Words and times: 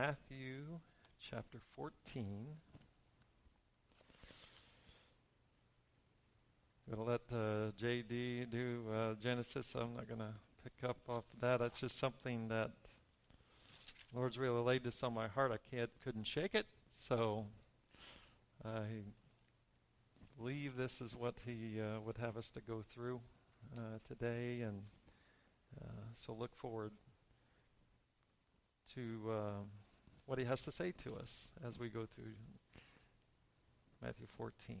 Matthew 0.00 0.64
chapter 1.30 1.58
14. 1.76 2.46
I'm 6.88 6.96
going 6.96 7.06
to 7.06 7.10
let 7.10 7.20
uh, 7.30 7.72
JD 7.78 8.50
do 8.50 8.84
uh, 8.90 9.14
Genesis. 9.22 9.74
I'm 9.74 9.96
not 9.96 10.08
going 10.08 10.20
to 10.20 10.32
pick 10.64 10.88
up 10.88 10.96
off 11.06 11.24
of 11.34 11.40
that. 11.42 11.60
That's 11.60 11.78
just 11.78 11.98
something 11.98 12.48
that 12.48 12.70
Lord's 14.14 14.38
really 14.38 14.62
laid 14.62 14.84
this 14.84 15.02
on 15.02 15.12
my 15.12 15.28
heart. 15.28 15.52
I 15.52 15.58
can't, 15.70 15.90
couldn't 16.02 16.26
shake 16.26 16.54
it. 16.54 16.64
So 16.90 17.44
I 18.64 19.02
believe 20.38 20.76
this 20.78 21.02
is 21.02 21.14
what 21.14 21.34
He 21.44 21.78
uh, 21.78 22.00
would 22.00 22.16
have 22.16 22.38
us 22.38 22.50
to 22.52 22.62
go 22.62 22.82
through 22.94 23.20
uh, 23.76 23.98
today, 24.08 24.62
and 24.62 24.80
uh, 25.78 26.04
so 26.14 26.32
look 26.32 26.56
forward 26.56 26.92
to 28.94 29.30
um, 29.30 29.66
what 30.30 30.38
he 30.38 30.44
has 30.44 30.62
to 30.62 30.70
say 30.70 30.92
to 30.92 31.16
us 31.16 31.48
as 31.66 31.76
we 31.80 31.88
go 31.88 32.06
through 32.06 32.34
Matthew 34.00 34.28
14. 34.36 34.76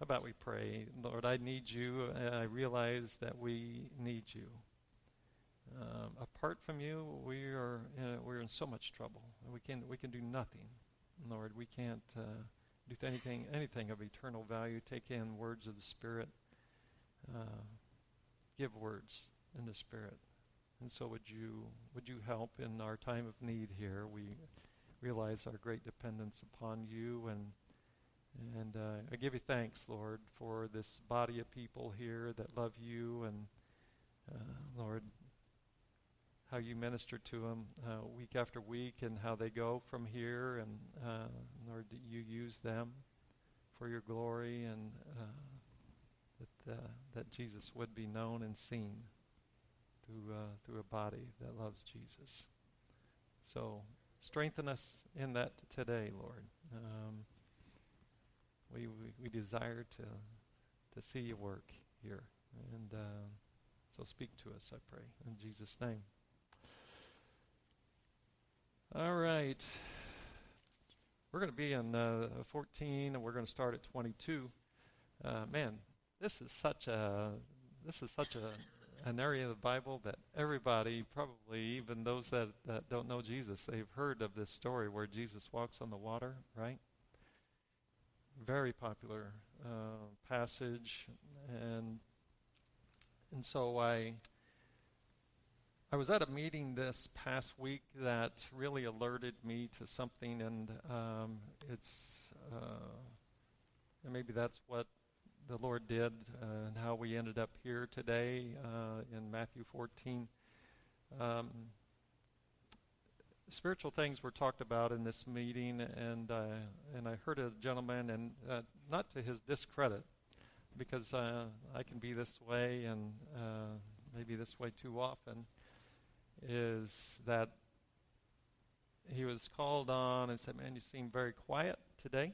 How 0.00 0.02
about 0.02 0.24
we 0.24 0.32
pray? 0.32 0.86
Lord, 1.00 1.24
I 1.24 1.36
need 1.36 1.70
you, 1.70 2.08
and 2.16 2.34
I 2.34 2.42
realize 2.42 3.16
that 3.20 3.38
we 3.38 3.84
need 3.96 4.24
you. 4.32 4.48
Um, 5.80 6.16
apart 6.20 6.58
from 6.66 6.80
you, 6.80 7.06
we 7.24 7.44
are 7.44 7.82
uh, 7.96 8.16
we're 8.20 8.40
in 8.40 8.48
so 8.48 8.66
much 8.66 8.90
trouble. 8.90 9.22
We 9.48 9.60
can 9.60 9.84
we 9.88 9.96
can 9.96 10.10
do 10.10 10.20
nothing, 10.20 10.66
Lord. 11.30 11.52
We 11.56 11.66
can't 11.66 12.02
uh, 12.18 12.42
do 12.88 12.96
anything 13.06 13.46
anything 13.54 13.92
of 13.92 14.02
eternal 14.02 14.44
value. 14.44 14.80
Take 14.90 15.08
in 15.08 15.38
words 15.38 15.68
of 15.68 15.76
the 15.76 15.82
Spirit. 15.82 16.30
Uh, 17.32 17.62
give 18.58 18.74
words 18.74 19.28
in 19.56 19.66
the 19.66 19.74
Spirit. 19.74 20.18
And 20.80 20.90
so 20.90 21.06
would 21.06 21.28
you 21.30 21.66
would 21.94 22.08
you 22.08 22.16
help 22.26 22.50
in 22.58 22.80
our 22.80 22.96
time 22.96 23.28
of 23.28 23.40
need 23.40 23.68
here? 23.78 24.04
We 24.12 24.36
realize 25.04 25.46
our 25.46 25.58
great 25.58 25.84
dependence 25.84 26.42
upon 26.42 26.86
you. 26.88 27.28
And 27.30 27.52
and 28.58 28.74
uh, 28.76 29.02
I 29.12 29.16
give 29.16 29.34
you 29.34 29.40
thanks, 29.46 29.80
Lord, 29.86 30.20
for 30.34 30.68
this 30.72 30.98
body 31.08 31.38
of 31.38 31.50
people 31.52 31.92
here 31.96 32.32
that 32.36 32.56
love 32.56 32.72
you. 32.80 33.24
And 33.24 33.46
uh, 34.32 34.38
Lord, 34.76 35.02
how 36.50 36.56
you 36.56 36.74
minister 36.74 37.18
to 37.18 37.40
them 37.40 37.66
uh, 37.86 38.06
week 38.16 38.34
after 38.34 38.60
week 38.60 39.02
and 39.02 39.18
how 39.22 39.36
they 39.36 39.50
go 39.50 39.82
from 39.88 40.06
here. 40.06 40.56
And 40.56 40.78
uh, 41.06 41.28
Lord, 41.68 41.84
that 41.90 42.00
you 42.08 42.20
use 42.20 42.58
them 42.64 42.92
for 43.78 43.88
your 43.88 44.00
glory 44.00 44.64
and 44.64 44.90
uh, 45.20 45.26
that 46.40 46.72
uh, 46.72 46.88
that 47.14 47.30
Jesus 47.30 47.72
would 47.74 47.94
be 47.94 48.06
known 48.06 48.42
and 48.42 48.56
seen 48.56 48.94
through 50.04 50.34
uh, 50.34 50.56
through 50.64 50.80
a 50.80 50.84
body 50.84 51.28
that 51.40 51.56
loves 51.56 51.84
Jesus. 51.84 52.46
So 53.52 53.82
strengthen 54.24 54.68
us 54.68 54.98
in 55.14 55.34
that 55.34 55.52
today, 55.74 56.10
Lord. 56.18 56.44
Um, 56.74 57.26
we, 58.72 58.86
we, 58.86 59.12
we 59.22 59.28
desire 59.28 59.84
to 59.96 60.04
to 60.94 61.02
see 61.02 61.20
you 61.20 61.36
work 61.36 61.72
here, 62.02 62.22
and 62.72 62.94
uh, 62.94 63.26
so 63.96 64.04
speak 64.04 64.30
to 64.44 64.50
us, 64.50 64.70
I 64.72 64.78
pray, 64.88 65.02
in 65.26 65.36
Jesus' 65.36 65.76
name. 65.80 66.02
All 68.94 69.14
right, 69.14 69.62
we're 71.32 71.40
going 71.40 71.50
to 71.50 71.56
be 71.56 71.72
in 71.72 71.96
uh, 71.96 72.28
14, 72.46 73.14
and 73.14 73.22
we're 73.22 73.32
going 73.32 73.44
to 73.44 73.50
start 73.50 73.74
at 73.74 73.82
22. 73.82 74.50
Uh, 75.24 75.46
man, 75.50 75.78
this 76.20 76.40
is 76.40 76.52
such 76.52 76.86
a 76.86 77.32
this 77.84 78.02
is 78.02 78.10
such 78.12 78.36
a 78.36 78.48
an 79.04 79.20
area 79.20 79.44
of 79.44 79.50
the 79.50 79.54
Bible 79.54 80.00
that 80.04 80.16
everybody, 80.36 81.04
probably 81.14 81.60
even 81.60 82.04
those 82.04 82.30
that, 82.30 82.48
that 82.66 82.88
don't 82.88 83.06
know 83.06 83.20
Jesus, 83.20 83.64
they've 83.70 83.90
heard 83.96 84.22
of 84.22 84.34
this 84.34 84.50
story 84.50 84.88
where 84.88 85.06
Jesus 85.06 85.50
walks 85.52 85.80
on 85.80 85.90
the 85.90 85.96
water, 85.96 86.36
right? 86.56 86.78
Very 88.44 88.72
popular 88.72 89.34
uh, 89.64 90.08
passage, 90.28 91.06
and 91.48 92.00
and 93.32 93.44
so 93.44 93.78
I 93.78 94.14
I 95.92 95.96
was 95.96 96.10
at 96.10 96.22
a 96.22 96.26
meeting 96.30 96.74
this 96.74 97.08
past 97.14 97.54
week 97.58 97.82
that 97.94 98.44
really 98.52 98.84
alerted 98.84 99.34
me 99.44 99.68
to 99.78 99.86
something, 99.86 100.42
and 100.42 100.72
um, 100.90 101.38
it's 101.70 102.32
uh, 102.52 102.96
and 104.02 104.12
maybe 104.12 104.32
that's 104.32 104.60
what 104.66 104.86
the 105.48 105.58
Lord 105.58 105.86
did 105.86 106.12
uh, 106.40 106.66
and 106.68 106.76
how 106.82 106.94
we 106.94 107.16
ended 107.16 107.38
up 107.38 107.50
here 107.62 107.86
today 107.90 108.56
uh, 108.64 109.02
in 109.14 109.30
Matthew 109.30 109.62
14. 109.70 110.26
Um, 111.20 111.50
spiritual 113.50 113.90
things 113.90 114.22
were 114.22 114.30
talked 114.30 114.62
about 114.62 114.90
in 114.90 115.04
this 115.04 115.26
meeting, 115.26 115.80
and 115.80 116.30
uh, 116.30 116.44
and 116.96 117.06
I 117.06 117.16
heard 117.26 117.38
a 117.38 117.52
gentleman, 117.60 118.08
and 118.10 118.30
uh, 118.48 118.62
not 118.90 119.12
to 119.14 119.22
his 119.22 119.38
discredit, 119.40 120.04
because 120.78 121.12
uh, 121.12 121.44
I 121.74 121.82
can 121.82 121.98
be 121.98 122.14
this 122.14 122.40
way 122.46 122.84
and 122.84 123.12
uh, 123.36 123.76
maybe 124.16 124.36
this 124.36 124.58
way 124.58 124.70
too 124.70 124.98
often, 124.98 125.44
is 126.48 127.18
that 127.26 127.50
he 129.12 129.26
was 129.26 129.50
called 129.54 129.90
on 129.90 130.30
and 130.30 130.40
said, 130.40 130.56
"Man, 130.56 130.74
you 130.74 130.80
seem 130.80 131.10
very 131.10 131.32
quiet 131.32 131.78
today," 132.02 132.32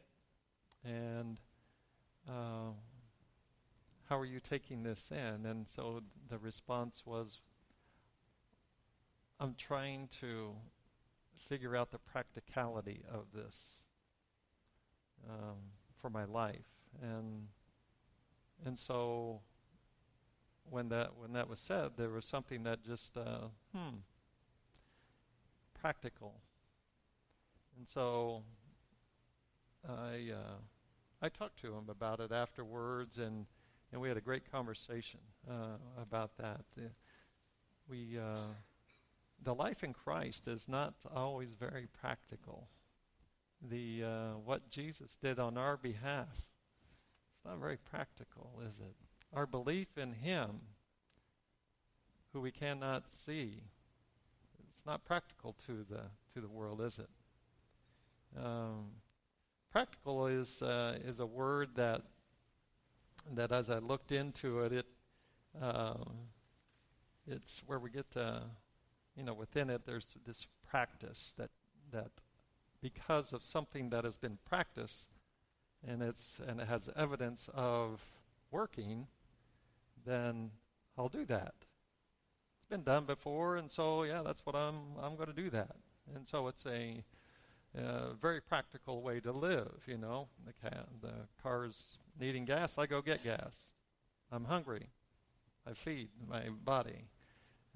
and 0.84 1.38
uh, 2.28 2.70
how 4.10 4.18
are 4.18 4.26
you 4.26 4.40
taking 4.40 4.82
this 4.82 5.12
in? 5.12 5.46
And 5.46 5.68
so 5.68 6.02
the 6.28 6.36
response 6.36 7.04
was, 7.06 7.40
I'm 9.38 9.54
trying 9.54 10.08
to 10.20 10.56
figure 11.48 11.76
out 11.76 11.92
the 11.92 11.98
practicality 11.98 13.04
of 13.08 13.26
this 13.32 13.84
um, 15.28 15.58
for 15.96 16.10
my 16.10 16.24
life. 16.24 16.66
And 17.00 17.46
and 18.66 18.76
so 18.76 19.42
when 20.68 20.88
that 20.88 21.16
when 21.16 21.32
that 21.34 21.48
was 21.48 21.60
said, 21.60 21.92
there 21.96 22.10
was 22.10 22.24
something 22.24 22.64
that 22.64 22.82
just 22.82 23.16
uh, 23.16 23.46
hmm 23.72 23.98
practical. 25.80 26.40
And 27.78 27.86
so 27.86 28.42
I 29.88 30.32
uh, 30.34 30.58
I 31.22 31.28
talked 31.28 31.60
to 31.60 31.68
him 31.74 31.88
about 31.88 32.18
it 32.18 32.32
afterwards 32.32 33.16
and 33.16 33.46
and 33.92 34.00
we 34.00 34.08
had 34.08 34.16
a 34.16 34.20
great 34.20 34.50
conversation 34.50 35.20
uh, 35.48 35.76
about 36.00 36.36
that. 36.38 36.60
The, 36.76 36.90
we, 37.88 38.18
uh, 38.18 38.54
the 39.42 39.54
life 39.54 39.82
in 39.82 39.92
Christ 39.92 40.46
is 40.46 40.68
not 40.68 40.94
always 41.14 41.54
very 41.54 41.88
practical. 42.00 42.68
The 43.68 44.04
uh, 44.04 44.32
what 44.44 44.70
Jesus 44.70 45.16
did 45.20 45.38
on 45.38 45.58
our 45.58 45.76
behalf, 45.76 46.28
it's 46.32 47.44
not 47.44 47.58
very 47.58 47.76
practical, 47.76 48.60
is 48.66 48.78
it? 48.78 48.94
Our 49.34 49.46
belief 49.46 49.98
in 49.98 50.12
Him, 50.12 50.60
who 52.32 52.40
we 52.40 52.50
cannot 52.50 53.12
see, 53.12 53.62
it's 54.76 54.86
not 54.86 55.04
practical 55.04 55.54
to 55.66 55.84
the 55.88 56.02
to 56.32 56.40
the 56.40 56.48
world, 56.48 56.80
is 56.80 56.98
it? 56.98 57.10
Um, 58.42 58.92
practical 59.70 60.26
is 60.26 60.62
uh, 60.62 60.98
is 61.04 61.20
a 61.20 61.26
word 61.26 61.70
that 61.74 62.02
that 63.34 63.52
as 63.52 63.70
I 63.70 63.78
looked 63.78 64.12
into 64.12 64.60
it, 64.60 64.72
it 64.72 64.86
um, 65.60 66.28
it's 67.26 67.62
where 67.66 67.78
we 67.78 67.90
get 67.90 68.10
to, 68.12 68.42
you 69.16 69.22
know, 69.22 69.34
within 69.34 69.70
it, 69.70 69.82
there's 69.84 70.08
this 70.26 70.46
practice 70.68 71.34
that 71.36 71.50
that 71.92 72.10
because 72.80 73.32
of 73.32 73.42
something 73.42 73.90
that 73.90 74.04
has 74.04 74.16
been 74.16 74.38
practiced, 74.48 75.08
and 75.86 76.02
it's 76.02 76.40
and 76.46 76.60
it 76.60 76.68
has 76.68 76.88
evidence 76.96 77.48
of 77.54 78.02
working, 78.50 79.06
then 80.06 80.50
I'll 80.96 81.08
do 81.08 81.24
that. 81.26 81.54
It's 82.58 82.68
been 82.68 82.82
done 82.82 83.04
before, 83.04 83.56
and 83.56 83.70
so 83.70 84.04
yeah, 84.04 84.22
that's 84.24 84.44
what 84.44 84.54
I'm 84.54 84.96
I'm 85.00 85.16
going 85.16 85.28
to 85.28 85.34
do 85.34 85.50
that. 85.50 85.76
And 86.14 86.26
so 86.26 86.48
it's 86.48 86.66
a 86.66 87.04
uh, 87.78 88.14
very 88.20 88.40
practical 88.40 89.02
way 89.02 89.20
to 89.20 89.32
live. 89.32 89.82
You 89.86 89.98
know, 89.98 90.28
the, 90.44 90.52
ca- 90.52 90.86
the 91.00 91.12
car's 91.42 91.98
needing 92.20 92.44
gas, 92.44 92.78
I 92.78 92.86
go 92.86 93.00
get 93.02 93.24
gas. 93.24 93.56
I'm 94.30 94.44
hungry, 94.44 94.88
I 95.66 95.72
feed 95.72 96.08
my 96.28 96.48
body. 96.64 97.08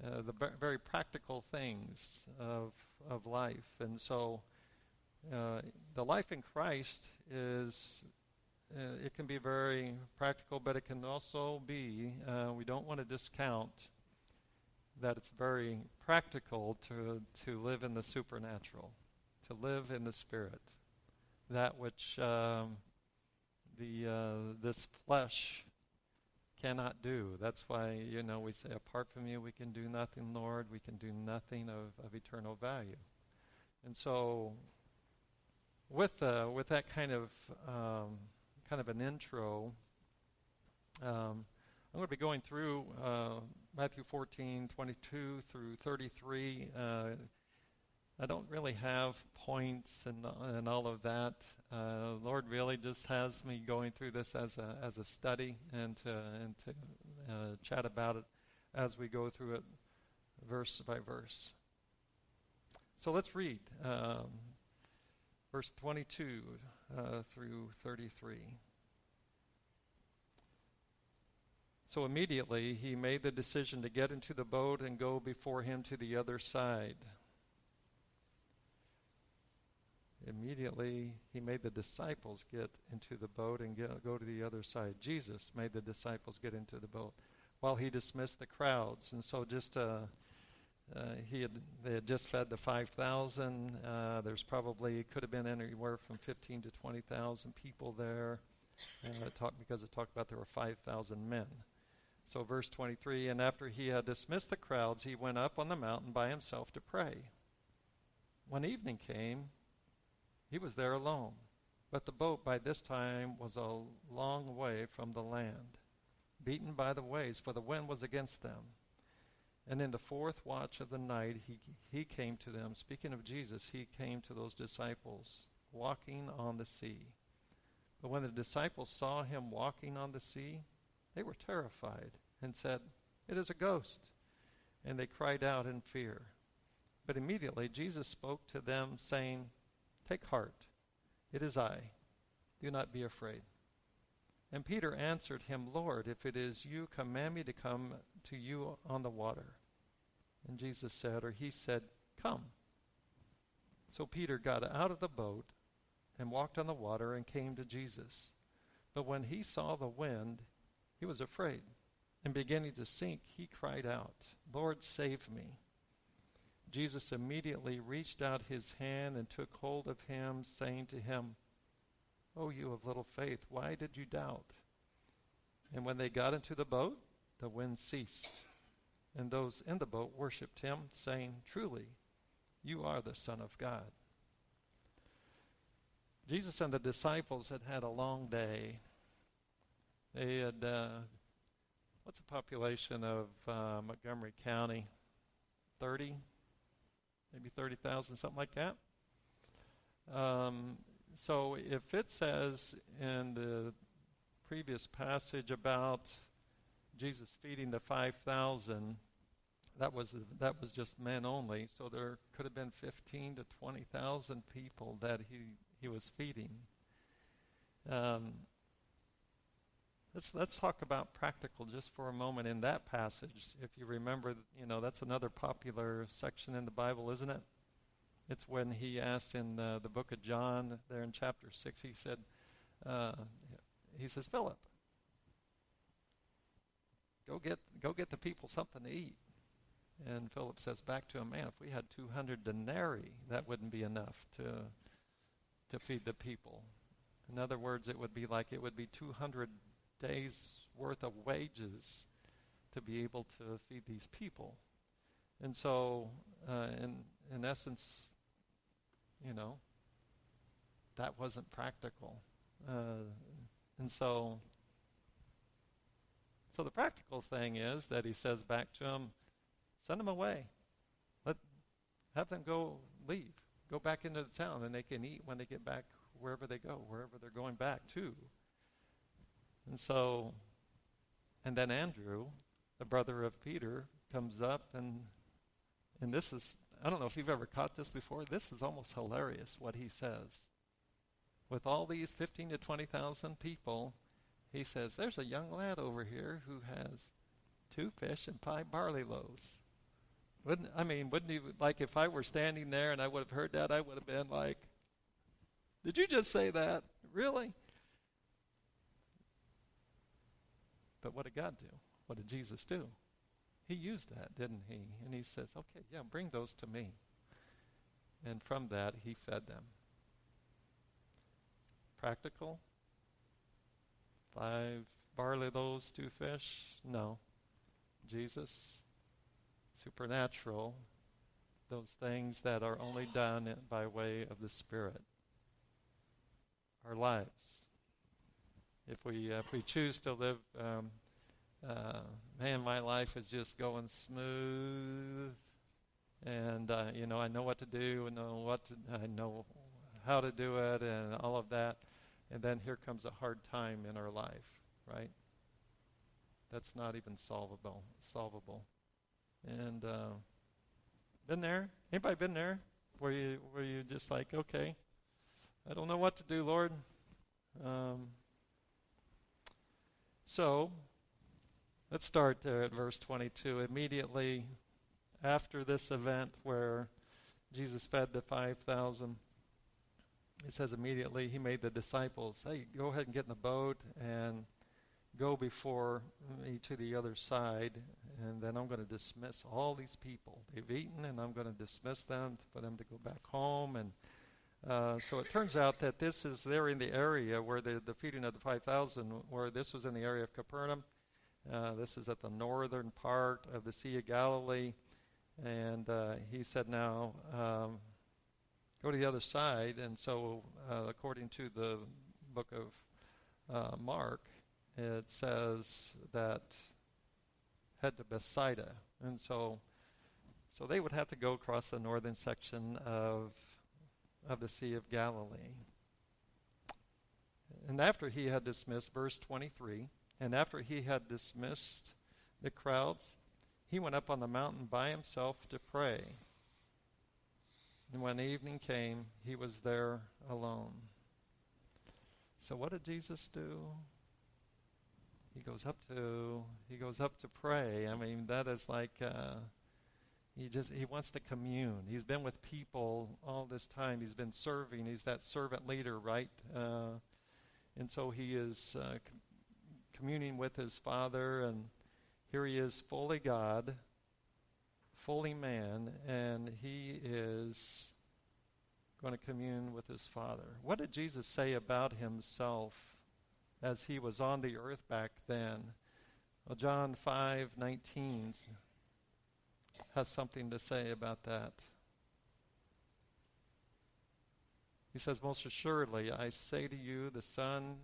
Uh, 0.03 0.21
the 0.21 0.33
b- 0.33 0.55
very 0.59 0.77
practical 0.77 1.43
things 1.51 2.25
of 2.39 2.73
of 3.09 3.25
life, 3.25 3.79
and 3.79 3.99
so 3.99 4.41
uh, 5.33 5.61
the 5.93 6.05
life 6.05 6.31
in 6.31 6.41
Christ 6.41 7.09
is. 7.31 8.01
Uh, 8.75 9.05
it 9.05 9.13
can 9.13 9.27
be 9.27 9.37
very 9.37 9.93
practical, 10.17 10.59
but 10.59 10.75
it 10.75 10.81
can 10.81 11.05
also 11.05 11.61
be. 11.67 12.13
Uh, 12.27 12.51
we 12.51 12.65
don't 12.65 12.85
want 12.85 12.99
to 12.99 13.05
discount 13.05 13.89
that 14.99 15.17
it's 15.17 15.31
very 15.37 15.81
practical 16.03 16.77
to 16.87 17.21
to 17.45 17.61
live 17.61 17.83
in 17.83 17.93
the 17.93 18.03
supernatural 18.03 18.91
to 19.47 19.53
live 19.53 19.91
in 19.91 20.03
the 20.03 20.13
Spirit, 20.13 20.61
that 21.49 21.77
which 21.77 22.17
um, 22.19 22.77
the 23.77 24.11
uh, 24.11 24.53
this 24.61 24.87
flesh 25.05 25.65
cannot 26.61 27.01
do. 27.01 27.37
That's 27.39 27.65
why 27.67 27.93
you 28.09 28.23
know 28.23 28.39
we 28.39 28.51
say, 28.51 28.69
apart 28.73 29.07
from 29.13 29.27
you, 29.27 29.41
we 29.41 29.51
can 29.51 29.71
do 29.71 29.87
nothing, 29.89 30.33
Lord. 30.33 30.67
We 30.71 30.79
can 30.79 30.95
do 30.95 31.11
nothing 31.11 31.69
of, 31.69 32.03
of 32.03 32.15
eternal 32.15 32.55
value. 32.55 32.97
And 33.85 33.95
so, 33.95 34.53
with 35.89 36.21
uh, 36.23 36.47
with 36.51 36.69
that 36.69 36.89
kind 36.89 37.11
of 37.11 37.29
um, 37.67 38.17
kind 38.69 38.79
of 38.79 38.87
an 38.87 39.01
intro, 39.01 39.73
um, 41.03 41.45
I'm 41.93 41.99
going 41.99 42.05
to 42.05 42.09
be 42.09 42.17
going 42.17 42.41
through 42.41 42.85
uh, 43.03 43.39
Matthew 43.77 44.03
14, 44.03 44.69
22 44.73 45.41
through 45.51 45.75
33. 45.77 46.69
Uh, 46.77 47.03
I 48.19 48.25
don't 48.25 48.45
really 48.49 48.73
have 48.73 49.15
points 49.33 50.05
and 50.05 50.25
and 50.55 50.69
all 50.69 50.87
of 50.87 51.01
that. 51.01 51.33
Uh, 51.71 52.13
Lord 52.23 52.47
really 52.49 52.77
just 52.77 53.07
has 53.07 53.43
me 53.43 53.61
going 53.65 53.91
through 53.91 54.11
this 54.11 54.35
as 54.35 54.57
a 54.57 54.77
as 54.81 54.97
a 54.97 55.03
study 55.03 55.57
and 55.73 55.97
to 55.97 56.09
and 56.41 56.55
to 56.65 56.71
uh, 57.29 57.55
chat 57.61 57.85
about 57.85 58.15
it 58.15 58.23
as 58.73 58.97
we 58.97 59.09
go 59.09 59.29
through 59.29 59.55
it 59.55 59.63
verse 60.47 60.81
by 60.85 60.99
verse. 60.99 61.51
So 62.99 63.11
let's 63.11 63.35
read 63.35 63.59
um, 63.83 64.29
verse 65.51 65.73
22 65.81 66.41
uh, 66.97 67.01
through 67.33 67.69
33. 67.83 68.35
So 71.89 72.05
immediately 72.05 72.73
he 72.73 72.95
made 72.95 73.23
the 73.23 73.31
decision 73.31 73.81
to 73.81 73.89
get 73.89 74.11
into 74.11 74.33
the 74.33 74.45
boat 74.45 74.81
and 74.81 74.97
go 74.97 75.19
before 75.19 75.61
him 75.61 75.83
to 75.83 75.97
the 75.97 76.15
other 76.15 76.39
side. 76.39 76.95
Immediately 80.27 81.13
he 81.33 81.39
made 81.39 81.61
the 81.61 81.69
disciples 81.69 82.45
get 82.51 82.69
into 82.91 83.15
the 83.19 83.27
boat 83.27 83.61
and 83.61 83.75
get, 83.75 84.03
go 84.03 84.17
to 84.17 84.25
the 84.25 84.43
other 84.43 84.63
side. 84.63 84.95
Jesus 84.99 85.51
made 85.55 85.73
the 85.73 85.81
disciples 85.81 86.39
get 86.41 86.53
into 86.53 86.79
the 86.79 86.87
boat 86.87 87.13
while 87.59 87.75
he 87.75 87.89
dismissed 87.89 88.39
the 88.39 88.45
crowds. 88.45 89.13
And 89.13 89.23
so 89.23 89.45
just 89.45 89.77
uh, 89.77 89.99
uh, 90.95 90.99
he 91.29 91.41
had 91.41 91.51
they 91.83 91.93
had 91.93 92.07
just 92.07 92.27
fed 92.27 92.49
the 92.49 92.57
5,000. 92.57 93.71
Uh, 93.83 94.21
there's 94.21 94.43
probably 94.43 95.03
could 95.11 95.23
have 95.23 95.31
been 95.31 95.47
anywhere 95.47 95.97
from 95.97 96.17
15 96.17 96.63
to 96.63 96.71
20,000 96.71 97.53
people 97.55 97.93
there. 97.97 98.39
And 99.03 99.13
it 99.25 99.35
talked 99.35 99.57
because 99.57 99.83
it 99.83 99.91
talked 99.91 100.11
about 100.11 100.27
there 100.29 100.37
were 100.37 100.45
5,000 100.45 101.29
men. 101.29 101.45
So, 102.27 102.43
verse 102.43 102.69
23 102.69 103.29
And 103.29 103.41
after 103.41 103.67
he 103.67 103.87
had 103.87 104.05
dismissed 104.05 104.49
the 104.49 104.57
crowds, 104.57 105.03
he 105.03 105.15
went 105.15 105.37
up 105.37 105.57
on 105.57 105.69
the 105.69 105.75
mountain 105.75 106.11
by 106.11 106.29
himself 106.29 106.71
to 106.73 106.81
pray. 106.81 107.29
When 108.49 108.65
evening 108.65 108.99
came, 109.07 109.45
he 110.55 110.57
was 110.57 110.75
there 110.75 110.93
alone. 110.93 111.33
But 111.91 112.05
the 112.05 112.13
boat 112.13 112.45
by 112.45 112.59
this 112.59 112.81
time 112.81 113.37
was 113.37 113.57
a 113.57 113.81
long 114.09 114.55
way 114.55 114.85
from 114.85 115.11
the 115.11 115.21
land, 115.21 115.79
beaten 116.41 116.71
by 116.71 116.93
the 116.93 117.03
waves, 117.03 117.41
for 117.41 117.51
the 117.51 117.59
wind 117.59 117.89
was 117.89 118.01
against 118.01 118.41
them. 118.41 118.71
And 119.69 119.81
in 119.81 119.91
the 119.91 119.99
fourth 119.99 120.45
watch 120.45 120.79
of 120.79 120.89
the 120.89 120.97
night, 120.97 121.41
he, 121.45 121.59
he 121.91 122.05
came 122.05 122.37
to 122.37 122.51
them. 122.51 122.73
Speaking 122.73 123.11
of 123.11 123.25
Jesus, 123.25 123.71
he 123.73 123.85
came 123.97 124.21
to 124.21 124.33
those 124.33 124.53
disciples 124.53 125.47
walking 125.73 126.29
on 126.39 126.55
the 126.55 126.65
sea. 126.65 127.07
But 128.01 128.07
when 128.07 128.21
the 128.21 128.29
disciples 128.29 128.89
saw 128.89 129.23
him 129.23 129.51
walking 129.51 129.97
on 129.97 130.13
the 130.13 130.21
sea, 130.21 130.61
they 131.17 131.23
were 131.23 131.35
terrified 131.45 132.11
and 132.41 132.55
said, 132.55 132.79
It 133.27 133.37
is 133.37 133.49
a 133.49 133.53
ghost. 133.53 134.07
And 134.85 134.97
they 134.97 135.05
cried 135.05 135.43
out 135.43 135.65
in 135.65 135.81
fear. 135.81 136.21
But 137.05 137.17
immediately 137.17 137.67
Jesus 137.67 138.07
spoke 138.07 138.47
to 138.53 138.61
them, 138.61 138.93
saying, 138.97 139.49
Take 140.07 140.25
heart, 140.25 140.67
it 141.31 141.41
is 141.41 141.57
I. 141.57 141.91
Do 142.61 142.71
not 142.71 142.91
be 142.91 143.03
afraid. 143.03 143.41
And 144.51 144.65
Peter 144.65 144.95
answered 144.95 145.43
him, 145.43 145.67
Lord, 145.73 146.07
if 146.07 146.25
it 146.25 146.37
is 146.37 146.65
you, 146.65 146.87
command 146.95 147.35
me 147.35 147.43
to 147.43 147.53
come 147.53 147.93
to 148.29 148.37
you 148.37 148.77
on 148.87 149.03
the 149.03 149.09
water. 149.09 149.55
And 150.47 150.57
Jesus 150.57 150.93
said, 150.93 151.23
or 151.23 151.31
he 151.31 151.49
said, 151.49 151.83
Come. 152.21 152.45
So 153.91 154.05
Peter 154.05 154.37
got 154.37 154.63
out 154.63 154.91
of 154.91 154.99
the 154.99 155.07
boat 155.07 155.45
and 156.17 156.31
walked 156.31 156.57
on 156.57 156.67
the 156.67 156.73
water 156.73 157.13
and 157.13 157.25
came 157.25 157.55
to 157.55 157.65
Jesus. 157.65 158.29
But 158.93 159.05
when 159.05 159.23
he 159.23 159.43
saw 159.43 159.75
the 159.75 159.87
wind, 159.87 160.43
he 160.99 161.05
was 161.05 161.19
afraid, 161.19 161.63
and 162.23 162.33
beginning 162.33 162.73
to 162.73 162.85
sink, 162.85 163.21
he 163.35 163.47
cried 163.47 163.85
out, 163.85 164.15
Lord, 164.53 164.83
save 164.83 165.29
me. 165.29 165.59
Jesus 166.71 167.11
immediately 167.11 167.79
reached 167.79 168.21
out 168.21 168.43
his 168.49 168.73
hand 168.79 169.15
and 169.15 169.29
took 169.29 169.49
hold 169.61 169.87
of 169.87 170.01
him, 170.07 170.43
saying 170.43 170.87
to 170.87 170.97
him, 170.99 171.35
O 172.37 172.45
oh, 172.45 172.49
you 172.49 172.73
of 172.73 172.85
little 172.85 173.05
faith, 173.15 173.39
why 173.49 173.75
did 173.75 173.91
you 173.95 174.05
doubt? 174.05 174.53
And 175.73 175.85
when 175.85 175.97
they 175.97 176.09
got 176.09 176.33
into 176.33 176.53
the 176.53 176.65
boat, 176.65 176.97
the 177.39 177.49
wind 177.49 177.79
ceased, 177.79 178.31
and 179.17 179.31
those 179.31 179.63
in 179.65 179.77
the 179.77 179.85
boat 179.85 180.11
worshipped 180.15 180.59
him, 180.59 180.89
saying, 180.91 181.35
Truly, 181.45 181.87
you 182.63 182.83
are 182.83 183.01
the 183.01 183.15
Son 183.15 183.39
of 183.41 183.57
God. 183.57 183.91
Jesus 186.27 186.59
and 186.59 186.73
the 186.73 186.79
disciples 186.79 187.49
had 187.49 187.61
had 187.69 187.83
a 187.83 187.89
long 187.89 188.27
day 188.27 188.79
they 190.15 190.37
had, 190.37 190.63
uh, 190.63 190.87
what's 192.05 192.19
the 192.19 192.23
population 192.23 193.03
of 193.03 193.27
uh, 193.49 193.81
Montgomery 193.85 194.31
County? 194.45 194.87
30, 195.81 196.15
maybe 197.35 197.49
30,000, 197.49 198.15
something 198.15 198.37
like 198.37 198.55
that. 198.55 198.75
Um, 200.17 200.77
so 201.15 201.57
if 201.59 201.93
it 201.93 202.09
says 202.09 202.75
in 202.99 203.33
the 203.33 203.73
previous 204.47 204.87
passage 204.87 205.51
about 205.51 206.09
Jesus 206.97 207.37
feeding 207.41 207.71
the 207.71 207.79
5,000, 207.79 208.95
that 209.77 209.93
was 209.93 210.15
that 210.39 210.61
was 210.61 210.71
just 210.71 210.97
men 210.97 211.25
only. 211.25 211.67
So 211.77 211.89
there 211.89 212.17
could 212.35 212.45
have 212.45 212.55
been 212.55 212.71
15 212.71 213.35
to 213.35 213.45
20,000 213.59 214.43
people 214.53 214.97
that 215.01 215.19
he 215.29 215.47
he 215.81 215.89
was 215.89 216.11
feeding. 216.15 216.51
Um, 217.89 218.33
Let's, 220.15 220.33
let's 220.33 220.57
talk 220.57 220.81
about 220.81 221.13
practical 221.13 221.65
just 221.65 221.93
for 221.93 222.07
a 222.07 222.13
moment 222.13 222.47
in 222.47 222.61
that 222.61 222.89
passage. 222.89 223.47
If 223.61 223.71
you 223.77 223.85
remember, 223.85 224.33
you 224.57 224.65
know, 224.65 224.79
that's 224.79 225.01
another 225.01 225.27
popular 225.27 226.07
section 226.09 226.55
in 226.55 226.63
the 226.63 226.71
Bible, 226.71 227.11
isn't 227.11 227.29
it? 227.29 227.41
It's 228.29 228.47
when 228.47 228.71
he 228.71 228.97
asked 228.97 229.35
in 229.35 229.57
the, 229.57 229.77
the 229.83 229.89
book 229.89 230.13
of 230.13 230.21
John, 230.21 230.79
there 230.89 231.01
in 231.01 231.11
chapter 231.11 231.47
6, 231.51 231.81
he 231.81 231.91
said, 231.91 232.19
uh, 232.85 233.11
he 233.97 234.07
says, 234.07 234.25
Philip, 234.25 234.57
go 237.27 237.37
get, 237.37 237.59
go 237.83 237.91
get 237.91 238.09
the 238.09 238.15
people 238.15 238.47
something 238.47 238.83
to 238.83 238.89
eat. 238.89 239.17
And 240.07 240.31
Philip 240.31 240.61
says 240.61 240.79
back 240.79 241.09
to 241.09 241.17
him, 241.17 241.31
man, 241.31 241.47
if 241.49 241.59
we 241.59 241.71
had 241.71 241.87
200 241.93 242.41
denarii, 242.41 243.15
that 243.29 243.49
wouldn't 243.49 243.71
be 243.71 243.83
enough 243.83 244.27
to, 244.37 244.43
to 245.71 245.77
feed 245.77 246.05
the 246.05 246.13
people. 246.13 246.63
In 247.29 247.37
other 247.37 247.57
words, 247.57 247.89
it 247.89 247.99
would 247.99 248.13
be 248.13 248.25
like 248.25 248.47
it 248.51 248.61
would 248.61 248.77
be 248.77 248.85
200 248.85 249.49
days 250.01 250.59
worth 250.77 251.03
of 251.03 251.13
wages 251.25 252.05
to 252.73 252.81
be 252.81 253.03
able 253.03 253.25
to 253.37 253.59
feed 253.69 253.83
these 253.87 254.07
people. 254.11 254.57
And 255.41 255.55
so, 255.55 256.09
uh, 256.47 256.67
in, 256.81 256.95
in 257.33 257.45
essence, 257.45 258.07
you 259.25 259.33
know, 259.33 259.57
that 260.97 261.19
wasn't 261.19 261.51
practical. 261.51 262.21
Uh, 262.67 263.03
and 263.79 263.89
so, 263.91 264.39
so 266.55 266.63
the 266.63 266.71
practical 266.71 267.21
thing 267.21 267.57
is 267.57 267.87
that 267.87 268.05
he 268.05 268.13
says 268.13 268.43
back 268.43 268.71
to 268.73 268.83
them, 268.83 269.11
send 269.87 269.99
them 269.99 270.07
away. 270.07 270.45
Let, 271.25 271.37
have 272.15 272.29
them 272.29 272.43
go 272.45 272.77
leave. 273.07 273.33
Go 273.69 273.79
back 273.79 274.05
into 274.05 274.23
the 274.23 274.29
town 274.29 274.63
and 274.63 274.73
they 274.73 274.83
can 274.83 275.03
eat 275.03 275.21
when 275.25 275.37
they 275.37 275.45
get 275.45 275.65
back 275.65 275.85
wherever 276.19 276.47
they 276.47 276.57
go, 276.57 276.81
wherever 276.87 277.17
they're 277.19 277.29
going 277.29 277.55
back 277.55 277.81
to. 277.93 278.15
And 279.67 279.79
so, 279.79 280.33
and 281.43 281.55
then 281.55 281.71
Andrew, 281.71 282.27
the 282.79 282.85
brother 282.85 283.23
of 283.23 283.43
Peter, 283.43 283.87
comes 284.11 284.41
up 284.41 284.69
and 284.73 285.01
and 286.01 286.13
this 286.13 286.31
is 286.31 286.55
I 286.83 286.89
don't 286.89 286.99
know 286.99 287.05
if 287.05 287.17
you've 287.17 287.29
ever 287.29 287.45
caught 287.45 287.75
this 287.75 287.89
before. 287.89 288.25
This 288.25 288.51
is 288.51 288.61
almost 288.61 288.93
hilarious 288.93 289.55
what 289.59 289.75
he 289.75 289.87
says. 289.87 290.43
With 291.49 291.65
all 291.65 291.85
these 291.85 292.11
15 292.11 292.49
to 292.49 292.57
20,000 292.57 293.39
people, 293.39 293.93
he 294.51 294.63
says, 294.63 294.95
There's 294.95 295.17
a 295.17 295.25
young 295.25 295.51
lad 295.51 295.79
over 295.79 296.03
here 296.03 296.43
who 296.47 296.61
has 296.67 297.05
two 297.73 297.91
fish 297.99 298.27
and 298.27 298.39
five 298.41 298.71
barley 298.71 299.03
loaves. 299.03 299.53
Wouldn't 300.43 300.69
I 300.75 300.83
mean, 300.83 301.09
wouldn't 301.09 301.31
he 301.31 301.39
like 301.59 301.81
if 301.81 301.97
I 301.97 302.07
were 302.07 302.23
standing 302.23 302.69
there 302.69 302.91
and 302.91 303.01
I 303.01 303.07
would 303.07 303.19
have 303.19 303.31
heard 303.31 303.53
that, 303.53 303.71
I 303.71 303.81
would 303.81 303.95
have 303.95 304.05
been 304.05 304.29
like, 304.29 304.57
Did 305.83 305.97
you 305.97 306.07
just 306.07 306.31
say 306.31 306.51
that? 306.51 306.83
Really? 307.13 307.53
But 311.05 311.13
what 311.15 311.25
did 311.25 311.35
God 311.35 311.55
do? 311.59 311.67
What 312.07 312.15
did 312.15 312.27
Jesus 312.27 312.65
do? 312.65 312.87
He 313.67 313.75
used 313.75 314.09
that, 314.09 314.33
didn't 314.35 314.63
he? 314.67 314.87
And 315.05 315.13
he 315.13 315.21
says, 315.21 315.49
okay, 315.55 315.85
yeah, 315.93 315.99
bring 316.09 316.29
those 316.29 316.51
to 316.53 316.67
me. 316.67 316.95
And 318.25 318.41
from 318.41 318.69
that, 318.69 318.95
he 319.03 319.15
fed 319.29 319.45
them. 319.45 319.65
Practical? 321.99 322.59
Five 324.33 324.85
barley 325.15 325.51
loaves, 325.53 325.91
two 325.91 326.09
fish? 326.09 326.79
No. 326.83 327.19
Jesus, 328.07 328.81
supernatural, 329.83 330.73
those 331.69 331.89
things 331.99 332.41
that 332.41 332.63
are 332.63 332.79
only 332.81 333.05
done 333.13 333.53
by 333.69 333.85
way 333.85 334.23
of 334.23 334.41
the 334.41 334.49
Spirit. 334.49 335.01
Our 336.83 336.95
lives. 336.95 337.64
If 338.87 339.03
we 339.03 339.33
uh, 339.33 339.39
if 339.39 339.51
we 339.51 339.63
choose 339.63 339.99
to 340.01 340.13
live, 340.13 340.37
um, 340.59 340.91
uh, 341.67 342.01
man, 342.39 342.61
my 342.61 342.79
life 342.79 343.17
is 343.17 343.27
just 343.27 343.57
going 343.57 343.87
smooth, 343.87 345.33
and 346.23 346.69
uh, 346.69 346.85
you 346.93 347.07
know 347.07 347.19
I 347.19 347.27
know 347.27 347.41
what 347.41 347.57
to 347.59 347.65
do, 347.65 348.05
and 348.05 348.15
know 348.15 348.43
what 348.45 348.65
to, 348.65 348.75
I 348.93 349.07
know 349.07 349.45
how 350.05 350.21
to 350.21 350.31
do 350.31 350.57
it, 350.59 350.83
and 350.83 351.15
all 351.15 351.35
of 351.35 351.49
that, 351.49 351.77
and 352.31 352.43
then 352.43 352.59
here 352.63 352.75
comes 352.75 353.05
a 353.05 353.09
hard 353.09 353.39
time 353.49 353.87
in 353.89 353.97
our 353.97 354.11
life, 354.11 354.45
right? 354.87 355.09
That's 356.51 356.75
not 356.75 356.95
even 356.95 357.17
solvable. 357.17 357.81
Solvable, 358.13 358.65
and 359.47 359.83
uh, 359.83 360.09
been 361.27 361.41
there? 361.41 361.69
Anybody 361.91 362.15
been 362.17 362.35
there? 362.35 362.59
Where 362.99 363.11
you 363.11 363.39
where 363.51 363.63
you 363.63 363.81
just 363.81 364.11
like, 364.11 364.27
okay, 364.31 364.75
I 365.67 365.73
don't 365.73 365.87
know 365.87 365.97
what 365.97 366.17
to 366.17 366.23
do, 366.23 366.43
Lord. 366.43 366.71
Um, 367.65 368.09
so 370.25 370.71
let's 371.91 372.05
start 372.05 372.39
there 372.43 372.63
at 372.63 372.73
verse 372.73 372.97
22. 372.97 373.59
Immediately 373.61 374.45
after 375.23 375.63
this 375.63 375.91
event 375.91 376.33
where 376.43 376.87
Jesus 377.53 377.87
fed 377.87 378.13
the 378.13 378.21
5,000, 378.21 379.15
it 380.45 380.53
says 380.53 380.73
immediately 380.73 381.27
he 381.27 381.39
made 381.39 381.61
the 381.61 381.69
disciples, 381.69 382.43
hey, 382.45 382.65
go 382.77 382.87
ahead 382.87 383.05
and 383.05 383.13
get 383.13 383.23
in 383.23 383.29
the 383.29 383.35
boat 383.35 383.77
and 383.99 384.45
go 385.17 385.35
before 385.35 386.01
me 386.43 386.59
to 386.61 386.75
the 386.75 386.93
other 386.93 387.15
side, 387.15 387.79
and 388.21 388.41
then 388.41 388.57
I'm 388.57 388.67
going 388.67 388.81
to 388.81 388.85
dismiss 388.85 389.43
all 389.49 389.73
these 389.73 389.95
people. 389.95 390.41
They've 390.53 390.69
eaten, 390.69 391.05
and 391.05 391.19
I'm 391.19 391.31
going 391.31 391.47
to 391.47 391.53
dismiss 391.53 392.01
them 392.01 392.37
for 392.51 392.59
them 392.59 392.77
to 392.77 392.83
go 392.83 392.97
back 393.03 393.25
home. 393.27 393.75
And 393.75 393.93
uh, 394.69 394.97
so 394.99 395.19
it 395.19 395.29
turns 395.29 395.55
out 395.55 395.79
that 395.79 395.99
this 395.99 396.25
is 396.25 396.43
there 396.43 396.67
in 396.67 396.79
the 396.79 396.91
area 396.93 397.41
where 397.41 397.61
the, 397.61 397.81
the 397.85 397.93
feeding 397.93 398.23
of 398.23 398.33
the 398.33 398.39
5,000, 398.39 399.11
where 399.29 399.49
this 399.49 399.73
was 399.73 399.85
in 399.85 399.93
the 399.93 400.01
area 400.01 400.23
of 400.23 400.33
Capernaum. 400.33 400.83
Uh, 401.51 401.73
this 401.73 401.97
is 401.97 402.09
at 402.09 402.21
the 402.21 402.29
northern 402.29 402.91
part 402.91 403.45
of 403.53 403.63
the 403.63 403.71
Sea 403.71 403.97
of 403.97 404.07
Galilee. 404.07 404.73
And 405.43 405.89
uh, 405.89 406.15
he 406.31 406.43
said, 406.43 406.67
now 406.67 407.13
um, 407.33 407.79
go 408.83 408.89
to 408.89 408.97
the 408.97 409.05
other 409.05 409.19
side. 409.19 409.77
And 409.77 409.97
so, 409.97 410.43
uh, 410.69 410.85
according 410.87 411.29
to 411.29 411.49
the 411.53 411.79
book 412.33 412.47
of 412.51 413.55
uh, 413.55 413.75
Mark, 413.77 414.21
it 414.77 415.05
says 415.07 415.91
that 416.11 416.41
head 417.81 417.97
to 417.97 418.03
Bethsaida. 418.03 418.71
And 419.03 419.21
so 419.21 419.59
so 420.57 420.65
they 420.65 420.79
would 420.79 420.93
have 420.93 421.09
to 421.09 421.17
go 421.17 421.33
across 421.33 421.69
the 421.69 421.79
northern 421.79 422.15
section 422.15 422.77
of 422.85 423.33
of 424.27 424.39
the 424.39 424.47
Sea 424.47 424.73
of 424.73 424.89
Galilee. 424.89 425.55
And 427.67 427.81
after 427.81 428.09
he 428.09 428.27
had 428.27 428.43
dismissed 428.43 428.93
verse 428.93 429.17
23, 429.17 429.89
and 430.19 430.35
after 430.35 430.59
he 430.59 430.83
had 430.83 431.07
dismissed 431.07 431.93
the 432.41 432.51
crowds, 432.51 433.15
he 433.69 433.79
went 433.79 433.95
up 433.95 434.09
on 434.09 434.19
the 434.19 434.27
mountain 434.27 434.67
by 434.69 434.89
himself 434.89 435.49
to 435.49 435.59
pray. 435.59 436.17
And 437.91 438.01
when 438.01 438.19
evening 438.19 438.59
came, 438.59 439.05
he 439.25 439.35
was 439.35 439.59
there 439.59 440.01
alone. 440.29 440.73
So 442.47 442.55
what 442.55 442.71
did 442.71 442.83
Jesus 442.83 443.29
do? 443.33 443.59
he 445.35 445.41
goes 445.41 445.65
up 445.65 445.75
to 445.87 446.43
he 446.69 446.77
goes 446.77 446.99
up 446.99 447.17
to 447.19 447.27
pray. 447.27 447.87
I 447.87 447.95
mean, 447.95 448.25
that 448.27 448.47
is 448.47 448.69
like 448.69 448.93
uh, 449.01 449.35
he 450.37 450.49
just 450.49 450.71
he 450.71 450.85
wants 450.85 451.11
to 451.11 451.19
commune. 451.19 451.83
He's 451.89 452.03
been 452.03 452.23
with 452.23 452.41
people 452.41 453.17
all 453.25 453.45
this 453.45 453.67
time. 453.67 454.01
He's 454.01 454.13
been 454.13 454.31
serving. 454.31 454.85
He's 454.85 455.03
that 455.03 455.23
servant 455.23 455.67
leader, 455.67 455.99
right? 455.99 456.29
Uh, 456.55 456.99
and 457.77 457.89
so 457.89 458.09
he 458.09 458.35
is 458.35 458.75
uh, 458.79 458.99
com- 459.05 459.21
communing 459.93 460.37
with 460.37 460.55
his 460.55 460.77
Father, 460.77 461.41
and 461.41 461.65
here 462.31 462.45
he 462.45 462.57
is, 462.57 462.83
fully 462.89 463.19
God, 463.19 463.75
fully 464.93 465.33
man, 465.33 465.91
and 466.07 466.51
he 466.61 466.99
is 467.03 467.91
going 469.01 469.13
to 469.13 469.19
commune 469.19 469.73
with 469.73 469.87
his 469.87 470.07
Father. 470.13 470.57
What 470.61 470.79
did 470.79 470.91
Jesus 470.91 471.27
say 471.27 471.53
about 471.53 471.93
himself? 471.93 472.95
as 473.61 473.83
he 473.83 473.97
was 473.97 474.19
on 474.19 474.41
the 474.41 474.57
earth 474.57 474.87
back 474.87 475.11
then. 475.27 475.73
Well, 476.45 476.55
John 476.55 476.95
5:19 476.95 478.35
has 479.95 480.07
something 480.07 480.49
to 480.49 480.59
say 480.59 480.91
about 480.91 481.23
that. 481.23 481.53
He 484.91 484.99
says, 484.99 485.21
"Most 485.21 485.45
assuredly, 485.45 486.11
I 486.11 486.29
say 486.29 486.67
to 486.67 486.75
you, 486.75 487.09
the 487.09 487.21
Son." 487.21 487.79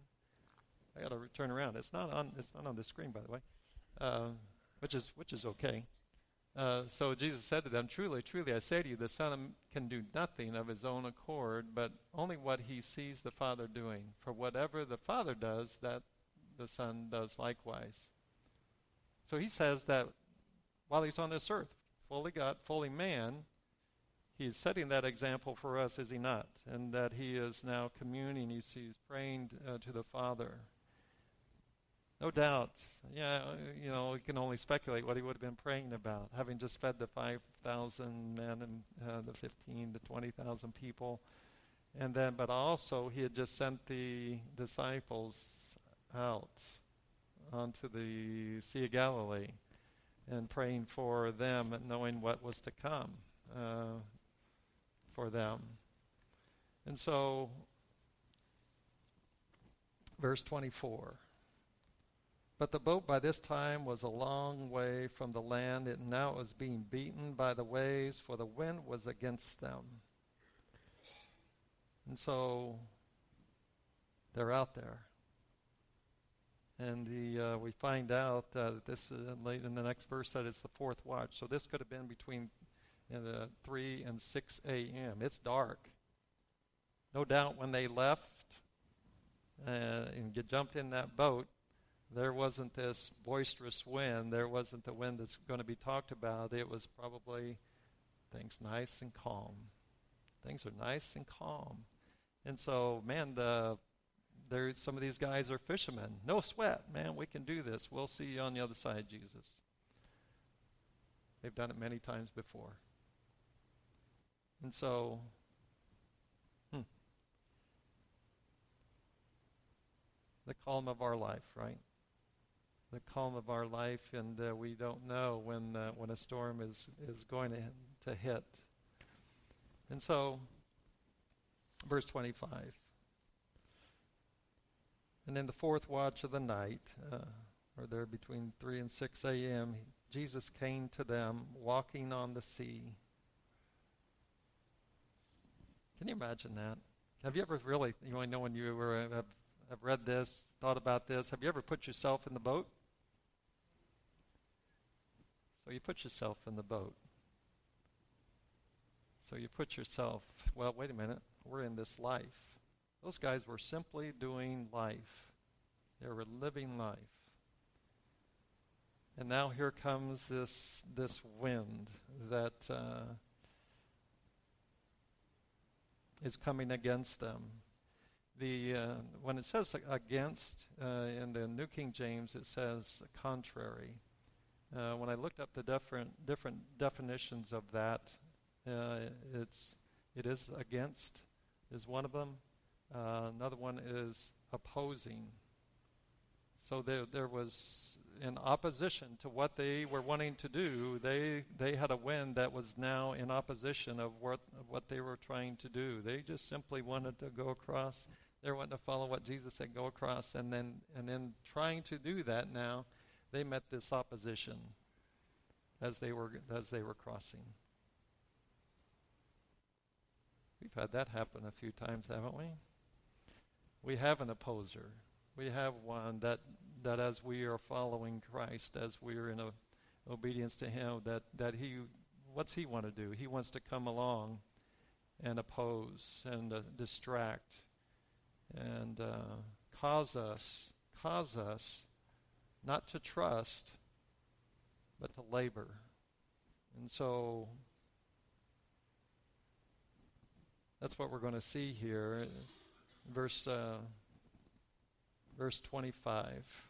I 0.97 1.01
got 1.01 1.09
to 1.09 1.29
turn 1.33 1.51
around. 1.51 1.77
It's 1.77 1.93
not 1.93 2.11
on. 2.11 2.33
It's 2.37 2.53
not 2.53 2.65
on 2.65 2.75
the 2.75 2.83
screen, 2.83 3.11
by 3.11 3.21
the 3.21 3.31
way, 3.31 3.39
uh, 3.99 4.29
which 4.79 4.93
is 4.93 5.11
which 5.15 5.31
is 5.31 5.45
okay. 5.45 5.85
Uh, 6.55 6.83
so 6.87 7.15
Jesus 7.15 7.45
said 7.45 7.63
to 7.63 7.69
them, 7.69 7.87
Truly, 7.87 8.21
truly, 8.21 8.53
I 8.53 8.59
say 8.59 8.81
to 8.81 8.89
you, 8.89 8.95
the 8.97 9.07
Son 9.07 9.53
can 9.71 9.87
do 9.87 10.03
nothing 10.13 10.55
of 10.55 10.67
his 10.67 10.83
own 10.83 11.05
accord, 11.05 11.67
but 11.73 11.93
only 12.13 12.35
what 12.35 12.61
he 12.67 12.81
sees 12.81 13.21
the 13.21 13.31
Father 13.31 13.67
doing. 13.67 14.13
For 14.19 14.33
whatever 14.33 14.83
the 14.83 14.97
Father 14.97 15.33
does, 15.33 15.77
that 15.81 16.01
the 16.57 16.67
Son 16.67 17.07
does 17.09 17.39
likewise. 17.39 18.09
So 19.29 19.37
he 19.37 19.47
says 19.47 19.85
that 19.85 20.09
while 20.89 21.03
he's 21.03 21.19
on 21.19 21.29
this 21.29 21.49
earth, 21.49 21.73
fully 22.11 22.31
God, 22.31 22.57
fully 22.65 22.89
man, 22.89 23.45
he's 24.37 24.57
setting 24.57 24.89
that 24.89 25.05
example 25.05 25.55
for 25.55 25.79
us, 25.79 25.97
is 25.97 26.09
he 26.09 26.17
not? 26.17 26.47
And 26.69 26.91
that 26.91 27.13
he 27.13 27.37
is 27.37 27.63
now 27.63 27.89
communing, 27.97 28.49
he's, 28.49 28.69
he's 28.73 28.97
praying 29.09 29.49
uh, 29.65 29.77
to 29.77 29.93
the 29.93 30.03
Father. 30.03 30.55
No 32.19 32.29
doubt. 32.29 32.73
Yeah, 33.15 33.43
you 33.81 33.89
know, 33.89 34.11
we 34.11 34.19
can 34.19 34.37
only 34.37 34.57
speculate 34.57 35.07
what 35.07 35.15
he 35.15 35.23
would 35.23 35.37
have 35.37 35.41
been 35.41 35.55
praying 35.55 35.93
about, 35.93 36.31
having 36.35 36.57
just 36.57 36.81
fed 36.81 36.99
the 36.99 37.07
5,000 37.07 38.35
men 38.35 38.61
and 38.61 38.83
uh, 39.07 39.21
the 39.25 39.31
15 39.31 39.93
to 39.93 39.99
20,000 39.99 40.75
people. 40.75 41.21
And 41.97 42.13
then, 42.13 42.33
but 42.35 42.49
also, 42.49 43.07
he 43.07 43.21
had 43.21 43.33
just 43.33 43.57
sent 43.57 43.85
the 43.85 44.37
disciples 44.57 45.39
out 46.13 46.59
onto 47.53 47.87
the 47.87 48.59
Sea 48.59 48.83
of 48.83 48.91
Galilee 48.91 49.47
and 50.29 50.49
praying 50.49 50.85
for 50.85 51.31
them 51.31 51.73
and 51.73 51.87
knowing 51.87 52.21
what 52.21 52.43
was 52.43 52.59
to 52.61 52.71
come 52.71 53.11
uh, 53.55 53.99
for 55.15 55.29
them. 55.29 55.59
And 56.85 56.97
so, 56.97 57.49
verse 60.19 60.43
24. 60.43 61.17
But 62.57 62.71
the 62.71 62.79
boat 62.79 63.07
by 63.07 63.17
this 63.17 63.39
time 63.39 63.85
was 63.85 64.03
a 64.03 64.07
long 64.07 64.69
way 64.69 65.07
from 65.07 65.31
the 65.31 65.41
land, 65.41 65.87
and 65.87 66.09
now 66.09 66.29
it 66.29 66.37
was 66.37 66.53
being 66.53 66.85
beaten 66.87 67.33
by 67.33 67.55
the 67.55 67.63
waves, 67.63 68.19
for 68.19 68.37
the 68.37 68.45
wind 68.45 68.85
was 68.85 69.07
against 69.07 69.59
them. 69.61 69.81
And 72.07 72.19
so 72.19 72.79
they're 74.33 74.51
out 74.51 74.75
there. 74.75 74.99
And 76.81 77.05
the, 77.05 77.43
uh, 77.43 77.57
we 77.57 77.71
find 77.71 78.11
out 78.11 78.45
uh, 78.55 78.71
that 78.71 78.85
this 78.85 79.11
uh, 79.11 79.35
late 79.45 79.63
in 79.63 79.75
the 79.75 79.83
next 79.83 80.09
verse 80.09 80.31
that 80.31 80.47
it's 80.47 80.61
the 80.61 80.67
fourth 80.67 81.05
watch. 81.05 81.37
So 81.37 81.45
this 81.45 81.67
could 81.67 81.79
have 81.79 81.89
been 81.89 82.07
between 82.07 82.49
uh, 83.13 83.45
3 83.63 84.03
and 84.03 84.19
6 84.19 84.61
a.m. 84.67 85.17
It's 85.21 85.37
dark. 85.37 85.91
No 87.13 87.23
doubt 87.23 87.57
when 87.57 87.71
they 87.71 87.87
left 87.87 88.31
uh, 89.67 90.05
and 90.15 90.33
get 90.33 90.47
jumped 90.47 90.75
in 90.75 90.89
that 90.89 91.15
boat, 91.15 91.47
there 92.13 92.33
wasn't 92.33 92.73
this 92.73 93.11
boisterous 93.23 93.85
wind. 93.85 94.33
There 94.33 94.47
wasn't 94.47 94.83
the 94.83 94.93
wind 94.93 95.19
that's 95.19 95.37
going 95.47 95.59
to 95.59 95.65
be 95.65 95.75
talked 95.75 96.11
about. 96.11 96.51
It 96.51 96.67
was 96.67 96.87
probably 96.87 97.59
things 98.35 98.57
nice 98.59 99.01
and 99.01 99.13
calm. 99.13 99.55
Things 100.43 100.65
are 100.65 100.73
nice 100.79 101.15
and 101.15 101.27
calm. 101.27 101.85
And 102.43 102.59
so, 102.59 103.03
man, 103.05 103.35
the 103.35 103.77
there 104.51 104.71
some 104.75 104.95
of 104.95 105.01
these 105.01 105.17
guys 105.17 105.49
are 105.49 105.57
fishermen. 105.57 106.17
No 106.27 106.41
sweat, 106.41 106.83
man. 106.93 107.15
We 107.15 107.25
can 107.25 107.43
do 107.43 107.63
this. 107.63 107.87
We'll 107.89 108.07
see 108.07 108.25
you 108.25 108.41
on 108.41 108.53
the 108.53 108.59
other 108.59 108.75
side, 108.75 109.05
Jesus. 109.09 109.55
They've 111.41 111.55
done 111.55 111.71
it 111.71 111.77
many 111.79 111.97
times 111.97 112.29
before. 112.29 112.75
And 114.61 114.71
so, 114.71 115.21
hmm, 116.71 116.81
the 120.45 120.53
calm 120.53 120.87
of 120.87 121.01
our 121.01 121.15
life, 121.15 121.41
right? 121.55 121.79
the 122.91 122.99
calm 123.13 123.35
of 123.35 123.49
our 123.49 123.65
life, 123.65 124.01
and 124.13 124.39
uh, 124.39 124.55
we 124.55 124.73
don't 124.73 125.07
know 125.07 125.41
when 125.43 125.75
uh, 125.75 125.91
when 125.95 126.11
a 126.11 126.15
storm 126.15 126.61
is 126.61 126.89
is 127.07 127.23
going 127.23 127.51
to 127.51 127.61
to 128.05 128.15
hit. 128.15 128.43
And 129.89 130.01
so, 130.01 130.41
verse 131.87 132.05
twenty 132.05 132.33
five. 132.33 132.80
And 135.31 135.37
in 135.37 135.47
the 135.47 135.53
fourth 135.53 135.89
watch 135.89 136.25
of 136.25 136.31
the 136.31 136.41
night, 136.41 136.81
uh, 137.09 137.19
or 137.77 137.87
there 137.89 138.05
between 138.05 138.51
three 138.59 138.81
and 138.81 138.91
six 138.91 139.23
a.m., 139.23 139.75
Jesus 140.09 140.51
came 140.59 140.89
to 140.89 141.05
them 141.05 141.43
walking 141.55 142.11
on 142.11 142.33
the 142.33 142.41
sea. 142.41 142.81
Can 145.97 146.09
you 146.09 146.15
imagine 146.15 146.55
that? 146.55 146.77
Have 147.23 147.37
you 147.37 147.43
ever 147.43 147.61
really, 147.63 147.93
you 148.05 148.13
only 148.13 148.27
know, 148.27 148.41
when 148.41 148.53
you 148.53 148.75
were, 148.75 149.03
have, 149.03 149.23
have 149.69 149.81
read 149.81 150.05
this, 150.05 150.47
thought 150.59 150.75
about 150.75 151.07
this, 151.07 151.29
have 151.29 151.41
you 151.41 151.47
ever 151.47 151.61
put 151.61 151.87
yourself 151.87 152.27
in 152.27 152.33
the 152.33 152.39
boat? 152.41 152.67
So 155.63 155.71
you 155.71 155.79
put 155.79 156.03
yourself 156.03 156.39
in 156.45 156.57
the 156.57 156.61
boat. 156.61 156.93
So 159.29 159.37
you 159.37 159.47
put 159.47 159.77
yourself, 159.77 160.23
well, 160.55 160.75
wait 160.77 160.91
a 160.91 160.93
minute, 160.93 161.21
we're 161.45 161.63
in 161.63 161.77
this 161.77 161.97
life. 161.97 162.50
Those 163.03 163.17
guys 163.17 163.47
were 163.47 163.57
simply 163.57 164.11
doing 164.17 164.67
life, 164.71 165.27
they 166.01 166.07
were 166.07 166.25
living 166.39 166.77
life. 166.77 166.97
And 169.17 169.27
now 169.27 169.49
here 169.49 169.71
comes 169.71 170.27
this, 170.29 170.83
this 170.95 171.21
wind 171.37 171.89
that 172.29 172.53
uh, 172.69 173.13
is 176.23 176.37
coming 176.37 176.71
against 176.71 177.19
them. 177.19 177.41
The, 178.39 178.75
uh, 178.75 178.87
when 179.21 179.37
it 179.37 179.45
says 179.45 179.75
against 179.89 180.65
uh, 180.81 181.09
in 181.21 181.33
the 181.33 181.47
New 181.47 181.67
King 181.67 181.91
James, 181.91 182.35
it 182.35 182.45
says 182.45 183.03
contrary. 183.21 183.95
Uh, 184.75 184.93
when 184.93 185.09
I 185.09 185.15
looked 185.15 185.39
up 185.39 185.49
the 185.53 185.63
different 185.63 186.25
different 186.25 186.57
definitions 186.79 187.51
of 187.51 187.63
that, 187.73 188.01
uh, 188.65 188.99
it's 189.33 189.75
it 190.15 190.25
is 190.25 190.49
against 190.57 191.21
is 191.75 191.87
one 191.87 192.05
of 192.05 192.13
them. 192.13 192.37
Uh, 192.93 193.31
another 193.35 193.55
one 193.55 193.79
is 193.79 194.29
opposing. 194.51 195.27
So 196.67 196.81
there 196.81 197.05
there 197.05 197.27
was 197.27 197.97
in 198.21 198.37
opposition 198.37 199.17
to 199.21 199.29
what 199.29 199.55
they 199.55 199.85
were 199.85 200.01
wanting 200.01 200.35
to 200.35 200.49
do. 200.49 200.99
They 200.99 201.43
they 201.57 201.75
had 201.75 201.91
a 201.91 201.97
wind 201.97 202.35
that 202.35 202.51
was 202.51 202.75
now 202.77 203.13
in 203.13 203.31
opposition 203.31 203.99
of 203.99 204.11
what 204.19 204.39
of 204.59 204.69
what 204.69 204.87
they 204.89 205.01
were 205.01 205.17
trying 205.17 205.55
to 205.57 205.69
do. 205.69 206.01
They 206.01 206.21
just 206.21 206.47
simply 206.47 206.81
wanted 206.81 207.19
to 207.19 207.29
go 207.29 207.49
across. 207.49 208.07
They 208.43 208.51
wanted 208.51 208.71
to 208.71 208.77
follow 208.77 209.05
what 209.05 209.23
Jesus 209.23 209.53
said, 209.53 209.75
go 209.75 209.85
across, 209.85 210.35
and 210.35 210.51
then 210.51 210.81
and 210.97 211.07
then 211.07 211.33
trying 211.45 211.83
to 211.83 211.97
do 211.97 212.23
that 212.23 212.51
now 212.51 212.85
they 213.31 213.43
met 213.43 213.63
this 213.71 213.91
opposition 213.93 214.57
as 215.81 215.99
they 215.99 216.11
were 216.11 216.41
as 216.53 216.69
they 216.69 216.83
were 216.83 216.93
crossing. 216.93 217.53
We've 220.61 220.73
had 220.75 220.91
that 220.91 221.09
happen 221.09 221.41
a 221.47 221.51
few 221.51 221.71
times, 221.71 222.05
haven't 222.07 222.37
we? 222.37 222.45
We 223.83 223.95
have 223.97 224.21
an 224.21 224.29
opposer. 224.29 224.91
We 225.35 225.49
have 225.49 225.73
one 225.83 226.19
that 226.19 226.39
that 226.83 226.99
as 226.99 227.23
we 227.23 227.43
are 227.43 227.57
following 227.57 228.21
Christ, 228.31 228.75
as 228.75 228.97
we 229.01 229.15
are 229.15 229.29
in 229.29 229.39
a, 229.39 229.51
obedience 230.09 230.55
to 230.57 230.69
Him, 230.69 231.01
that 231.05 231.23
that 231.37 231.55
He, 231.55 231.77
what's 232.33 232.53
He 232.53 232.65
want 232.65 232.85
to 232.85 232.91
do? 232.91 233.11
He 233.11 233.27
wants 233.27 233.49
to 233.51 233.59
come 233.59 233.87
along 233.87 234.39
and 235.23 235.37
oppose 235.37 236.23
and 236.25 236.51
uh, 236.51 236.61
distract 236.75 237.61
and 238.55 238.99
uh, 238.99 239.37
cause 239.79 240.15
us 240.15 240.71
cause 241.01 241.37
us 241.37 241.83
not 242.65 242.87
to 242.89 242.99
trust, 242.99 243.71
but 244.99 245.13
to 245.15 245.21
labor. 245.31 245.67
And 246.79 246.89
so 246.89 247.49
that's 250.79 250.97
what 250.97 251.11
we're 251.11 251.19
going 251.19 251.33
to 251.33 251.41
see 251.41 251.73
here. 251.73 252.27
Verse, 253.13 253.47
uh, 253.47 253.77
verse 255.37 255.59
25. 255.61 256.69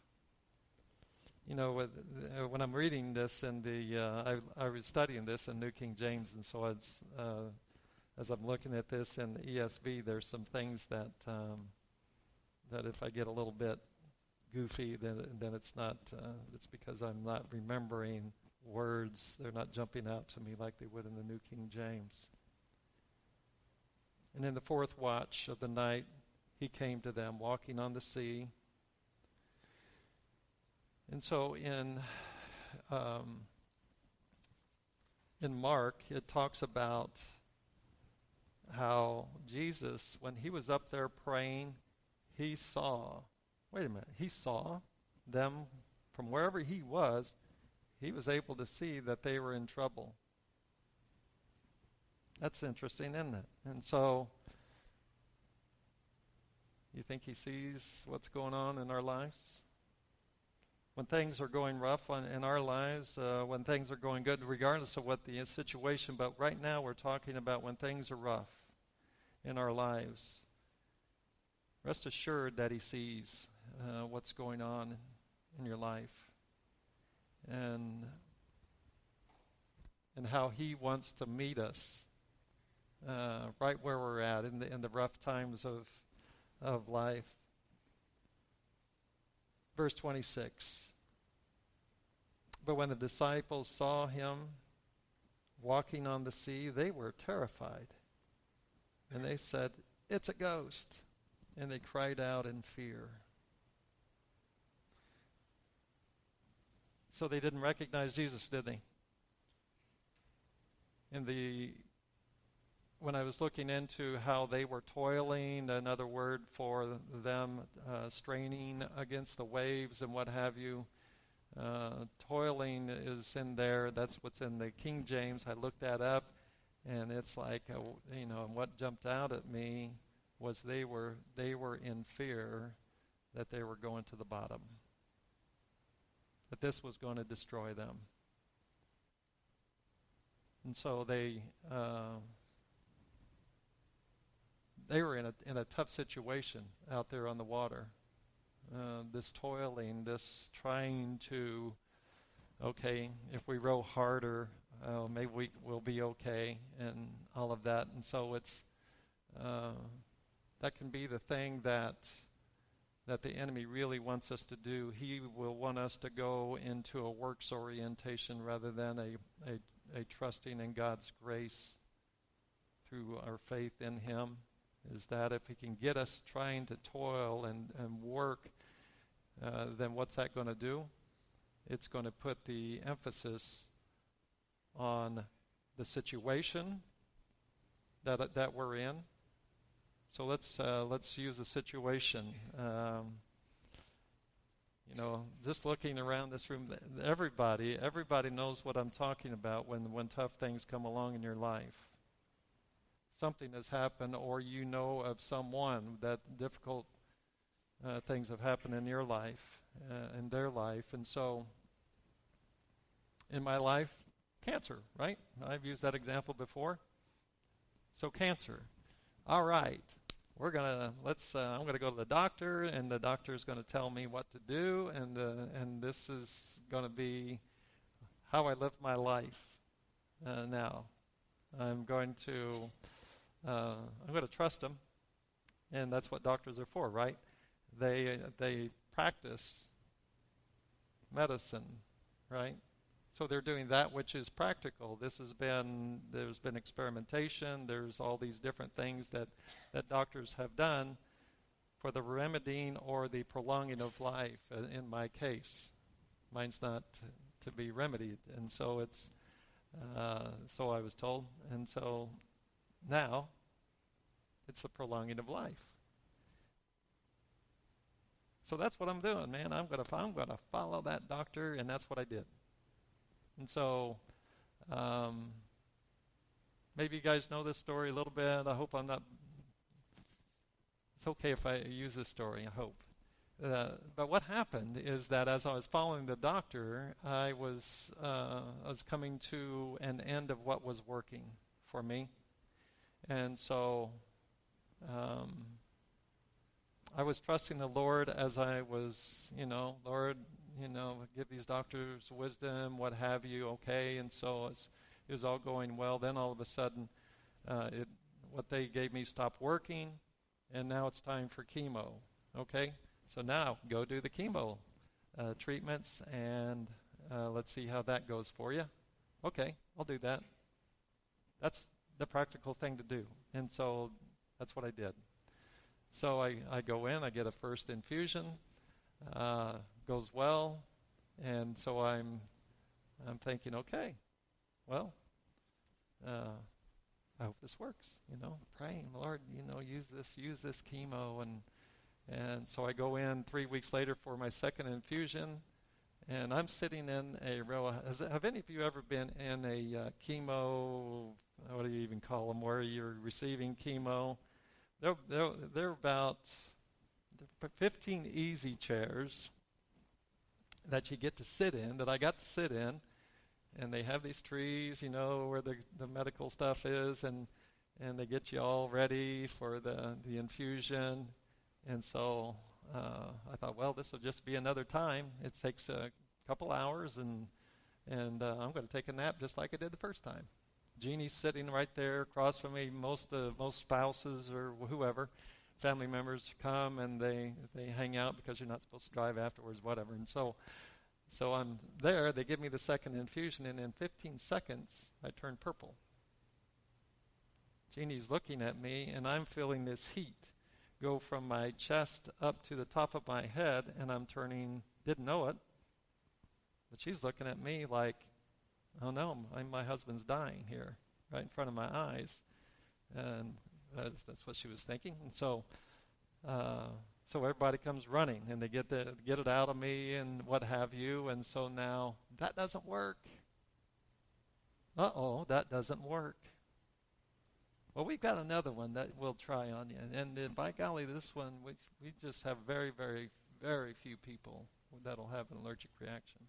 You 1.48 1.56
know, 1.56 1.80
uh, 1.80 2.48
when 2.48 2.62
I'm 2.62 2.72
reading 2.72 3.14
this 3.14 3.44
in 3.44 3.62
the, 3.62 4.00
uh, 4.00 4.40
I, 4.58 4.66
I, 4.66 4.70
was 4.70 4.86
studying 4.86 5.26
this 5.26 5.48
in 5.48 5.60
New 5.60 5.72
King 5.72 5.96
James, 6.00 6.34
and 6.34 6.46
so 6.46 6.64
uh, 6.64 7.24
as 8.18 8.30
I'm 8.30 8.46
looking 8.46 8.74
at 8.74 8.90
this 8.90 9.18
in 9.18 9.34
the 9.34 9.40
ESV, 9.40 10.06
there's 10.06 10.26
some 10.26 10.46
things 10.46 10.86
that 10.90 11.12
um, 11.28 11.70
that 12.72 12.86
if 12.86 13.04
I 13.04 13.10
get 13.10 13.28
a 13.28 13.32
little 13.32 13.52
bit 13.52 13.80
goofy, 14.54 14.96
then 14.96 15.26
then 15.40 15.54
it's 15.54 15.76
not. 15.76 15.98
Uh, 16.14 16.30
it's 16.56 16.68
because 16.68 17.02
I'm 17.02 17.24
not 17.24 17.46
remembering 17.52 18.32
words. 18.66 19.34
They're 19.40 19.52
not 19.52 19.72
jumping 19.72 20.08
out 20.08 20.30
to 20.30 20.40
me 20.40 20.56
like 20.58 20.80
they 20.80 20.88
would 20.88 21.06
in 21.06 21.16
the 21.16 21.24
New 21.24 21.40
King 21.50 21.70
James. 21.70 22.30
And 24.36 24.46
in 24.46 24.54
the 24.54 24.62
fourth 24.62 24.98
watch 24.98 25.50
of 25.50 25.60
the 25.60 25.68
night, 25.68 26.06
he 26.62 26.70
came 26.70 27.02
to 27.02 27.12
them 27.12 27.40
walking 27.40 27.78
on 27.78 27.94
the 27.94 28.00
sea. 28.00 28.48
And 31.12 31.22
so 31.22 31.56
in 31.56 32.00
um, 32.90 33.42
in 35.42 35.60
Mark, 35.60 36.04
it 36.10 36.30
talks 36.30 36.62
about 36.62 37.12
how 38.72 39.28
Jesus, 39.46 40.18
when 40.22 40.38
he 40.38 40.50
was 40.50 40.70
up 40.70 40.92
there 40.92 41.10
praying, 41.10 41.74
he 42.38 42.56
saw 42.56 43.24
Wait 43.72 43.86
a 43.86 43.90
minute. 43.90 44.10
He 44.18 44.28
saw 44.28 44.82
them 45.26 45.66
from 46.14 46.30
wherever 46.30 46.60
he 46.60 46.82
was. 46.82 47.34
He 48.02 48.12
was 48.12 48.28
able 48.28 48.56
to 48.56 48.66
see 48.66 49.00
that 49.00 49.24
they 49.24 49.40
were 49.40 49.54
in 49.54 49.66
trouble. 49.66 50.16
That's 52.42 52.64
interesting, 52.64 53.16
isn't 53.16 53.36
it? 53.36 53.46
And 53.64 53.84
so, 53.84 54.28
you 56.94 57.04
think 57.04 57.24
he 57.24 57.34
sees 57.34 58.04
what's 58.06 58.28
going 58.28 58.54
on 58.54 58.78
in 58.78 58.92
our 58.92 59.02
lives? 59.02 59.64
When 60.96 61.06
things 61.06 61.40
are 61.40 61.48
going 61.48 61.80
rough 61.80 62.10
on, 62.10 62.26
in 62.26 62.44
our 62.44 62.60
lives, 62.60 63.18
uh, 63.18 63.44
when 63.46 63.64
things 63.64 63.90
are 63.92 63.96
going 63.96 64.24
good, 64.24 64.44
regardless 64.44 64.98
of 64.98 65.06
what 65.06 65.24
the 65.24 65.46
situation, 65.46 66.16
but 66.18 66.38
right 66.38 66.62
now 66.62 66.82
we're 66.82 66.94
talking 66.94 67.38
about 67.38 67.64
when 67.64 67.76
things 67.76 68.12
are 68.12 68.18
rough 68.18 68.50
in 69.46 69.58
our 69.58 69.72
lives. 69.72 70.44
Rest 71.86 72.06
assured 72.06 72.58
that 72.58 72.72
he 72.72 72.80
sees 72.80 73.48
uh, 73.80 74.06
what's 74.06 74.34
going 74.34 74.62
on 74.62 74.98
in 75.58 75.66
your 75.66 75.78
life 75.78 76.10
and 77.50 78.06
and 80.16 80.28
how 80.28 80.50
he 80.50 80.76
wants 80.76 81.14
to 81.14 81.26
meet 81.26 81.58
us 81.58 82.06
uh, 83.08 83.46
right 83.60 83.78
where 83.82 83.98
we're 83.98 84.20
at 84.22 84.46
in 84.46 84.60
the 84.60 84.72
in 84.72 84.82
the 84.82 84.90
rough 84.90 85.20
times 85.22 85.66
of 85.66 85.88
of 86.62 86.88
life. 86.88 87.26
Verse 89.76 89.94
26. 89.94 90.90
But 92.66 92.76
when 92.76 92.90
the 92.90 92.96
disciples 92.96 93.68
saw 93.68 94.08
him 94.08 94.38
walking 95.62 96.06
on 96.08 96.24
the 96.24 96.32
sea, 96.32 96.70
they 96.70 96.92
were 96.92 97.14
terrified. 97.26 97.88
And 99.14 99.26
they 99.26 99.38
said, 99.38 99.72
It's 100.10 100.30
a 100.30 100.34
ghost. 100.34 100.96
And 101.58 101.72
they 101.72 101.80
cried 101.80 102.20
out 102.20 102.46
in 102.46 102.62
fear. 102.62 103.10
So 107.12 107.28
they 107.28 107.40
didn't 107.40 107.62
recognize 107.62 108.16
Jesus, 108.16 108.48
did 108.48 108.66
they? 108.66 108.80
In 111.12 111.26
the 111.26 111.72
when 113.02 113.16
I 113.16 113.24
was 113.24 113.42
looking 113.42 113.72
into 113.72 114.18
how 114.18 114.46
they 114.46 114.64
were 114.64 114.84
toiling, 114.94 115.72
another 115.72 116.06
word 116.06 116.44
for 116.52 117.00
them, 117.12 117.62
uh, 117.90 118.10
straining 118.10 118.84
against 118.96 119.38
the 119.38 119.44
waves 119.44 120.04
and 120.04 120.14
what 120.14 120.28
have 120.28 120.56
you. 120.56 120.86
Uh, 121.60 122.06
toiling 122.28 122.90
is 122.90 123.36
in 123.36 123.56
there. 123.56 123.90
That's 123.90 124.18
what's 124.22 124.40
in 124.40 124.60
the 124.60 124.70
King 124.70 125.04
James. 125.04 125.46
I 125.48 125.54
looked 125.54 125.80
that 125.80 126.00
up, 126.00 126.26
and 126.88 127.12
it's 127.12 127.36
like 127.36 127.64
a, 127.70 127.80
uh, 127.80 128.16
you 128.16 128.28
know. 128.28 128.48
What 128.54 128.78
jumped 128.78 129.08
out 129.08 129.32
at 129.32 129.50
me 129.50 129.94
was 130.40 130.62
they 130.62 130.86
were 130.86 131.18
they 131.36 131.56
were 131.56 131.76
in 131.76 132.06
fear 132.08 132.74
that 133.36 133.50
they 133.50 133.64
were 133.64 133.76
going 133.76 134.04
to 134.12 134.16
the 134.16 134.26
bottom 134.26 134.62
that 136.52 136.62
this 136.62 136.84
was 136.84 136.98
going 136.98 137.16
to 137.16 137.24
destroy 137.24 137.74
them. 137.74 137.98
And 140.64 140.76
so 140.76 141.04
they 141.04 141.42
uh, 141.72 142.20
they 144.92 145.02
were 145.02 145.16
in 145.16 145.26
a 145.26 145.34
in 145.46 145.56
a 145.56 145.64
tough 145.64 145.90
situation 145.90 146.66
out 146.92 147.10
there 147.10 147.26
on 147.26 147.38
the 147.38 147.46
water. 147.46 147.88
Uh, 148.76 149.04
this 149.12 149.32
toiling, 149.32 150.04
this 150.04 150.50
trying 150.54 151.20
to, 151.30 151.74
okay, 152.64 153.12
if 153.34 153.48
we 153.48 153.58
row 153.58 153.82
harder, 153.82 154.50
uh, 154.86 155.08
maybe 155.10 155.32
we 155.34 155.50
will 155.64 155.80
be 155.80 156.02
okay, 156.02 156.60
and 156.78 157.08
all 157.36 157.54
of 157.54 157.64
that. 157.64 157.88
And 157.94 158.04
so 158.04 158.34
it's 158.34 158.64
uh, 159.42 159.72
that 160.60 160.76
can 160.76 160.90
be 160.90 161.08
the 161.08 161.20
thing 161.20 161.62
that 161.64 161.96
that 163.08 163.22
the 163.22 163.32
enemy 163.32 163.66
really 163.66 164.00
wants 164.00 164.30
us 164.30 164.44
to 164.46 164.58
do. 164.58 164.92
He 164.94 165.22
will 165.36 165.56
want 165.56 165.80
us 165.80 165.98
to 166.00 166.10
go 166.10 166.58
into 166.64 167.00
a 167.00 167.12
works 167.12 167.52
orientation 167.54 168.44
rather 168.44 168.72
than 168.72 169.00
a, 169.00 169.50
a, 169.50 170.02
a 170.02 170.04
trusting 170.04 170.60
in 170.60 170.74
God's 170.74 171.14
grace 171.24 171.76
through 172.90 173.20
our 173.26 173.40
faith 173.48 173.82
in 173.82 173.98
Him. 173.98 174.38
Is 174.96 175.06
that 175.08 175.32
if 175.32 175.48
He 175.48 175.56
can 175.56 175.76
get 175.76 175.98
us 175.98 176.24
trying 176.26 176.66
to 176.68 176.78
toil 176.78 177.46
and, 177.46 177.72
and 177.78 178.02
work, 178.02 178.50
uh, 179.44 179.68
then 179.78 179.94
what's 179.94 180.16
that 180.16 180.34
going 180.34 180.48
to 180.48 180.56
do? 180.56 180.86
It's 181.70 181.88
going 181.88 182.06
to 182.06 182.12
put 182.12 182.46
the 182.46 182.82
emphasis 182.86 183.68
on 184.76 185.26
the 185.78 185.86
situation 185.86 186.82
that, 188.04 188.34
that 188.36 188.54
we're 188.54 188.76
in 188.76 189.04
So 190.12 190.26
let's 190.26 190.60
uh, 190.60 190.84
let's 190.84 191.18
use 191.18 191.40
a 191.40 191.46
situation. 191.46 192.34
Um, 192.58 193.16
you 194.90 194.96
know, 194.98 195.26
just 195.46 195.66
looking 195.66 195.98
around 195.98 196.32
this 196.32 196.50
room, 196.50 196.74
everybody 197.02 197.78
everybody 197.82 198.30
knows 198.30 198.66
what 198.66 198.76
I'm 198.76 198.90
talking 198.92 199.32
about 199.32 199.68
when 199.70 199.92
when 199.94 200.10
tough 200.10 200.32
things 200.34 200.66
come 200.66 200.84
along 200.84 201.16
in 201.16 201.22
your 201.22 201.36
life. 201.36 201.91
Something 203.22 203.52
has 203.54 203.70
happened, 203.70 204.16
or 204.16 204.40
you 204.40 204.66
know 204.66 205.02
of 205.02 205.22
someone 205.22 206.00
that 206.02 206.22
difficult 206.40 206.88
uh, 207.88 208.00
things 208.00 208.30
have 208.30 208.40
happened 208.40 208.74
in 208.74 208.88
your 208.88 209.04
life, 209.04 209.60
uh, 209.92 210.18
in 210.18 210.30
their 210.30 210.50
life, 210.50 210.86
and 210.92 211.06
so 211.06 211.46
in 213.30 213.44
my 213.44 213.58
life, 213.58 213.94
cancer. 214.44 214.80
Right? 214.98 215.20
I've 215.46 215.64
used 215.64 215.84
that 215.84 215.94
example 215.94 216.34
before. 216.34 216.80
So 217.94 218.10
cancer. 218.10 218.64
All 219.28 219.44
right 219.44 219.84
we're 220.40 220.50
gonna 220.50 220.92
let's 221.06 221.36
uh, 221.36 221.56
I'm 221.60 221.68
gonna 221.68 221.78
go 221.78 221.92
to 221.92 221.96
the 221.96 222.06
doctor, 222.06 222.64
and 222.64 222.92
the 222.92 222.98
doctor 222.98 223.36
is 223.36 223.44
gonna 223.44 223.62
tell 223.62 223.92
me 223.92 224.08
what 224.08 224.26
to 224.32 224.40
do, 224.40 224.92
and 224.96 225.16
uh, 225.16 225.60
and 225.62 225.84
this 225.84 226.10
is 226.10 226.58
gonna 226.72 226.90
be 226.90 227.40
how 228.32 228.48
I 228.48 228.54
live 228.54 228.72
my 228.82 228.96
life 228.96 229.46
uh, 230.26 230.48
now. 230.48 230.86
I'm 231.60 231.84
going 231.84 232.16
to 232.26 232.72
uh, 233.48 233.76
I'm 234.06 234.14
going 234.14 234.22
to 234.22 234.28
trust 234.28 234.62
them, 234.62 234.78
and 235.72 235.92
that's 235.92 236.12
what 236.12 236.24
doctors 236.24 236.60
are 236.60 236.66
for, 236.66 236.90
right? 236.90 237.18
They 237.80 238.20
they 238.38 238.70
practice 238.94 239.70
medicine, 241.14 241.80
right? 242.30 242.56
So 243.14 243.28
they're 243.28 243.42
doing 243.42 243.68
that 243.68 243.92
which 243.92 244.16
is 244.16 244.30
practical. 244.30 244.98
This 245.00 245.18
has 245.18 245.34
been 245.34 246.02
there's 246.12 246.40
been 246.40 246.56
experimentation. 246.56 247.68
There's 247.68 248.00
all 248.00 248.18
these 248.18 248.40
different 248.40 248.76
things 248.76 249.10
that 249.10 249.28
that 249.74 249.90
doctors 249.90 250.36
have 250.38 250.56
done 250.56 250.98
for 251.80 251.92
the 251.92 252.02
remedying 252.02 252.78
or 252.78 253.08
the 253.08 253.24
prolonging 253.24 253.82
of 253.82 254.00
life. 254.00 254.40
Uh, 254.52 254.64
in 254.72 254.90
my 254.90 255.08
case, 255.08 255.70
mine's 256.32 256.62
not 256.62 256.84
to 257.44 257.52
be 257.52 257.72
remedied, 257.72 258.20
and 258.38 258.52
so 258.52 258.80
it's 258.80 259.10
uh, 259.98 260.30
so 260.56 260.70
I 260.70 260.82
was 260.82 260.94
told, 260.94 261.26
and 261.52 261.68
so 261.68 262.10
now 262.90 263.30
it's 264.48 264.62
the 264.62 264.70
prolonging 264.70 265.20
of 265.20 265.30
life. 265.30 265.62
So 268.46 268.58
that's 268.58 268.80
what 268.80 268.90
I'm 268.90 269.00
doing, 269.00 269.32
man. 269.32 269.54
I'm 269.54 269.68
gonna 269.68 269.86
I'm 269.94 270.12
gonna 270.12 270.38
follow 270.52 270.82
that 270.82 271.08
doctor, 271.08 271.54
and 271.54 271.70
that's 271.70 271.90
what 271.90 271.98
I 271.98 272.04
did. 272.04 272.26
And 273.40 273.50
so, 273.50 273.98
um, 274.70 275.32
maybe 276.76 276.98
you 276.98 277.02
guys 277.02 277.32
know 277.32 277.44
this 277.44 277.58
story 277.58 277.92
a 277.92 277.94
little 277.94 278.12
bit. 278.14 278.48
I 278.48 278.56
hope 278.56 278.76
I'm 278.76 278.88
not. 278.88 279.04
It's 280.98 281.08
okay 281.08 281.32
if 281.32 281.46
I 281.46 281.60
use 281.60 281.96
this 281.96 282.10
story, 282.10 282.46
I 282.46 282.50
hope. 282.50 282.76
Uh, 283.44 283.70
but 283.96 284.10
what 284.10 284.24
happened 284.24 284.80
is 284.84 285.08
that 285.08 285.28
as 285.28 285.46
I 285.46 285.54
was 285.54 285.66
following 285.66 286.06
the 286.06 286.16
doctor, 286.16 286.96
I 287.04 287.34
was 287.34 287.92
uh, 288.04 288.42
I 288.66 288.68
was 288.68 288.84
coming 288.84 289.18
to 289.30 289.78
an 289.82 290.02
end 290.02 290.30
of 290.30 290.46
what 290.46 290.64
was 290.64 290.86
working 290.86 291.24
for 291.66 291.82
me, 291.82 292.10
and 293.10 293.38
so 293.38 293.90
um, 294.90 295.46
I 296.98 297.04
was 297.04 297.20
trusting 297.20 297.58
the 297.58 297.68
Lord 297.68 298.10
as 298.10 298.38
I 298.38 298.62
was, 298.62 299.30
you 299.38 299.46
know, 299.46 299.76
Lord, 299.86 300.18
you 300.62 300.68
know, 300.68 300.98
give 301.16 301.30
these 301.30 301.46
doctors 301.46 302.12
wisdom, 302.12 302.78
what 302.78 302.94
have 302.94 303.26
you, 303.26 303.48
okay. 303.50 303.98
And 303.98 304.12
so 304.12 304.52
it 305.08 305.12
was 305.12 305.24
all 305.24 305.40
going 305.40 305.78
well. 305.78 306.00
Then 306.00 306.18
all 306.18 306.32
of 306.32 306.40
a 306.40 306.46
sudden, 306.46 306.90
uh, 307.48 307.70
it, 307.72 307.88
what 308.32 308.50
they 308.50 308.68
gave 308.68 308.94
me 308.94 309.04
stopped 309.04 309.42
working, 309.42 309.94
and 310.54 310.68
now 310.68 310.88
it's 310.88 311.02
time 311.02 311.30
for 311.30 311.44
chemo, 311.44 311.94
okay. 312.38 312.74
So 313.08 313.22
now 313.22 313.58
go 313.70 313.86
do 313.86 314.02
the 314.02 314.10
chemo 314.10 314.58
uh, 315.18 315.34
treatments, 315.38 316.02
and 316.12 316.68
uh, 317.14 317.30
let's 317.30 317.52
see 317.52 317.68
how 317.68 317.82
that 317.84 318.08
goes 318.08 318.32
for 318.36 318.54
you. 318.54 318.66
Okay, 319.24 319.56
I'll 319.78 319.86
do 319.86 319.98
that. 320.00 320.24
That's 321.42 321.68
the 322.02 322.08
practical 322.08 322.54
thing 322.54 322.78
to 322.78 322.84
do. 322.84 323.06
And 323.34 323.52
so 323.52 323.92
that's 324.40 324.56
what 324.56 324.66
I 324.66 324.72
did. 324.72 324.94
So 325.94 326.22
I, 326.22 326.38
I 326.52 326.62
go 326.62 326.88
in, 326.88 327.04
I 327.04 327.12
get 327.12 327.28
a 327.28 327.32
first 327.32 327.70
infusion. 327.70 328.26
Uh, 329.14 329.54
goes 329.88 330.12
well, 330.14 330.64
and 331.24 331.58
so 331.58 331.80
I'm 331.80 332.22
I'm 333.08 333.18
thinking, 333.18 333.56
okay, 333.56 333.96
well, 334.68 334.94
uh, 336.08 336.38
I 337.20 337.24
hope 337.24 337.38
this 337.42 337.60
works. 337.60 337.98
You 338.12 338.18
know, 338.22 338.38
praying, 338.58 338.90
Lord, 338.94 339.22
you 339.34 339.42
know, 339.42 339.60
use 339.60 339.86
this, 339.92 340.18
use 340.18 340.40
this 340.42 340.62
chemo, 340.62 341.22
and 341.22 341.42
and 342.08 342.48
so 342.48 342.66
I 342.66 342.74
go 342.74 342.96
in 342.96 343.24
three 343.24 343.48
weeks 343.48 343.74
later 343.74 343.96
for 343.96 344.18
my 344.18 344.30
second 344.30 344.68
infusion, 344.68 345.42
and 346.08 346.32
I'm 346.32 346.48
sitting 346.48 346.88
in 346.88 347.18
a 347.26 347.42
row. 347.42 347.74
Have 348.12 348.24
any 348.24 348.40
of 348.40 348.50
you 348.50 348.64
ever 348.64 348.82
been 348.82 349.12
in 349.20 349.46
a 349.46 349.80
uh, 349.80 349.90
chemo? 350.08 351.14
What 351.50 351.66
do 351.66 351.70
you 351.72 351.82
even 351.82 352.00
call 352.00 352.28
them? 352.28 352.42
Where 352.42 352.62
you're 352.62 352.96
receiving 353.02 353.56
chemo? 353.56 354.18
They're 354.82 354.96
they're, 355.10 355.30
they're 355.54 355.72
about 355.72 356.18
15 357.60 358.10
easy 358.12 358.56
chairs 358.56 359.30
that 360.70 360.92
you 360.92 360.98
get 360.98 361.18
to 361.18 361.24
sit 361.24 361.54
in, 361.54 361.78
that 361.78 361.90
I 361.90 361.98
got 361.98 362.20
to 362.20 362.26
sit 362.26 362.52
in. 362.52 362.82
And 363.60 363.74
they 363.74 363.84
have 363.84 364.02
these 364.02 364.22
trees, 364.22 364.82
you 364.82 364.90
know, 364.90 365.28
where 365.28 365.42
the, 365.42 365.56
the 365.78 365.88
medical 365.88 366.30
stuff 366.30 366.66
is, 366.66 367.04
and, 367.04 367.28
and 367.82 368.00
they 368.00 368.06
get 368.06 368.32
you 368.32 368.40
all 368.40 368.70
ready 368.70 369.28
for 369.28 369.60
the, 369.60 369.98
the 370.06 370.18
infusion. 370.18 371.10
And 371.68 371.84
so 371.84 372.38
uh, 372.74 373.10
I 373.32 373.36
thought, 373.36 373.58
well, 373.58 373.74
this 373.74 373.92
will 373.92 374.00
just 374.00 374.24
be 374.24 374.36
another 374.36 374.64
time. 374.64 375.08
It 375.22 375.34
takes 375.42 375.68
a 375.68 375.92
couple 376.28 376.52
hours, 376.52 376.98
and, 376.98 377.28
and 377.90 378.24
uh, 378.24 378.38
I'm 378.40 378.54
going 378.54 378.66
to 378.66 378.72
take 378.72 378.88
a 378.88 378.94
nap 378.94 379.20
just 379.20 379.38
like 379.38 379.52
I 379.54 379.58
did 379.58 379.72
the 379.72 379.78
first 379.78 380.02
time. 380.02 380.28
Jeannie's 380.82 381.14
sitting 381.14 381.52
right 381.52 381.70
there 381.76 382.02
across 382.02 382.40
from 382.40 382.54
me. 382.54 382.72
Most 382.74 383.14
uh, 383.14 383.30
most 383.38 383.60
spouses 383.60 384.32
or 384.32 384.54
whoever, 384.68 385.10
family 385.60 385.86
members 385.86 386.34
come 386.42 386.80
and 386.80 387.00
they 387.00 387.34
they 387.54 387.68
hang 387.68 387.96
out 387.96 388.18
because 388.18 388.40
you're 388.40 388.50
not 388.50 388.64
supposed 388.64 388.88
to 388.88 388.92
drive 388.92 389.16
afterwards, 389.20 389.64
whatever. 389.64 389.94
And 389.94 390.10
so, 390.10 390.34
so 391.08 391.34
I'm 391.34 391.60
there. 391.84 392.12
They 392.12 392.24
give 392.24 392.40
me 392.40 392.48
the 392.48 392.58
second 392.58 392.96
infusion, 392.96 393.46
and 393.46 393.60
in 393.60 393.74
15 393.74 394.18
seconds, 394.18 394.90
I 395.06 395.10
turn 395.12 395.38
purple. 395.40 395.76
Jeannie's 397.76 398.10
looking 398.10 398.42
at 398.42 398.60
me, 398.60 398.92
and 398.94 399.08
I'm 399.08 399.26
feeling 399.26 399.66
this 399.66 399.90
heat 399.94 400.16
go 400.82 400.98
from 400.98 401.28
my 401.28 401.52
chest 401.52 402.10
up 402.20 402.42
to 402.48 402.56
the 402.56 402.66
top 402.66 402.96
of 402.96 403.08
my 403.08 403.28
head, 403.28 403.66
and 403.80 403.92
I'm 403.92 404.08
turning. 404.08 404.64
Didn't 404.84 405.06
know 405.06 405.28
it, 405.28 405.36
but 406.72 406.82
she's 406.82 407.04
looking 407.04 407.28
at 407.28 407.40
me 407.40 407.68
like, 407.68 407.98
"Oh 408.82 408.92
no, 408.92 409.18
my, 409.34 409.44
my 409.44 409.64
husband's 409.64 410.04
dying 410.04 410.46
here, 410.48 410.78
right 411.12 411.24
in 411.24 411.30
front 411.30 411.48
of 411.48 411.54
my 411.54 411.68
eyes." 411.72 412.22
And 412.96 413.36
that's, 413.76 414.04
that's 414.04 414.28
what 414.28 414.36
she 414.36 414.48
was 414.48 414.62
thinking. 414.62 414.96
And 415.04 415.14
so, 415.14 415.46
uh, 416.28 416.68
so 417.06 417.20
everybody 417.20 417.58
comes 417.58 417.88
running 417.88 418.24
and 418.30 418.42
they 418.42 418.48
get 418.48 418.70
the, 418.70 418.96
get 419.06 419.20
it 419.20 419.28
out 419.28 419.50
of 419.50 419.56
me 419.56 419.96
and 419.96 420.24
what 420.26 420.44
have 420.44 420.74
you. 420.74 421.10
And 421.10 421.26
so 421.26 421.48
now 421.48 421.96
that 422.18 422.36
doesn't 422.36 422.66
work. 422.66 422.98
Uh 424.78 424.92
oh, 424.96 425.26
that 425.28 425.50
doesn't 425.50 425.82
work. 425.82 426.18
Well, 427.74 427.86
we've 427.86 428.02
got 428.02 428.18
another 428.18 428.52
one 428.52 428.74
that 428.74 428.90
we'll 428.98 429.14
try 429.14 429.50
on 429.52 429.70
you. 429.70 429.78
And, 429.94 430.18
and 430.18 430.36
by 430.36 430.52
golly, 430.52 430.84
this 430.86 431.16
one, 431.16 431.36
we, 431.46 431.54
we 431.82 431.94
just 432.02 432.24
have 432.24 432.38
very, 432.46 432.70
very, 432.70 433.10
very 433.42 433.74
few 433.74 433.96
people 433.96 434.48
that'll 434.84 435.08
have 435.08 435.32
an 435.32 435.38
allergic 435.38 435.72
reaction. 435.80 436.20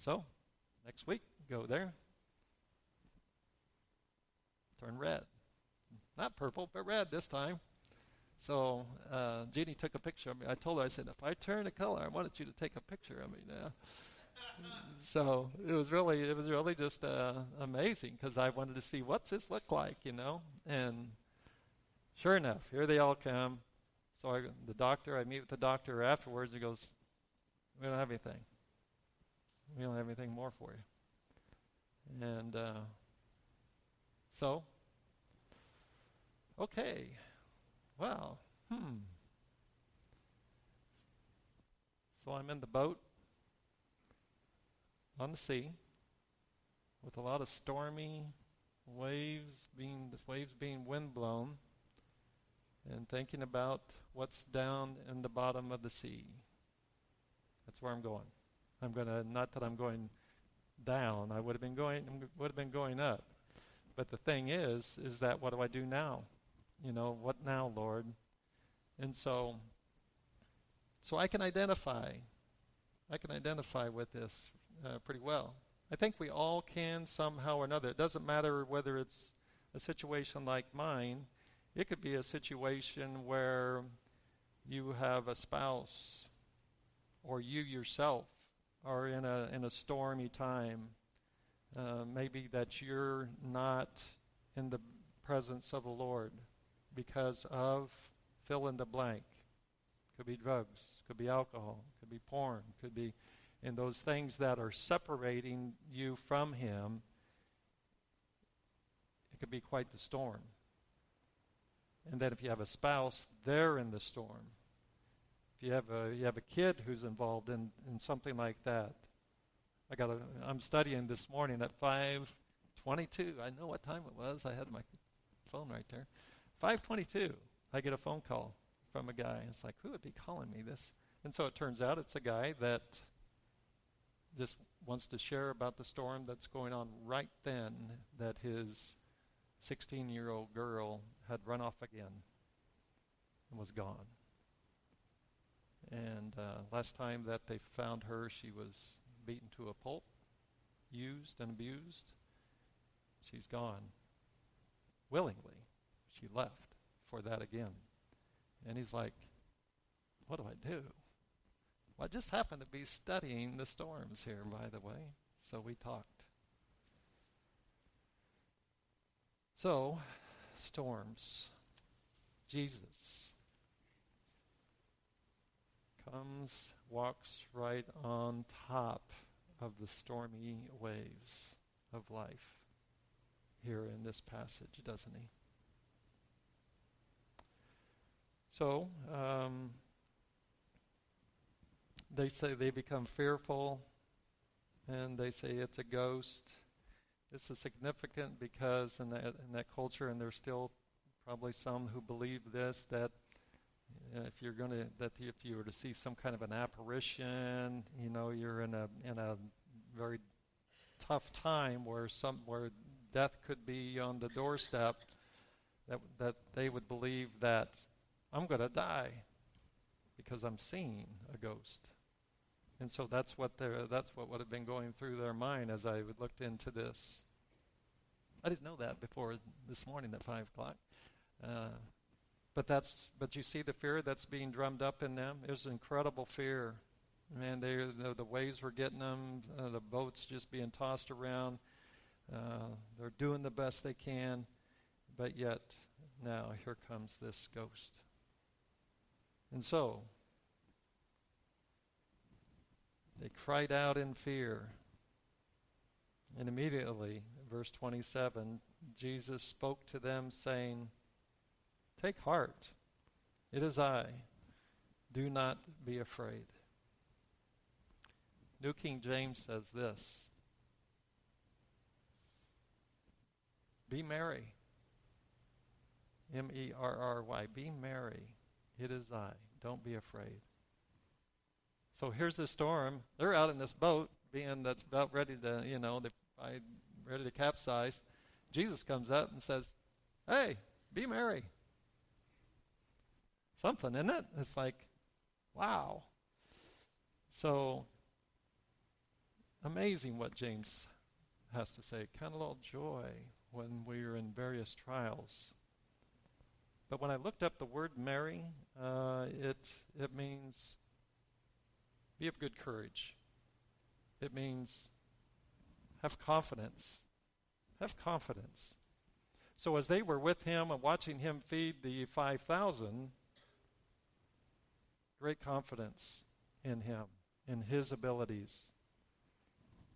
So, 0.00 0.24
next 0.86 1.06
week, 1.06 1.22
go 1.50 1.66
there. 1.66 1.92
Turn 4.80 4.96
red. 4.96 5.22
Not 6.16 6.36
purple, 6.36 6.70
but 6.72 6.86
red 6.86 7.10
this 7.10 7.26
time. 7.26 7.60
So 8.38 8.86
uh, 9.10 9.44
Jeannie 9.52 9.74
took 9.74 9.94
a 9.94 9.98
picture 9.98 10.30
of 10.30 10.40
me. 10.40 10.46
I 10.48 10.54
told 10.54 10.78
her, 10.78 10.84
I 10.84 10.88
said, 10.88 11.08
if 11.08 11.22
I 11.22 11.34
turn 11.34 11.66
a 11.66 11.70
color, 11.70 12.00
I 12.02 12.08
wanted 12.08 12.38
you 12.38 12.44
to 12.44 12.52
take 12.52 12.76
a 12.76 12.80
picture 12.80 13.20
of 13.20 13.30
me 13.32 13.38
now. 13.48 13.72
so 15.02 15.50
it 15.66 15.72
was 15.72 15.90
really, 15.90 16.22
it 16.22 16.36
was 16.36 16.48
really 16.48 16.74
just 16.74 17.04
uh, 17.04 17.34
amazing 17.60 18.18
because 18.20 18.38
I 18.38 18.50
wanted 18.50 18.76
to 18.76 18.80
see 18.80 19.02
what's 19.02 19.30
this 19.30 19.50
look 19.50 19.72
like, 19.72 19.98
you 20.04 20.12
know. 20.12 20.42
And 20.66 21.10
sure 22.14 22.36
enough, 22.36 22.68
here 22.70 22.86
they 22.86 22.98
all 22.98 23.14
come. 23.14 23.60
So 24.22 24.30
I, 24.30 24.42
the 24.66 24.74
doctor, 24.74 25.18
I 25.18 25.24
meet 25.24 25.40
with 25.40 25.50
the 25.50 25.56
doctor 25.56 26.02
afterwards. 26.02 26.52
He 26.52 26.58
goes, 26.58 26.86
"We 27.80 27.88
don't 27.88 27.98
have 27.98 28.10
anything. 28.10 28.40
We 29.74 29.84
don't 29.84 29.96
have 29.96 30.06
anything 30.06 30.30
more 30.30 30.50
for 30.50 30.72
you." 30.72 32.26
And 32.26 32.54
uh, 32.54 32.80
so 34.32 34.62
Okay. 36.58 37.08
Well, 37.98 38.38
hmm. 38.72 38.96
So 42.24 42.32
I'm 42.32 42.50
in 42.50 42.60
the 42.60 42.66
boat 42.66 42.98
on 45.20 45.30
the 45.30 45.36
sea 45.36 45.70
with 47.04 47.16
a 47.16 47.20
lot 47.20 47.40
of 47.40 47.48
stormy 47.48 48.22
waves 48.86 49.66
being 49.76 50.08
the 50.10 50.18
waves 50.26 50.52
being 50.52 50.84
windblown 50.84 51.56
and 52.90 53.08
thinking 53.08 53.42
about 53.42 53.82
what's 54.12 54.44
down 54.44 54.96
in 55.10 55.22
the 55.22 55.28
bottom 55.28 55.70
of 55.70 55.82
the 55.82 55.90
sea. 55.90 56.24
That's 57.66 57.80
where 57.82 57.92
I'm 57.92 58.00
going. 58.00 58.35
I'm 58.82 58.92
going 58.92 59.06
to, 59.06 59.24
not 59.28 59.52
that 59.52 59.62
I'm 59.62 59.76
going 59.76 60.10
down, 60.84 61.32
I 61.32 61.40
would 61.40 61.54
have 61.54 61.60
been 61.60 61.74
going, 61.74 62.04
would 62.38 62.50
have 62.50 62.56
been 62.56 62.70
going 62.70 63.00
up. 63.00 63.24
But 63.96 64.10
the 64.10 64.16
thing 64.16 64.50
is, 64.50 64.98
is 65.02 65.18
that 65.20 65.40
what 65.40 65.52
do 65.52 65.60
I 65.60 65.66
do 65.66 65.86
now? 65.86 66.24
You 66.84 66.92
know, 66.92 67.16
what 67.20 67.36
now, 67.44 67.72
Lord? 67.74 68.06
And 69.00 69.14
so, 69.14 69.56
so 71.02 71.16
I 71.16 71.26
can 71.26 71.40
identify, 71.40 72.12
I 73.10 73.16
can 73.16 73.30
identify 73.30 73.88
with 73.88 74.12
this 74.12 74.50
uh, 74.84 74.98
pretty 74.98 75.20
well. 75.20 75.54
I 75.90 75.96
think 75.96 76.16
we 76.18 76.28
all 76.28 76.60
can 76.60 77.06
somehow 77.06 77.58
or 77.58 77.64
another. 77.64 77.88
It 77.88 77.96
doesn't 77.96 78.26
matter 78.26 78.64
whether 78.64 78.98
it's 78.98 79.32
a 79.74 79.80
situation 79.80 80.44
like 80.44 80.66
mine. 80.72 81.26
It 81.74 81.88
could 81.88 82.00
be 82.00 82.14
a 82.14 82.22
situation 82.22 83.24
where 83.24 83.82
you 84.68 84.96
have 84.98 85.28
a 85.28 85.34
spouse 85.34 86.26
or 87.22 87.40
you 87.40 87.60
yourself 87.60 88.26
are 88.86 89.08
in 89.08 89.24
a 89.24 89.48
in 89.52 89.64
a 89.64 89.70
stormy 89.70 90.28
time 90.28 90.90
uh, 91.76 92.04
maybe 92.12 92.48
that 92.52 92.80
you're 92.80 93.28
not 93.44 94.02
in 94.56 94.70
the 94.70 94.80
presence 95.24 95.72
of 95.72 95.82
the 95.82 95.90
Lord 95.90 96.32
because 96.94 97.44
of 97.50 97.90
fill 98.46 98.68
in 98.68 98.76
the 98.76 98.86
blank. 98.86 99.24
Could 100.16 100.26
be 100.26 100.36
drugs, 100.36 100.80
could 101.06 101.18
be 101.18 101.28
alcohol, 101.28 101.84
could 102.00 102.08
be 102.08 102.20
porn, 102.30 102.62
could 102.80 102.94
be 102.94 103.12
in 103.62 103.74
those 103.74 104.00
things 104.00 104.36
that 104.36 104.58
are 104.58 104.70
separating 104.70 105.74
you 105.92 106.16
from 106.28 106.54
Him. 106.54 107.02
It 109.32 109.40
could 109.40 109.50
be 109.50 109.60
quite 109.60 109.90
the 109.90 109.98
storm. 109.98 110.40
And 112.10 112.20
then 112.20 112.32
if 112.32 112.42
you 112.42 112.48
have 112.48 112.60
a 112.60 112.66
spouse, 112.66 113.28
they're 113.44 113.76
in 113.76 113.90
the 113.90 114.00
storm. 114.00 114.52
If 115.56 115.62
you 115.66 115.72
have 115.72 115.90
a 115.90 116.14
you 116.14 116.26
have 116.26 116.36
a 116.36 116.42
kid 116.42 116.82
who's 116.84 117.02
involved 117.02 117.48
in, 117.48 117.70
in 117.90 117.98
something 117.98 118.36
like 118.36 118.56
that, 118.64 118.92
I 119.90 119.94
got 119.94 120.10
a, 120.10 120.18
I'm 120.44 120.60
studying 120.60 121.06
this 121.06 121.30
morning 121.30 121.62
at 121.62 121.78
5:22. 121.80 123.40
I 123.40 123.50
know 123.58 123.66
what 123.66 123.82
time 123.82 124.02
it 124.06 124.16
was. 124.18 124.44
I 124.44 124.52
had 124.52 124.70
my 124.70 124.80
phone 125.50 125.68
right 125.68 125.86
there. 125.90 126.08
5:22. 126.62 127.32
I 127.72 127.80
get 127.80 127.94
a 127.94 127.96
phone 127.96 128.20
call 128.20 128.54
from 128.92 129.08
a 129.08 129.14
guy. 129.14 129.44
It's 129.48 129.64
like, 129.64 129.76
who 129.82 129.90
would 129.90 130.02
be 130.02 130.12
calling 130.12 130.50
me 130.50 130.62
this? 130.62 130.92
And 131.24 131.34
so 131.34 131.46
it 131.46 131.54
turns 131.54 131.80
out 131.80 131.98
it's 131.98 132.16
a 132.16 132.20
guy 132.20 132.54
that 132.60 133.00
just 134.36 134.56
wants 134.84 135.06
to 135.06 135.18
share 135.18 135.48
about 135.50 135.78
the 135.78 135.84
storm 135.84 136.24
that's 136.26 136.46
going 136.46 136.72
on 136.72 136.88
right 137.04 137.30
then 137.44 137.74
that 138.18 138.36
his 138.42 138.94
16-year-old 139.66 140.52
girl 140.54 141.00
had 141.28 141.40
run 141.44 141.60
off 141.60 141.82
again 141.82 142.22
and 143.50 143.58
was 143.58 143.70
gone. 143.70 144.06
And 145.90 146.32
uh, 146.38 146.62
last 146.72 146.96
time 146.96 147.24
that 147.26 147.42
they 147.46 147.60
found 147.76 148.04
her, 148.04 148.28
she 148.28 148.50
was 148.50 148.74
beaten 149.24 149.48
to 149.56 149.68
a 149.68 149.74
pulp, 149.74 150.04
used 150.90 151.40
and 151.40 151.50
abused. 151.50 152.12
She's 153.20 153.46
gone. 153.46 153.90
Willingly, 155.10 155.64
she 156.10 156.26
left 156.32 156.74
for 157.10 157.22
that 157.22 157.42
again. 157.42 157.72
And 158.68 158.76
he's 158.76 158.92
like, 158.92 159.14
What 160.26 160.38
do 160.38 160.46
I 160.48 160.68
do? 160.68 160.82
Well, 161.96 162.04
I 162.04 162.08
just 162.08 162.30
happened 162.30 162.60
to 162.60 162.66
be 162.66 162.84
studying 162.84 163.56
the 163.56 163.66
storms 163.66 164.22
here, 164.24 164.42
by 164.44 164.68
the 164.70 164.80
way. 164.80 165.14
So 165.50 165.60
we 165.60 165.74
talked. 165.74 166.24
So, 169.54 170.00
storms. 170.56 171.48
Jesus 172.48 173.32
comes 176.10 176.68
walks 176.90 177.46
right 177.52 177.86
on 178.04 178.44
top 178.68 179.02
of 179.60 179.72
the 179.80 179.86
stormy 179.86 180.58
waves 180.80 181.56
of 181.92 182.02
life 182.10 182.54
here 183.64 183.84
in 183.84 184.04
this 184.04 184.20
passage, 184.20 184.80
doesn't 184.84 185.12
he? 185.14 185.28
So, 188.56 188.88
um, 189.12 189.70
they 192.14 192.28
say 192.28 192.54
they 192.54 192.70
become 192.70 193.04
fearful 193.04 193.80
and 194.88 195.18
they 195.18 195.30
say 195.30 195.48
it's 195.48 195.78
a 195.78 195.84
ghost. 195.84 196.50
This 197.32 197.50
is 197.50 197.58
significant 197.58 198.38
because 198.38 198.98
in 199.00 199.10
that, 199.10 199.24
in 199.24 199.52
that 199.52 199.66
culture, 199.74 200.08
and 200.08 200.20
there's 200.20 200.36
still 200.36 200.70
probably 201.26 201.52
some 201.52 201.88
who 201.92 202.00
believe 202.00 202.52
this, 202.52 202.86
that 202.90 203.10
uh, 204.14 204.20
if 204.26 204.42
you're 204.42 204.52
going 204.52 204.70
to 204.70 204.86
that 204.98 205.12
if 205.18 205.44
you 205.44 205.56
were 205.56 205.64
to 205.64 205.72
see 205.72 205.92
some 205.92 206.14
kind 206.14 206.34
of 206.34 206.42
an 206.42 206.52
apparition, 206.52 207.84
you 208.00 208.10
know, 208.10 208.30
you're 208.30 208.62
in 208.62 208.74
a 208.74 208.88
in 209.04 209.18
a 209.18 209.36
very 209.96 210.18
tough 211.06 211.32
time 211.32 211.84
where 211.84 212.08
some 212.08 212.40
where 212.44 212.70
death 213.12 213.38
could 213.46 213.64
be 213.66 213.98
on 213.98 214.18
the 214.18 214.28
doorstep. 214.28 214.96
That 215.88 216.00
that 216.18 216.34
they 216.54 216.68
would 216.68 216.88
believe 216.88 217.28
that 217.40 217.70
I'm 218.32 218.46
going 218.46 218.60
to 218.60 218.68
die 218.68 219.10
because 220.16 220.42
I'm 220.42 220.58
seeing 220.58 221.06
a 221.32 221.36
ghost. 221.36 221.88
And 222.80 222.92
so 222.92 223.08
that's 223.10 223.38
what 223.38 223.52
that's 223.90 224.12
what 224.14 224.28
would 224.28 224.40
have 224.40 224.50
been 224.50 224.64
going 224.64 224.92
through 224.92 225.16
their 225.16 225.32
mind 225.32 225.70
as 225.70 225.86
I 225.86 226.02
looked 226.18 226.40
into 226.40 226.70
this. 226.70 227.20
I 228.44 228.48
didn't 228.48 228.64
know 228.64 228.76
that 228.76 229.00
before 229.00 229.36
this 229.68 229.86
morning 229.86 230.12
at 230.14 230.22
five 230.22 230.46
o'clock. 230.52 230.76
Uh, 231.42 231.68
but 232.56 232.66
that's 232.66 233.10
but 233.18 233.36
you 233.36 233.42
see 233.42 233.60
the 233.60 233.74
fear 233.74 234.00
that's 234.00 234.24
being 234.24 234.50
drummed 234.50 234.80
up 234.80 235.02
in 235.02 235.14
them. 235.14 235.40
It 235.46 235.50
was 235.50 235.66
incredible 235.66 236.24
fear. 236.24 236.76
Man, 237.38 237.60
they 237.60 237.76
the, 237.76 238.14
the 238.16 238.24
waves 238.24 238.62
were 238.62 238.70
getting 238.70 238.98
them. 238.98 239.42
Uh, 239.58 239.68
the 239.68 239.80
boats 239.80 240.24
just 240.24 240.50
being 240.50 240.70
tossed 240.70 241.10
around. 241.10 241.58
Uh, 242.34 242.70
they're 242.98 243.12
doing 243.18 243.42
the 243.42 243.50
best 243.50 243.84
they 243.84 243.92
can, 243.92 244.46
but 245.18 245.36
yet 245.36 245.60
now 246.24 246.46
here 246.64 246.78
comes 246.88 247.14
this 247.20 247.46
ghost. 247.54 247.92
And 249.52 249.62
so 249.62 250.00
they 253.20 253.28
cried 253.28 253.70
out 253.70 253.98
in 253.98 254.14
fear. 254.14 254.70
And 256.38 256.48
immediately, 256.48 257.22
verse 257.50 257.70
27, 257.70 258.60
Jesus 258.98 259.42
spoke 259.42 259.86
to 259.86 259.98
them, 259.98 260.30
saying, 260.30 260.88
Take 262.00 262.18
heart. 262.20 262.68
It 263.52 263.62
is 263.62 263.78
I. 263.78 264.06
Do 265.12 265.30
not 265.30 265.58
be 265.84 265.98
afraid. 265.98 266.46
New 268.62 268.72
King 268.72 269.00
James 269.00 269.42
says 269.46 269.64
this 269.74 270.18
Be 273.88 274.02
merry. 274.02 274.52
M 276.34 276.50
E 276.52 276.72
R 276.78 276.96
R 276.96 277.22
Y. 277.22 277.46
Be 277.54 277.70
merry. 277.70 278.28
It 278.78 278.90
is 278.90 279.04
I. 279.12 279.30
Don't 279.62 279.82
be 279.82 279.94
afraid. 279.94 280.40
So 281.98 282.10
here's 282.10 282.36
the 282.36 282.46
storm. 282.46 283.00
They're 283.18 283.34
out 283.34 283.48
in 283.48 283.58
this 283.58 283.72
boat, 283.72 284.10
being 284.32 284.62
that's 284.62 284.82
about 284.82 285.14
ready 285.14 285.36
to, 285.36 285.62
you 285.64 285.78
know, 285.78 286.00
they 286.00 286.10
ready 287.08 287.24
to 287.24 287.30
capsize. 287.30 288.02
Jesus 288.52 288.82
comes 288.82 289.10
up 289.10 289.32
and 289.32 289.42
says, 289.42 289.70
"Hey, 290.28 290.58
be 290.92 291.06
merry." 291.06 291.44
Something, 293.60 293.94
isn't 293.94 294.10
it? 294.10 294.24
It's 294.38 294.56
like, 294.56 294.86
wow. 295.54 296.02
So 297.30 297.86
amazing 299.64 300.18
what 300.18 300.34
James 300.34 300.88
has 301.54 301.70
to 301.72 301.82
say. 301.82 302.06
Count 302.18 302.34
a 302.34 302.38
little 302.38 302.58
joy 302.62 303.04
when 303.50 303.84
we 303.84 304.02
are 304.02 304.16
in 304.16 304.32
various 304.32 304.74
trials. 304.74 305.54
But 306.88 307.00
when 307.00 307.10
I 307.10 307.16
looked 307.16 307.42
up 307.42 307.58
the 307.58 307.64
word 307.64 307.92
merry, 307.98 308.44
uh, 308.80 309.26
it 309.28 309.56
it 309.98 310.14
means 310.14 310.76
be 312.18 312.28
of 312.28 312.38
good 312.38 312.56
courage. 312.56 313.16
It 314.20 314.32
means 314.32 314.88
have 316.02 316.18
confidence. 316.18 317.00
Have 317.80 317.96
confidence. 317.96 318.74
So 319.56 319.76
as 319.76 319.86
they 319.86 320.02
were 320.02 320.18
with 320.18 320.44
him 320.44 320.70
and 320.70 320.80
watching 320.80 321.18
him 321.18 321.42
feed 321.46 321.76
the 321.82 322.04
5,000, 322.04 323.10
great 325.20 325.40
confidence 325.40 326.22
in 326.64 326.82
him, 326.82 327.04
in 327.46 327.62
his 327.62 327.92
abilities. 327.92 328.66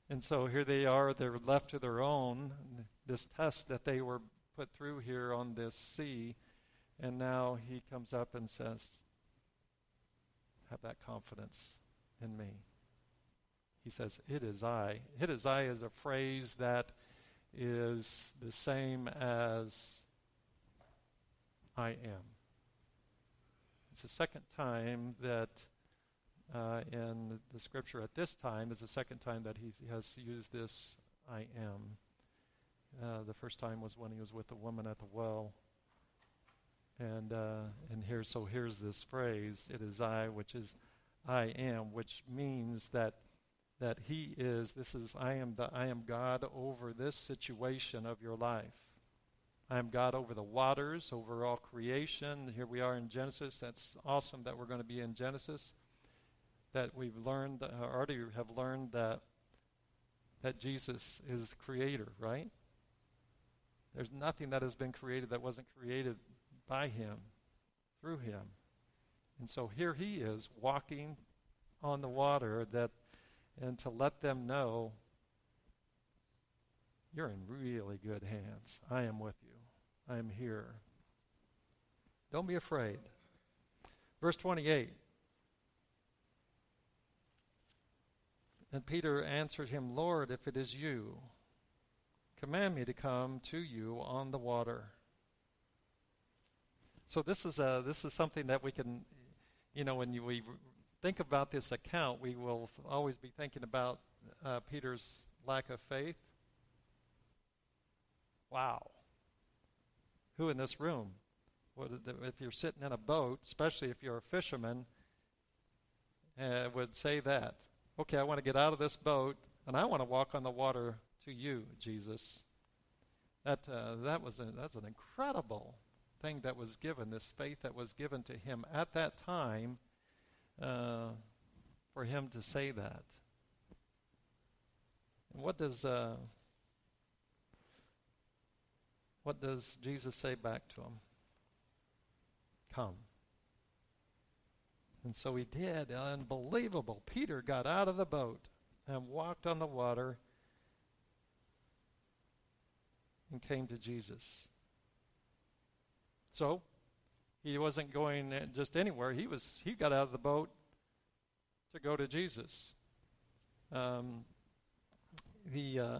And 0.08 0.24
so 0.24 0.46
here 0.46 0.64
they 0.64 0.86
are, 0.86 1.14
they're 1.14 1.38
left 1.38 1.70
to 1.70 1.78
their 1.78 2.00
own, 2.00 2.52
this 3.06 3.28
test 3.36 3.68
that 3.68 3.84
they 3.84 4.00
were 4.00 4.20
put 4.56 4.70
through 4.72 4.98
here 4.98 5.32
on 5.32 5.54
this 5.54 5.74
sea. 5.74 6.36
And 6.98 7.18
now 7.18 7.58
he 7.68 7.82
comes 7.90 8.12
up 8.12 8.34
and 8.34 8.50
says, 8.50 8.84
Have 10.70 10.82
that 10.82 10.96
confidence 11.04 11.74
in 12.22 12.36
me. 12.36 12.64
He 13.84 13.90
says, 13.90 14.20
It 14.28 14.42
is 14.42 14.62
I. 14.62 15.00
It 15.20 15.30
is 15.30 15.46
I 15.46 15.62
is 15.64 15.82
a 15.82 15.88
phrase 15.88 16.56
that 16.58 16.92
is 17.56 18.32
the 18.42 18.52
same 18.52 19.08
as 19.08 20.00
I 21.76 21.90
am. 21.90 22.39
It's 24.02 24.10
the 24.14 24.16
second 24.16 24.44
time 24.56 25.14
that 25.20 25.50
uh, 26.54 26.80
in 26.90 27.38
the 27.52 27.60
scripture 27.60 28.00
at 28.00 28.14
this 28.14 28.34
time 28.34 28.72
is 28.72 28.78
the 28.78 28.88
second 28.88 29.18
time 29.18 29.42
that 29.42 29.58
he 29.58 29.74
has 29.90 30.16
used 30.16 30.54
this 30.54 30.96
I 31.30 31.40
am. 31.54 31.98
Uh, 33.02 33.24
the 33.26 33.34
first 33.34 33.58
time 33.58 33.82
was 33.82 33.98
when 33.98 34.10
he 34.10 34.16
was 34.16 34.32
with 34.32 34.48
the 34.48 34.54
woman 34.54 34.86
at 34.86 35.00
the 35.00 35.04
well. 35.12 35.52
And 36.98 37.30
uh, 37.30 37.64
and 37.92 38.06
here, 38.06 38.22
so 38.22 38.46
here's 38.46 38.78
this 38.78 39.02
phrase: 39.02 39.68
"It 39.68 39.82
is 39.82 40.00
I, 40.00 40.28
which 40.30 40.54
is 40.54 40.76
I 41.28 41.52
am," 41.58 41.92
which 41.92 42.24
means 42.26 42.88
that 42.94 43.16
that 43.80 43.98
He 44.04 44.34
is. 44.38 44.72
This 44.72 44.94
is 44.94 45.14
I 45.20 45.34
am 45.34 45.56
the 45.58 45.68
I 45.74 45.88
am 45.88 46.04
God 46.08 46.42
over 46.54 46.94
this 46.94 47.16
situation 47.16 48.06
of 48.06 48.22
your 48.22 48.34
life. 48.34 48.72
I 49.70 49.78
am 49.78 49.88
God 49.88 50.16
over 50.16 50.34
the 50.34 50.42
waters, 50.42 51.10
over 51.12 51.44
all 51.44 51.56
creation. 51.56 52.52
Here 52.56 52.66
we 52.66 52.80
are 52.80 52.96
in 52.96 53.08
Genesis. 53.08 53.58
That's 53.58 53.96
awesome 54.04 54.42
that 54.42 54.58
we're 54.58 54.66
going 54.66 54.80
to 54.80 54.84
be 54.84 54.98
in 54.98 55.14
Genesis. 55.14 55.74
That 56.72 56.96
we've 56.96 57.16
learned, 57.16 57.62
uh, 57.62 57.68
already 57.84 58.18
have 58.34 58.50
learned 58.56 58.90
that 58.92 59.20
that 60.42 60.58
Jesus 60.58 61.20
is 61.28 61.54
creator, 61.64 62.08
right? 62.18 62.48
There's 63.94 64.10
nothing 64.10 64.50
that 64.50 64.62
has 64.62 64.74
been 64.74 64.90
created 64.90 65.30
that 65.30 65.42
wasn't 65.42 65.66
created 65.78 66.16
by 66.66 66.88
him, 66.88 67.18
through 68.00 68.18
him. 68.18 68.40
And 69.38 69.48
so 69.48 69.68
here 69.68 69.94
he 69.94 70.16
is 70.16 70.48
walking 70.58 71.16
on 71.82 72.00
the 72.00 72.08
water 72.08 72.66
that 72.72 72.90
and 73.60 73.78
to 73.80 73.90
let 73.90 74.22
them 74.22 74.46
know 74.46 74.92
you're 77.14 77.28
in 77.28 77.42
really 77.46 77.98
good 78.02 78.22
hands. 78.22 78.80
I 78.90 79.02
am 79.02 79.18
with 79.18 79.36
you. 79.42 79.59
I 80.10 80.18
am 80.18 80.28
here. 80.28 80.74
Don't 82.32 82.48
be 82.48 82.56
afraid. 82.56 82.98
Verse 84.20 84.34
28. 84.34 84.90
And 88.72 88.84
Peter 88.84 89.22
answered 89.22 89.68
him, 89.68 89.94
Lord, 89.94 90.32
if 90.32 90.48
it 90.48 90.56
is 90.56 90.74
you, 90.74 91.18
command 92.40 92.74
me 92.74 92.84
to 92.84 92.92
come 92.92 93.40
to 93.50 93.58
you 93.58 94.00
on 94.02 94.32
the 94.32 94.38
water. 94.38 94.86
So 97.06 97.22
this 97.22 97.44
is 97.44 97.58
a 97.58 97.82
this 97.84 98.04
is 98.04 98.12
something 98.12 98.48
that 98.48 98.62
we 98.62 98.72
can, 98.72 99.04
you 99.74 99.84
know, 99.84 99.96
when 99.96 100.12
you, 100.12 100.24
we 100.24 100.42
think 101.02 101.20
about 101.20 101.50
this 101.52 101.70
account, 101.70 102.20
we 102.20 102.34
will 102.34 102.70
always 102.88 103.16
be 103.16 103.32
thinking 103.36 103.62
about 103.62 104.00
uh, 104.44 104.60
Peter's 104.60 105.08
lack 105.46 105.70
of 105.70 105.80
faith. 105.88 106.16
Wow. 108.50 108.82
Who 110.40 110.48
in 110.48 110.56
this 110.56 110.80
room, 110.80 111.10
if 111.78 112.40
you're 112.40 112.50
sitting 112.50 112.82
in 112.82 112.92
a 112.92 112.96
boat, 112.96 113.40
especially 113.44 113.90
if 113.90 114.02
you're 114.02 114.16
a 114.16 114.22
fisherman, 114.22 114.86
uh, 116.40 116.70
would 116.72 116.96
say 116.96 117.20
that? 117.20 117.56
Okay, 117.98 118.16
I 118.16 118.22
want 118.22 118.38
to 118.38 118.42
get 118.42 118.56
out 118.56 118.72
of 118.72 118.78
this 118.78 118.96
boat 118.96 119.36
and 119.66 119.76
I 119.76 119.84
want 119.84 120.00
to 120.00 120.06
walk 120.06 120.30
on 120.34 120.42
the 120.42 120.50
water 120.50 120.94
to 121.26 121.30
you, 121.30 121.66
Jesus. 121.78 122.38
That 123.44 123.68
uh, 123.70 123.96
that 123.96 124.22
was 124.22 124.38
a, 124.38 124.46
that's 124.58 124.76
an 124.76 124.86
incredible 124.86 125.74
thing 126.22 126.40
that 126.40 126.56
was 126.56 126.76
given, 126.76 127.10
this 127.10 127.34
faith 127.36 127.58
that 127.60 127.74
was 127.74 127.92
given 127.92 128.22
to 128.22 128.38
him 128.38 128.64
at 128.72 128.94
that 128.94 129.18
time 129.18 129.76
uh, 130.58 131.08
for 131.92 132.04
him 132.04 132.30
to 132.32 132.40
say 132.40 132.70
that. 132.70 133.02
And 135.34 135.42
what 135.42 135.58
does 135.58 135.84
uh, 135.84 136.16
what 139.30 139.40
does 139.40 139.78
Jesus 139.80 140.16
say 140.16 140.34
back 140.34 140.66
to 140.74 140.80
him? 140.80 140.98
Come. 142.74 142.96
And 145.04 145.14
so 145.14 145.36
he 145.36 145.44
did. 145.44 145.92
Unbelievable. 145.92 147.04
Peter 147.06 147.40
got 147.40 147.64
out 147.64 147.86
of 147.86 147.96
the 147.96 148.04
boat 148.04 148.48
and 148.88 149.06
walked 149.06 149.46
on 149.46 149.60
the 149.60 149.68
water 149.68 150.18
and 153.30 153.40
came 153.40 153.68
to 153.68 153.78
Jesus. 153.78 154.48
So, 156.32 156.62
he 157.44 157.56
wasn't 157.56 157.92
going 157.92 158.34
just 158.52 158.76
anywhere. 158.76 159.12
He 159.12 159.28
was 159.28 159.60
he 159.62 159.74
got 159.74 159.92
out 159.92 160.02
of 160.02 160.10
the 160.10 160.18
boat 160.18 160.50
to 161.72 161.78
go 161.78 161.94
to 161.94 162.08
Jesus. 162.08 162.72
Um, 163.70 164.24
the 165.46 165.78
uh, 165.78 165.98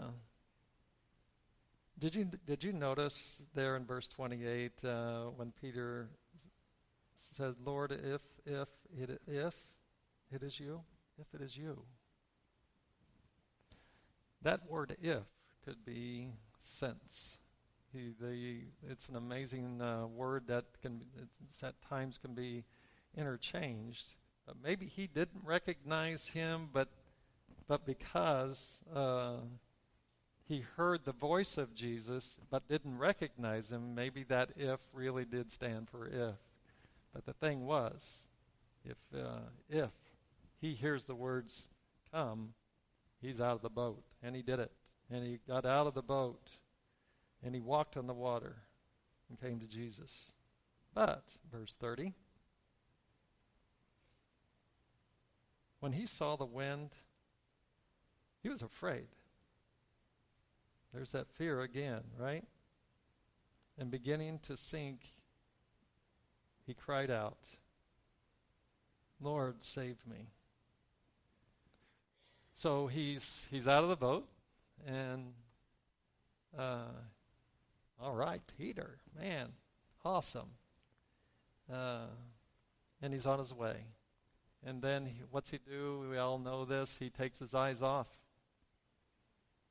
did 2.01 2.15
you 2.15 2.25
did 2.47 2.65
you 2.65 2.73
notice 2.73 3.43
there 3.55 3.77
in 3.77 3.85
verse 3.85 4.09
28 4.09 4.73
uh, 4.83 5.25
when 5.37 5.53
Peter 5.61 6.09
says, 7.37 7.55
"Lord, 7.63 7.93
if 7.93 8.23
if 8.47 8.69
it 8.99 9.21
if 9.27 9.55
it 10.33 10.43
is 10.43 10.59
you, 10.59 10.81
if 11.19 11.27
it 11.35 11.43
is 11.43 11.59
you." 11.59 11.83
That 14.41 14.67
word 14.67 14.97
"if" 15.03 15.25
could 15.63 15.85
be 15.85 16.29
since. 16.63 17.37
He, 17.93 18.15
the, 18.19 18.61
it's 18.89 19.09
an 19.09 19.17
amazing 19.17 19.83
uh, 19.83 20.07
word 20.07 20.47
that 20.47 20.65
can 20.81 21.03
at 21.63 21.75
times 21.87 22.17
can 22.17 22.35
be 22.35 22.65
interchanged. 23.15 24.15
But 24.47 24.57
maybe 24.63 24.87
he 24.87 25.07
didn't 25.07 25.45
recognize 25.45 26.29
him, 26.29 26.71
but 26.73 26.89
but 27.69 27.85
because 27.85 28.81
uh, 28.95 29.37
he 30.51 30.65
heard 30.77 31.05
the 31.05 31.13
voice 31.13 31.57
of 31.57 31.75
Jesus 31.75 32.37
but 32.51 32.69
didn't 32.69 32.99
recognize 32.99 33.71
him, 33.71 33.95
maybe 33.95 34.25
that 34.25 34.51
if 34.57 34.81
really 34.93 35.25
did 35.25 35.53
stand 35.53 35.89
for 35.89 36.07
if. 36.09 36.35
But 37.15 37.25
the 37.25 37.33
thing 37.33 37.67
was, 37.67 38.25
if 38.85 38.97
uh, 39.17 39.49
if 39.69 39.91
he 40.61 40.75
hears 40.75 41.05
the 41.05 41.15
words 41.15 41.69
"come," 42.13 42.55
he's 43.23 43.41
out 43.41 43.55
of 43.55 43.63
the 43.63 43.71
boat, 43.71 44.03
and 44.23 44.35
he 44.35 44.43
did 44.43 44.59
it, 44.59 44.73
and 45.09 45.25
he 45.25 45.39
got 45.47 45.65
out 45.65 45.87
of 45.87 45.95
the 45.95 46.03
boat 46.03 46.51
and 47.43 47.55
he 47.55 47.61
walked 47.61 47.97
on 47.97 48.07
the 48.07 48.15
water 48.15 48.57
and 49.29 49.41
came 49.41 49.61
to 49.61 49.67
Jesus. 49.67 50.33
But, 50.95 51.25
verse 51.51 51.77
30, 51.81 52.15
when 55.79 55.93
he 55.93 56.07
saw 56.07 56.37
the 56.37 56.45
wind, 56.45 56.91
he 58.43 58.49
was 58.49 58.61
afraid. 58.61 59.07
There's 60.93 61.13
that 61.13 61.29
fear 61.29 61.61
again, 61.61 62.01
right? 62.19 62.45
And 63.79 63.91
beginning 63.91 64.41
to 64.45 64.57
sink, 64.57 65.01
he 66.67 66.75
cried 66.75 67.11
out, 67.11 67.39
Lord, 69.21 69.57
save 69.61 69.97
me. 70.07 70.29
So 72.55 72.89
he's 72.89 73.45
he's 73.51 73.67
out 73.67 73.83
of 73.83 73.89
the 73.89 73.97
boat, 73.97 74.29
and 74.87 75.33
uh, 76.59 76.93
all 78.03 78.15
right, 78.15 78.43
Peter, 78.59 78.99
man, 79.19 79.49
awesome. 80.05 80.51
Uh, 81.73 82.07
and 83.01 83.13
he's 83.13 83.27
on 83.27 83.39
his 83.39 83.55
way. 83.55 83.77
And 84.67 84.83
then 84.83 85.07
he, 85.07 85.23
what's 85.31 85.51
he 85.51 85.59
do? 85.59 86.07
We 86.11 86.19
all 86.19 86.39
know 86.39 86.65
this. 86.65 86.97
He 86.99 87.09
takes 87.09 87.39
his 87.39 87.55
eyes 87.55 87.81
off. 87.81 88.09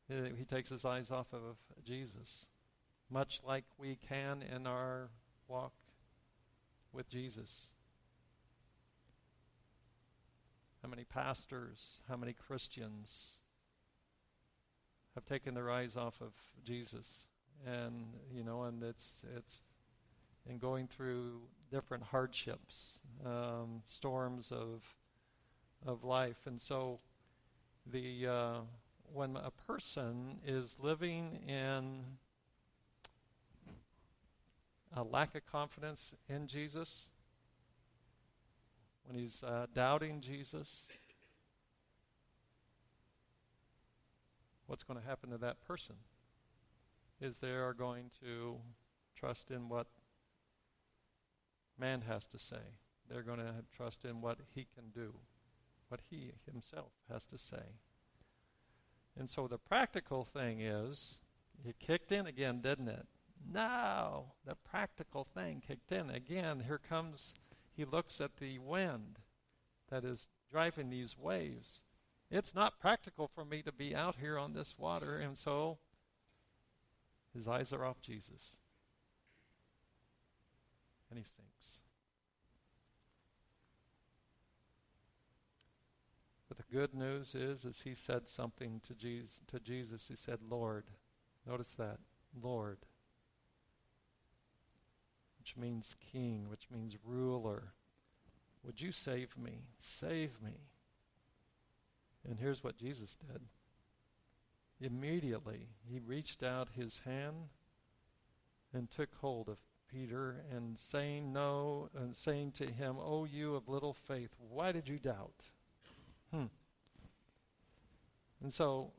He, 0.09 0.43
takes 0.43 0.69
his 0.69 0.85
eyes 0.85 1.11
off 1.11 1.27
of 1.33 1.57
Jesus, 1.85 2.47
much 3.11 3.41
like 3.45 3.63
we 3.77 3.95
can 3.95 4.41
in 4.41 4.65
our 4.65 5.09
walk 5.47 5.73
with 6.91 7.07
Jesus. 7.07 7.67
How 10.81 10.89
many 10.89 11.03
pastors, 11.03 12.01
how 12.09 12.17
many 12.17 12.33
Christians 12.33 13.37
have 15.13 15.25
taken 15.25 15.53
their 15.53 15.69
eyes 15.69 15.95
off 15.95 16.19
of 16.21 16.33
Jesus? 16.63 17.29
and 17.65 18.05
you 18.33 18.43
know, 18.43 18.63
and 18.63 18.83
it's 18.83 19.23
it's 19.35 19.61
and 20.47 20.59
going 20.59 20.87
through 20.87 21.41
different 21.71 22.03
hardships, 22.03 22.99
um, 23.25 23.83
storms 23.87 24.51
of 24.51 24.83
of 25.85 26.03
life, 26.03 26.45
and 26.45 26.59
so 26.59 26.99
the 27.85 28.27
uh, 28.27 28.59
when 29.13 29.35
a 29.35 29.51
person 29.51 30.39
is 30.45 30.77
living 30.79 31.43
in 31.47 32.03
a 34.95 35.03
lack 35.03 35.35
of 35.35 35.45
confidence 35.45 36.13
in 36.27 36.47
Jesus, 36.47 37.07
when 39.05 39.17
he's 39.17 39.43
uh, 39.43 39.67
doubting 39.73 40.21
Jesus, 40.21 40.87
what's 44.67 44.83
going 44.83 44.99
to 44.99 45.05
happen 45.05 45.29
to 45.29 45.37
that 45.37 45.65
person? 45.65 45.95
is 47.21 47.37
they 47.37 47.51
are 47.51 47.73
going 47.73 48.11
to 48.21 48.57
trust 49.15 49.51
in 49.51 49.69
what 49.69 49.87
man 51.77 52.01
has 52.07 52.25
to 52.27 52.39
say. 52.39 52.77
They're 53.09 53.23
going 53.23 53.39
to 53.39 53.55
trust 53.75 54.05
in 54.05 54.21
what 54.21 54.37
he 54.53 54.67
can 54.73 54.89
do, 54.93 55.13
what 55.89 56.01
he 56.09 56.33
himself 56.49 56.91
has 57.11 57.25
to 57.27 57.37
say. 57.37 57.63
And 59.17 59.29
so 59.29 59.47
the 59.47 59.57
practical 59.57 60.23
thing 60.23 60.61
is, 60.61 61.19
it 61.65 61.79
kicked 61.79 62.11
in 62.11 62.25
again, 62.25 62.61
didn't 62.61 62.87
it? 62.87 63.05
No, 63.51 64.33
the 64.45 64.55
practical 64.55 65.23
thing 65.23 65.61
kicked 65.65 65.91
in 65.91 66.09
again. 66.09 66.63
Here 66.67 66.77
comes, 66.79 67.33
he 67.75 67.85
looks 67.85 68.21
at 68.21 68.37
the 68.37 68.59
wind 68.59 69.19
that 69.89 70.03
is 70.03 70.27
driving 70.51 70.89
these 70.89 71.17
waves. 71.17 71.81
It's 72.31 72.53
not 72.53 72.79
practical 72.79 73.27
for 73.27 73.43
me 73.43 73.61
to 73.63 73.71
be 73.71 73.95
out 73.95 74.17
here 74.19 74.37
on 74.37 74.53
this 74.53 74.75
water, 74.77 75.17
and 75.17 75.37
so 75.37 75.79
his 77.33 77.47
eyes 77.47 77.73
are 77.73 77.85
off 77.85 78.01
Jesus. 78.01 78.57
And 81.09 81.17
he 81.17 81.25
sinks. 81.25 81.79
The 86.59 86.75
good 86.75 86.93
news 86.93 87.35
is, 87.35 87.63
is 87.63 87.81
he 87.85 87.95
said 87.95 88.27
something 88.27 88.81
to 88.85 88.93
Jesus, 88.93 89.39
to 89.49 89.59
Jesus. 89.61 90.05
He 90.09 90.15
said, 90.15 90.39
Lord. 90.49 90.83
Notice 91.47 91.73
that. 91.75 91.99
Lord. 92.39 92.79
Which 95.39 95.55
means 95.55 95.95
king, 96.11 96.49
which 96.49 96.67
means 96.69 96.97
ruler. 97.05 97.73
Would 98.65 98.81
you 98.81 98.91
save 98.91 99.37
me? 99.37 99.63
Save 99.79 100.41
me. 100.43 100.51
And 102.29 102.39
here's 102.39 102.61
what 102.61 102.77
Jesus 102.77 103.15
did. 103.15 103.41
Immediately, 104.81 105.69
he 105.89 105.99
reached 105.99 106.43
out 106.43 106.69
his 106.75 106.99
hand 107.05 107.49
and 108.73 108.91
took 108.91 109.15
hold 109.21 109.47
of 109.47 109.57
Peter 109.89 110.43
and 110.53 110.77
saying 110.77 111.31
no 111.31 111.89
and 111.95 112.15
saying 112.15 112.51
to 112.51 112.65
him, 112.65 112.97
"O 112.99 113.23
you 113.23 113.55
of 113.55 113.69
little 113.69 113.93
faith, 113.93 114.35
why 114.37 114.71
did 114.71 114.87
you 114.87 114.99
doubt?" 114.99 115.51
Hmm. 116.31 116.45
And 118.41 118.53
so 118.53 118.93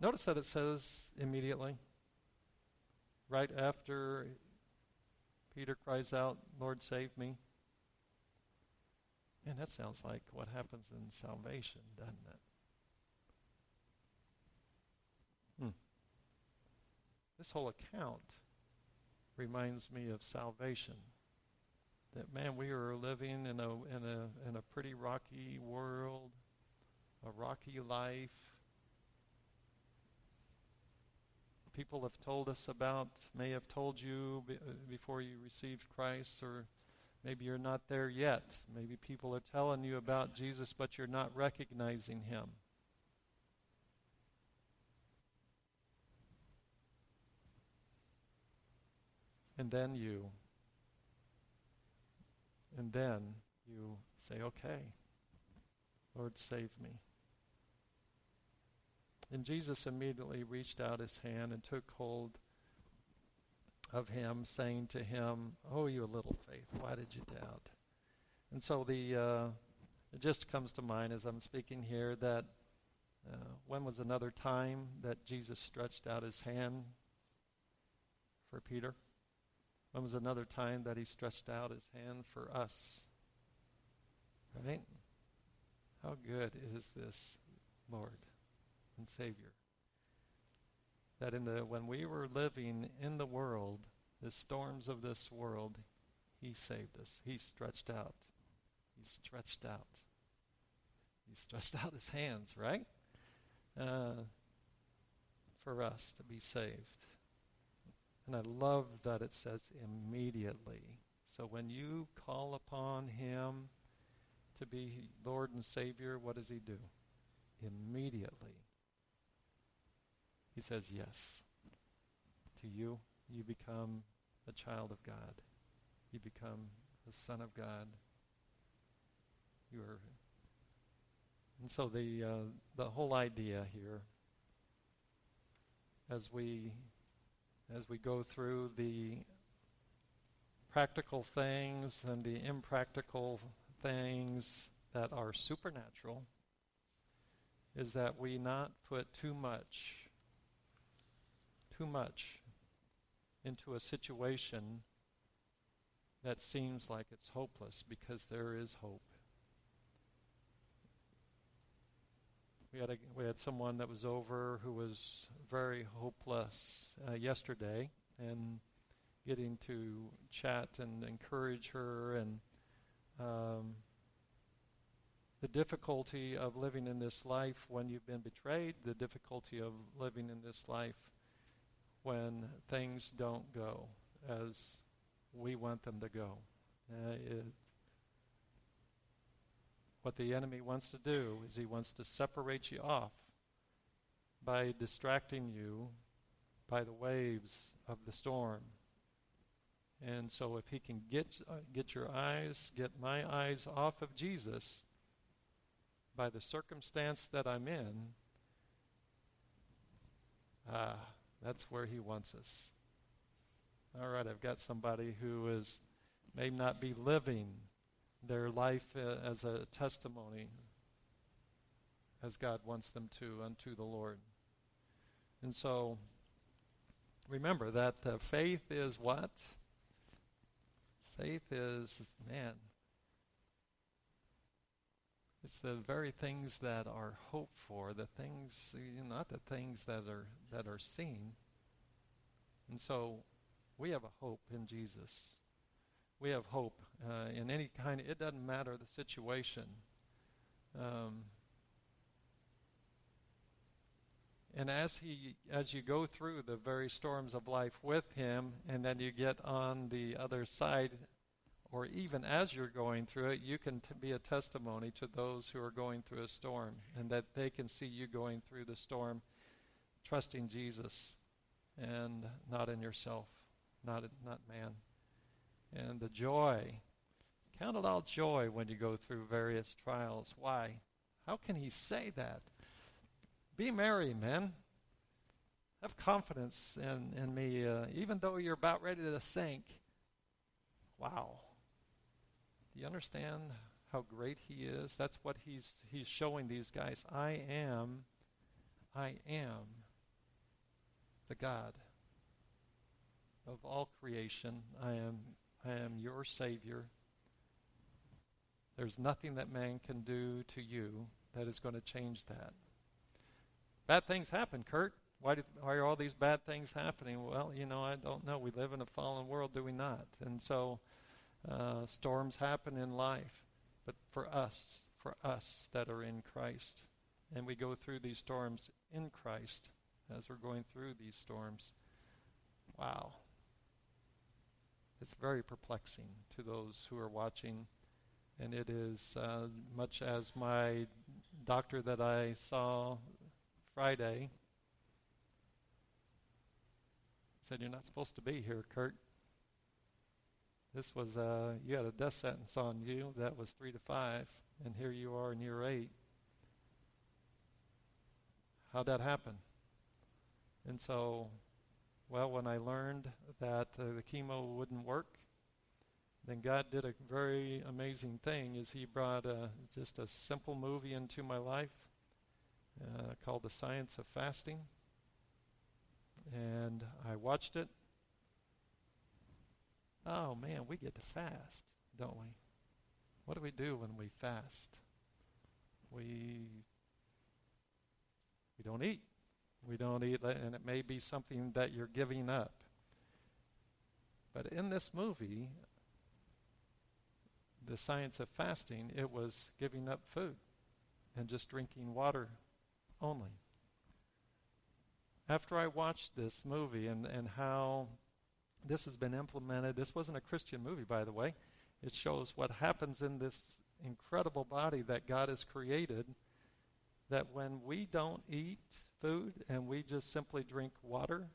notice 0.00 0.24
that 0.24 0.36
it 0.36 0.44
says 0.44 1.08
immediately 1.16 1.78
right 3.28 3.50
after 3.56 4.26
Peter 5.54 5.74
cries 5.74 6.12
out, 6.12 6.38
"Lord, 6.58 6.82
save 6.82 7.16
me." 7.16 7.38
And 9.46 9.58
that 9.58 9.70
sounds 9.70 10.04
like 10.04 10.22
what 10.32 10.48
happens 10.48 10.90
in 10.90 11.10
salvation, 11.10 11.82
doesn't 11.96 12.26
it? 12.26 12.40
Hmm. 15.58 15.70
This 17.38 17.52
whole 17.52 17.68
account 17.68 18.34
reminds 19.36 19.90
me 19.90 20.08
of 20.08 20.22
salvation. 20.22 20.96
That 22.16 22.32
man, 22.32 22.56
we 22.56 22.70
are 22.70 22.94
living 22.94 23.44
in 23.44 23.60
a 23.60 23.72
in 23.94 24.02
a 24.02 24.48
in 24.48 24.56
a 24.56 24.62
pretty 24.72 24.94
rocky 24.94 25.58
world, 25.60 26.30
a 27.26 27.30
rocky 27.30 27.78
life. 27.78 28.30
People 31.74 32.04
have 32.04 32.18
told 32.24 32.48
us 32.48 32.68
about, 32.68 33.08
may 33.36 33.50
have 33.50 33.68
told 33.68 34.00
you 34.00 34.44
uh, 34.48 34.54
before 34.88 35.20
you 35.20 35.34
received 35.44 35.84
Christ, 35.94 36.42
or 36.42 36.64
maybe 37.22 37.44
you're 37.44 37.58
not 37.58 37.82
there 37.90 38.08
yet. 38.08 38.48
Maybe 38.74 38.96
people 38.96 39.34
are 39.34 39.42
telling 39.52 39.84
you 39.84 39.98
about 39.98 40.32
Jesus, 40.34 40.72
but 40.72 40.96
you're 40.96 41.06
not 41.06 41.36
recognizing 41.36 42.22
him. 42.22 42.46
And 49.58 49.70
then 49.70 49.94
you. 49.94 50.30
And 52.76 52.92
then 52.92 53.34
you 53.66 53.96
say, 54.28 54.42
okay, 54.42 54.80
Lord, 56.14 56.36
save 56.36 56.70
me. 56.82 57.00
And 59.32 59.44
Jesus 59.44 59.86
immediately 59.86 60.44
reached 60.44 60.80
out 60.80 61.00
his 61.00 61.20
hand 61.24 61.52
and 61.52 61.62
took 61.62 61.90
hold 61.96 62.38
of 63.92 64.08
him, 64.08 64.44
saying 64.44 64.88
to 64.88 65.02
him, 65.02 65.56
Oh, 65.70 65.86
you 65.86 66.02
little 66.02 66.36
faith, 66.48 66.68
why 66.80 66.94
did 66.94 67.14
you 67.14 67.22
doubt? 67.28 67.68
And 68.52 68.62
so 68.62 68.84
the 68.84 69.16
uh, 69.16 69.46
it 70.14 70.20
just 70.20 70.50
comes 70.50 70.72
to 70.72 70.82
mind 70.82 71.12
as 71.12 71.24
I'm 71.24 71.40
speaking 71.40 71.82
here 71.82 72.16
that 72.16 72.44
uh, 73.30 73.36
when 73.66 73.84
was 73.84 73.98
another 73.98 74.30
time 74.30 74.88
that 75.02 75.24
Jesus 75.26 75.58
stretched 75.58 76.06
out 76.06 76.22
his 76.22 76.42
hand 76.42 76.84
for 78.50 78.60
Peter? 78.60 78.94
When 79.96 80.02
was 80.02 80.12
another 80.12 80.44
time 80.44 80.82
that 80.82 80.98
he 80.98 81.06
stretched 81.06 81.48
out 81.48 81.70
his 81.70 81.88
hand 81.94 82.26
for 82.28 82.54
us? 82.54 82.98
Right? 84.54 84.82
How 86.04 86.18
good 86.22 86.50
is 86.76 86.90
this 86.94 87.38
Lord 87.90 88.18
and 88.98 89.08
Savior? 89.08 89.52
That 91.18 91.32
in 91.32 91.46
the 91.46 91.64
when 91.64 91.86
we 91.86 92.04
were 92.04 92.28
living 92.30 92.90
in 93.00 93.16
the 93.16 93.24
world, 93.24 93.86
the 94.22 94.30
storms 94.30 94.86
of 94.86 95.00
this 95.00 95.32
world, 95.32 95.78
he 96.42 96.52
saved 96.52 97.00
us. 97.00 97.20
He 97.24 97.38
stretched 97.38 97.88
out. 97.88 98.16
He 98.98 99.06
stretched 99.06 99.64
out. 99.64 99.88
He 101.26 101.34
stretched 101.34 101.74
out 101.82 101.94
his 101.94 102.10
hands, 102.10 102.54
right? 102.54 102.84
Uh, 103.80 104.24
for 105.64 105.82
us 105.82 106.12
to 106.18 106.22
be 106.22 106.38
saved. 106.38 107.05
And 108.26 108.34
I 108.34 108.40
love 108.40 108.86
that 109.04 109.22
it 109.22 109.32
says 109.32 109.60
immediately. 109.84 110.82
So 111.36 111.44
when 111.44 111.70
you 111.70 112.08
call 112.14 112.54
upon 112.54 113.08
Him 113.08 113.68
to 114.58 114.66
be 114.66 115.10
Lord 115.24 115.52
and 115.52 115.64
Savior, 115.64 116.18
what 116.18 116.36
does 116.36 116.48
He 116.48 116.58
do? 116.58 116.78
Immediately. 117.62 118.64
He 120.54 120.60
says 120.60 120.84
yes. 120.90 121.42
To 122.62 122.68
you, 122.68 122.98
you 123.28 123.44
become 123.44 124.02
a 124.48 124.52
child 124.52 124.90
of 124.90 125.02
God. 125.02 125.42
You 126.10 126.18
become 126.18 126.70
a 127.08 127.12
son 127.12 127.40
of 127.40 127.54
God. 127.54 127.88
You 129.72 129.80
are. 129.80 129.98
And 131.60 131.70
so 131.70 131.88
the 131.88 132.24
uh, 132.24 132.44
the 132.76 132.84
whole 132.84 133.14
idea 133.14 133.66
here, 133.72 134.02
as 136.10 136.32
we 136.32 136.72
as 137.74 137.88
we 137.88 137.98
go 137.98 138.22
through 138.22 138.70
the 138.76 139.18
practical 140.70 141.22
things 141.22 142.04
and 142.06 142.22
the 142.22 142.44
impractical 142.44 143.40
things 143.82 144.68
that 144.92 145.12
are 145.12 145.32
supernatural 145.32 146.22
is 147.74 147.92
that 147.92 148.18
we 148.18 148.38
not 148.38 148.72
put 148.88 149.12
too 149.12 149.34
much 149.34 150.08
too 151.76 151.86
much 151.86 152.40
into 153.44 153.74
a 153.74 153.80
situation 153.80 154.80
that 156.24 156.40
seems 156.40 156.90
like 156.90 157.06
it's 157.12 157.28
hopeless 157.28 157.84
because 157.88 158.26
there 158.30 158.54
is 158.54 158.76
hope. 158.80 159.02
We 162.76 162.80
had, 162.82 162.90
a, 162.90 162.96
we 163.16 163.24
had 163.24 163.38
someone 163.38 163.78
that 163.78 163.88
was 163.88 164.04
over 164.04 164.60
who 164.62 164.70
was 164.70 165.28
very 165.50 165.86
hopeless 165.94 166.88
uh, 167.08 167.14
yesterday, 167.14 167.90
and 168.18 168.58
getting 169.26 169.56
to 169.66 170.10
chat 170.30 170.68
and 170.78 171.02
encourage 171.02 171.70
her, 171.70 172.16
and 172.16 172.38
um, 173.18 173.76
the 175.40 175.48
difficulty 175.48 176.36
of 176.36 176.54
living 176.54 176.86
in 176.86 176.98
this 176.98 177.24
life 177.24 177.64
when 177.68 177.88
you've 177.88 178.06
been 178.06 178.20
betrayed, 178.20 178.74
the 178.84 178.92
difficulty 178.92 179.58
of 179.58 179.72
living 179.98 180.28
in 180.28 180.42
this 180.46 180.66
life 180.68 180.96
when 182.02 182.44
things 182.68 183.10
don't 183.16 183.54
go 183.54 183.86
as 184.28 184.76
we 185.32 185.56
want 185.56 185.82
them 185.82 185.98
to 186.00 186.10
go. 186.10 186.36
Uh, 186.92 187.12
it, 187.14 187.46
what 190.06 190.16
the 190.16 190.34
enemy 190.34 190.60
wants 190.60 190.92
to 190.92 190.98
do 190.98 191.40
is 191.50 191.56
he 191.56 191.66
wants 191.66 191.90
to 191.90 192.04
separate 192.04 192.70
you 192.70 192.78
off 192.80 193.10
by 194.44 194.72
distracting 194.78 195.48
you 195.48 195.88
by 196.70 196.84
the 196.84 196.92
waves 196.92 197.72
of 197.88 197.98
the 198.06 198.12
storm. 198.12 198.60
And 200.06 200.30
so 200.30 200.58
if 200.58 200.68
he 200.68 200.78
can 200.78 201.00
get 201.10 201.40
uh, 201.48 201.54
get 201.74 201.96
your 201.96 202.08
eyes, 202.08 202.70
get 202.76 202.92
my 203.02 203.28
eyes 203.28 203.66
off 203.74 204.00
of 204.00 204.14
Jesus 204.14 204.84
by 206.16 206.30
the 206.30 206.40
circumstance 206.40 207.28
that 207.32 207.48
I'm 207.48 207.66
in, 207.66 208.10
ah, 210.72 210.98
that's 211.44 211.68
where 211.68 211.86
he 211.86 211.98
wants 211.98 212.32
us. 212.32 212.70
All 214.00 214.06
right, 214.06 214.28
I've 214.28 214.40
got 214.40 214.60
somebody 214.60 215.16
who 215.20 215.48
is 215.48 215.80
may 216.36 216.48
not 216.48 216.80
be 216.80 216.94
living 216.96 217.48
their 218.26 218.50
life 218.50 218.86
uh, 218.96 219.16
as 219.28 219.44
a 219.44 219.66
testimony 219.76 220.48
as 222.22 222.36
God 222.36 222.60
wants 222.64 222.90
them 222.90 223.08
to 223.20 223.40
unto 223.44 223.74
the 223.74 223.84
Lord. 223.84 224.18
And 225.42 225.54
so 225.54 225.98
remember 227.28 227.70
that 227.70 227.96
faith 228.20 228.70
is 228.70 228.98
what? 228.98 229.30
Faith 231.18 231.50
is, 231.50 232.02
man, 232.28 232.54
it's 235.44 235.60
the 235.60 235.74
very 235.74 236.10
things 236.10 236.58
that 236.58 236.86
are 236.86 237.14
hoped 237.30 237.56
for, 237.56 237.94
the 237.94 238.06
things, 238.06 238.74
not 239.08 239.28
the 239.28 239.38
things 239.38 239.84
that 239.84 240.02
are 240.08 240.26
that 240.50 240.66
are 240.66 240.78
seen. 240.78 241.32
And 242.68 242.80
so 242.80 243.20
we 243.78 243.90
have 243.90 244.02
a 244.02 244.24
hope 244.24 244.40
in 244.52 244.66
Jesus. 244.66 245.36
We 246.20 246.30
have 246.30 246.46
hope 246.46 246.80
uh, 247.06 247.28
in 247.34 247.50
any 247.50 247.70
kind. 247.82 248.00
It 248.00 248.18
doesn't 248.18 248.44
matter 248.44 248.76
the 248.76 248.86
situation. 248.86 249.64
Um, 250.78 251.24
and 254.56 254.70
as 254.70 254.98
he, 254.98 255.36
as 255.50 255.74
you 255.74 255.82
go 255.82 256.06
through 256.06 256.42
the 256.42 256.56
very 256.56 256.88
storms 256.88 257.34
of 257.34 257.46
life 257.46 257.78
with 257.82 258.04
him, 258.14 258.54
and 258.68 258.84
then 258.84 258.98
you 258.98 259.10
get 259.10 259.36
on 259.44 259.90
the 259.90 260.16
other 260.18 260.46
side, 260.46 260.92
or 261.70 261.84
even 261.86 262.24
as 262.24 262.54
you're 262.54 262.68
going 262.68 263.04
through 263.04 263.30
it, 263.30 263.40
you 263.42 263.58
can 263.58 263.80
t- 263.80 263.88
be 264.00 264.12
a 264.12 264.18
testimony 264.18 264.90
to 264.92 265.06
those 265.06 265.50
who 265.50 265.60
are 265.60 265.70
going 265.70 266.02
through 266.02 266.22
a 266.22 266.28
storm, 266.28 266.76
and 266.98 267.10
that 267.10 267.24
they 267.34 267.50
can 267.50 267.68
see 267.68 267.86
you 267.86 268.06
going 268.06 268.40
through 268.48 268.64
the 268.64 268.76
storm, 268.76 269.20
trusting 270.04 270.48
Jesus, 270.48 271.16
and 271.78 272.24
not 272.50 272.70
in 272.70 272.80
yourself, 272.80 273.26
not 273.84 274.04
not 274.24 274.40
man 274.48 274.72
and 275.74 276.00
the 276.00 276.08
joy. 276.08 276.80
Count 277.58 277.76
it 277.76 277.84
all 277.84 278.02
joy 278.02 278.48
when 278.52 278.68
you 278.68 278.76
go 278.76 278.96
through 278.96 279.24
various 279.30 279.74
trials. 279.82 280.34
Why? 280.38 280.80
How 281.26 281.36
can 281.36 281.56
he 281.56 281.70
say 281.70 282.12
that? 282.16 282.42
Be 283.56 283.70
merry, 283.70 284.12
men. 284.12 284.52
Have 285.82 285.96
confidence 285.96 286.78
in, 286.80 287.18
in 287.20 287.34
me, 287.34 287.66
uh, 287.66 287.86
even 287.94 288.18
though 288.18 288.36
you're 288.36 288.54
about 288.54 288.82
ready 288.82 289.02
to 289.02 289.20
sink. 289.20 289.64
Wow. 290.98 291.40
Do 292.72 292.80
you 292.80 292.86
understand 292.86 293.42
how 293.92 294.04
great 294.14 294.38
he 294.48 294.64
is? 294.64 294.96
That's 294.96 295.18
what 295.22 295.36
he's, 295.44 295.72
he's 295.90 296.06
showing 296.06 296.48
these 296.48 296.70
guys. 296.70 297.04
I 297.10 297.40
am, 297.48 298.04
I 298.94 299.14
am 299.28 299.84
the 301.28 301.34
God 301.34 301.72
of 303.46 303.58
all 303.64 303.88
creation. 304.00 304.62
I 304.82 304.94
am 304.94 305.18
am 305.70 305.98
your 305.98 306.24
Savior. 306.24 306.86
There's 308.76 308.98
nothing 308.98 309.36
that 309.36 309.50
man 309.50 309.80
can 309.84 310.00
do 310.00 310.42
to 310.48 310.62
you 310.62 311.06
that 311.34 311.48
is 311.48 311.60
going 311.60 311.74
to 311.74 311.80
change 311.80 312.26
that. 312.26 312.52
Bad 313.86 314.04
things 314.04 314.30
happen, 314.30 314.64
Kurt. 314.68 314.94
Why, 315.20 315.36
do, 315.36 315.42
why 315.60 315.74
are 315.74 315.84
all 315.84 315.96
these 315.96 316.14
bad 316.14 316.44
things 316.44 316.72
happening? 316.72 317.24
Well, 317.24 317.52
you 317.54 317.66
know, 317.66 317.82
I 317.82 317.96
don't 317.96 318.26
know. 318.26 318.38
We 318.38 318.50
live 318.50 318.72
in 318.72 318.82
a 318.82 318.86
fallen 318.86 319.28
world, 319.28 319.54
do 319.54 319.64
we 319.64 319.72
not? 319.72 320.06
And 320.20 320.42
so 320.42 320.80
uh, 321.48 321.86
storms 321.86 322.36
happen 322.36 322.76
in 322.76 322.96
life. 322.96 323.44
But 323.86 323.94
for 324.12 324.26
us, 324.34 324.80
for 324.98 325.16
us 325.24 325.68
that 325.72 325.88
are 325.88 326.02
in 326.02 326.22
Christ, 326.32 326.82
and 327.34 327.46
we 327.46 327.54
go 327.54 327.74
through 327.74 328.00
these 328.00 328.18
storms 328.18 328.70
in 328.92 329.10
Christ 329.10 329.70
as 330.16 330.28
we're 330.28 330.36
going 330.36 330.64
through 330.72 330.94
these 331.00 331.16
storms, 331.16 331.72
wow. 332.78 333.14
It's 335.00 335.14
very 335.20 335.42
perplexing 335.42 336.08
to 336.36 336.42
those 336.42 336.86
who 336.88 336.98
are 336.98 337.08
watching. 337.08 337.66
And 338.40 338.54
it 338.54 338.68
is 338.68 339.16
uh, 339.20 339.48
much 339.74 340.02
as 340.02 340.32
my 340.34 340.86
doctor 341.44 341.82
that 341.82 342.00
I 342.00 342.34
saw 342.34 342.98
Friday 343.74 344.30
said, 347.48 347.60
You're 347.60 347.70
not 347.70 347.84
supposed 347.84 348.14
to 348.16 348.20
be 348.20 348.42
here, 348.42 348.64
Kurt. 348.74 348.94
This 350.74 350.94
was, 350.94 351.16
uh, 351.16 351.54
you 351.64 351.76
had 351.76 351.86
a 351.86 351.92
death 351.92 352.14
sentence 352.14 352.56
on 352.56 352.82
you 352.82 353.14
that 353.16 353.38
was 353.38 353.50
three 353.50 353.72
to 353.72 353.78
five, 353.78 354.26
and 354.64 354.74
here 354.76 354.90
you 354.90 355.14
are 355.14 355.32
in 355.32 355.40
year 355.40 355.64
eight. 355.64 355.90
How'd 358.72 358.86
that 358.86 359.00
happen? 359.00 359.34
And 360.68 360.80
so 360.80 361.28
well, 362.08 362.30
when 362.30 362.46
I 362.46 362.58
learned 362.58 363.10
that 363.40 363.68
uh, 363.78 363.84
the 363.94 364.02
chemo 364.02 364.46
wouldn't 364.54 364.84
work, 364.84 365.18
then 366.26 366.40
God 366.40 366.66
did 366.70 366.84
a 366.84 366.94
very 367.08 367.62
amazing 367.68 368.18
thing 368.22 368.56
is 368.56 368.70
he 368.70 368.84
brought 368.84 369.26
a, 369.26 369.50
just 369.74 369.98
a 369.98 370.06
simple 370.06 370.54
movie 370.54 370.92
into 370.92 371.22
my 371.22 371.38
life 371.38 371.70
uh, 372.80 373.14
called 373.24 373.42
The 373.42 373.50
Science 373.50 373.96
of 373.98 374.06
Fasting. 374.06 374.60
And 376.32 376.84
I 377.08 377.16
watched 377.16 377.56
it. 377.56 377.68
Oh 380.04 380.34
man, 380.34 380.62
we 380.68 380.76
get 380.76 380.94
to 380.96 381.00
fast, 381.00 381.64
don't 381.98 382.16
we? 382.16 382.34
What 383.24 383.34
do 383.34 383.40
we 383.40 383.50
do 383.50 383.76
when 383.76 383.96
we 383.96 384.08
fast? 384.08 384.76
We 385.90 386.64
we 388.58 388.64
don't 388.64 388.82
eat. 388.82 389.00
We 389.68 389.76
don't 389.76 390.04
eat, 390.04 390.22
and 390.22 390.54
it 390.54 390.64
may 390.64 390.82
be 390.82 390.98
something 391.00 391.52
that 391.54 391.72
you're 391.72 391.88
giving 391.88 392.30
up. 392.30 392.52
But 394.32 394.46
in 394.48 394.70
this 394.70 394.90
movie, 394.94 395.48
the 397.66 397.76
science 397.76 398.20
of 398.20 398.28
fasting, 398.28 398.92
it 398.94 399.10
was 399.10 399.50
giving 399.58 399.88
up 399.88 400.00
food 400.08 400.36
and 401.16 401.28
just 401.28 401.48
drinking 401.48 401.94
water 401.94 402.28
only. 403.00 403.40
After 405.28 405.58
I 405.58 405.66
watched 405.66 406.14
this 406.14 406.44
movie 406.44 406.86
and, 406.86 407.06
and 407.06 407.28
how 407.36 407.88
this 408.64 408.84
has 408.84 408.96
been 408.96 409.14
implemented, 409.14 409.74
this 409.74 409.94
wasn't 409.94 410.18
a 410.18 410.20
Christian 410.20 410.62
movie, 410.62 410.84
by 410.84 411.02
the 411.02 411.12
way. 411.12 411.34
It 411.84 411.92
shows 411.92 412.34
what 412.36 412.50
happens 412.52 413.02
in 413.02 413.18
this 413.18 413.38
incredible 413.84 414.44
body 414.44 414.82
that 414.82 415.08
God 415.08 415.28
has 415.28 415.44
created. 415.44 416.06
That 417.10 417.32
when 417.32 417.60
we 417.64 417.86
don't 417.86 418.22
eat 418.28 418.60
food 419.00 419.34
and 419.48 419.66
we 419.66 419.82
just 419.82 420.12
simply 420.12 420.42
drink 420.42 420.72
water, 420.82 421.28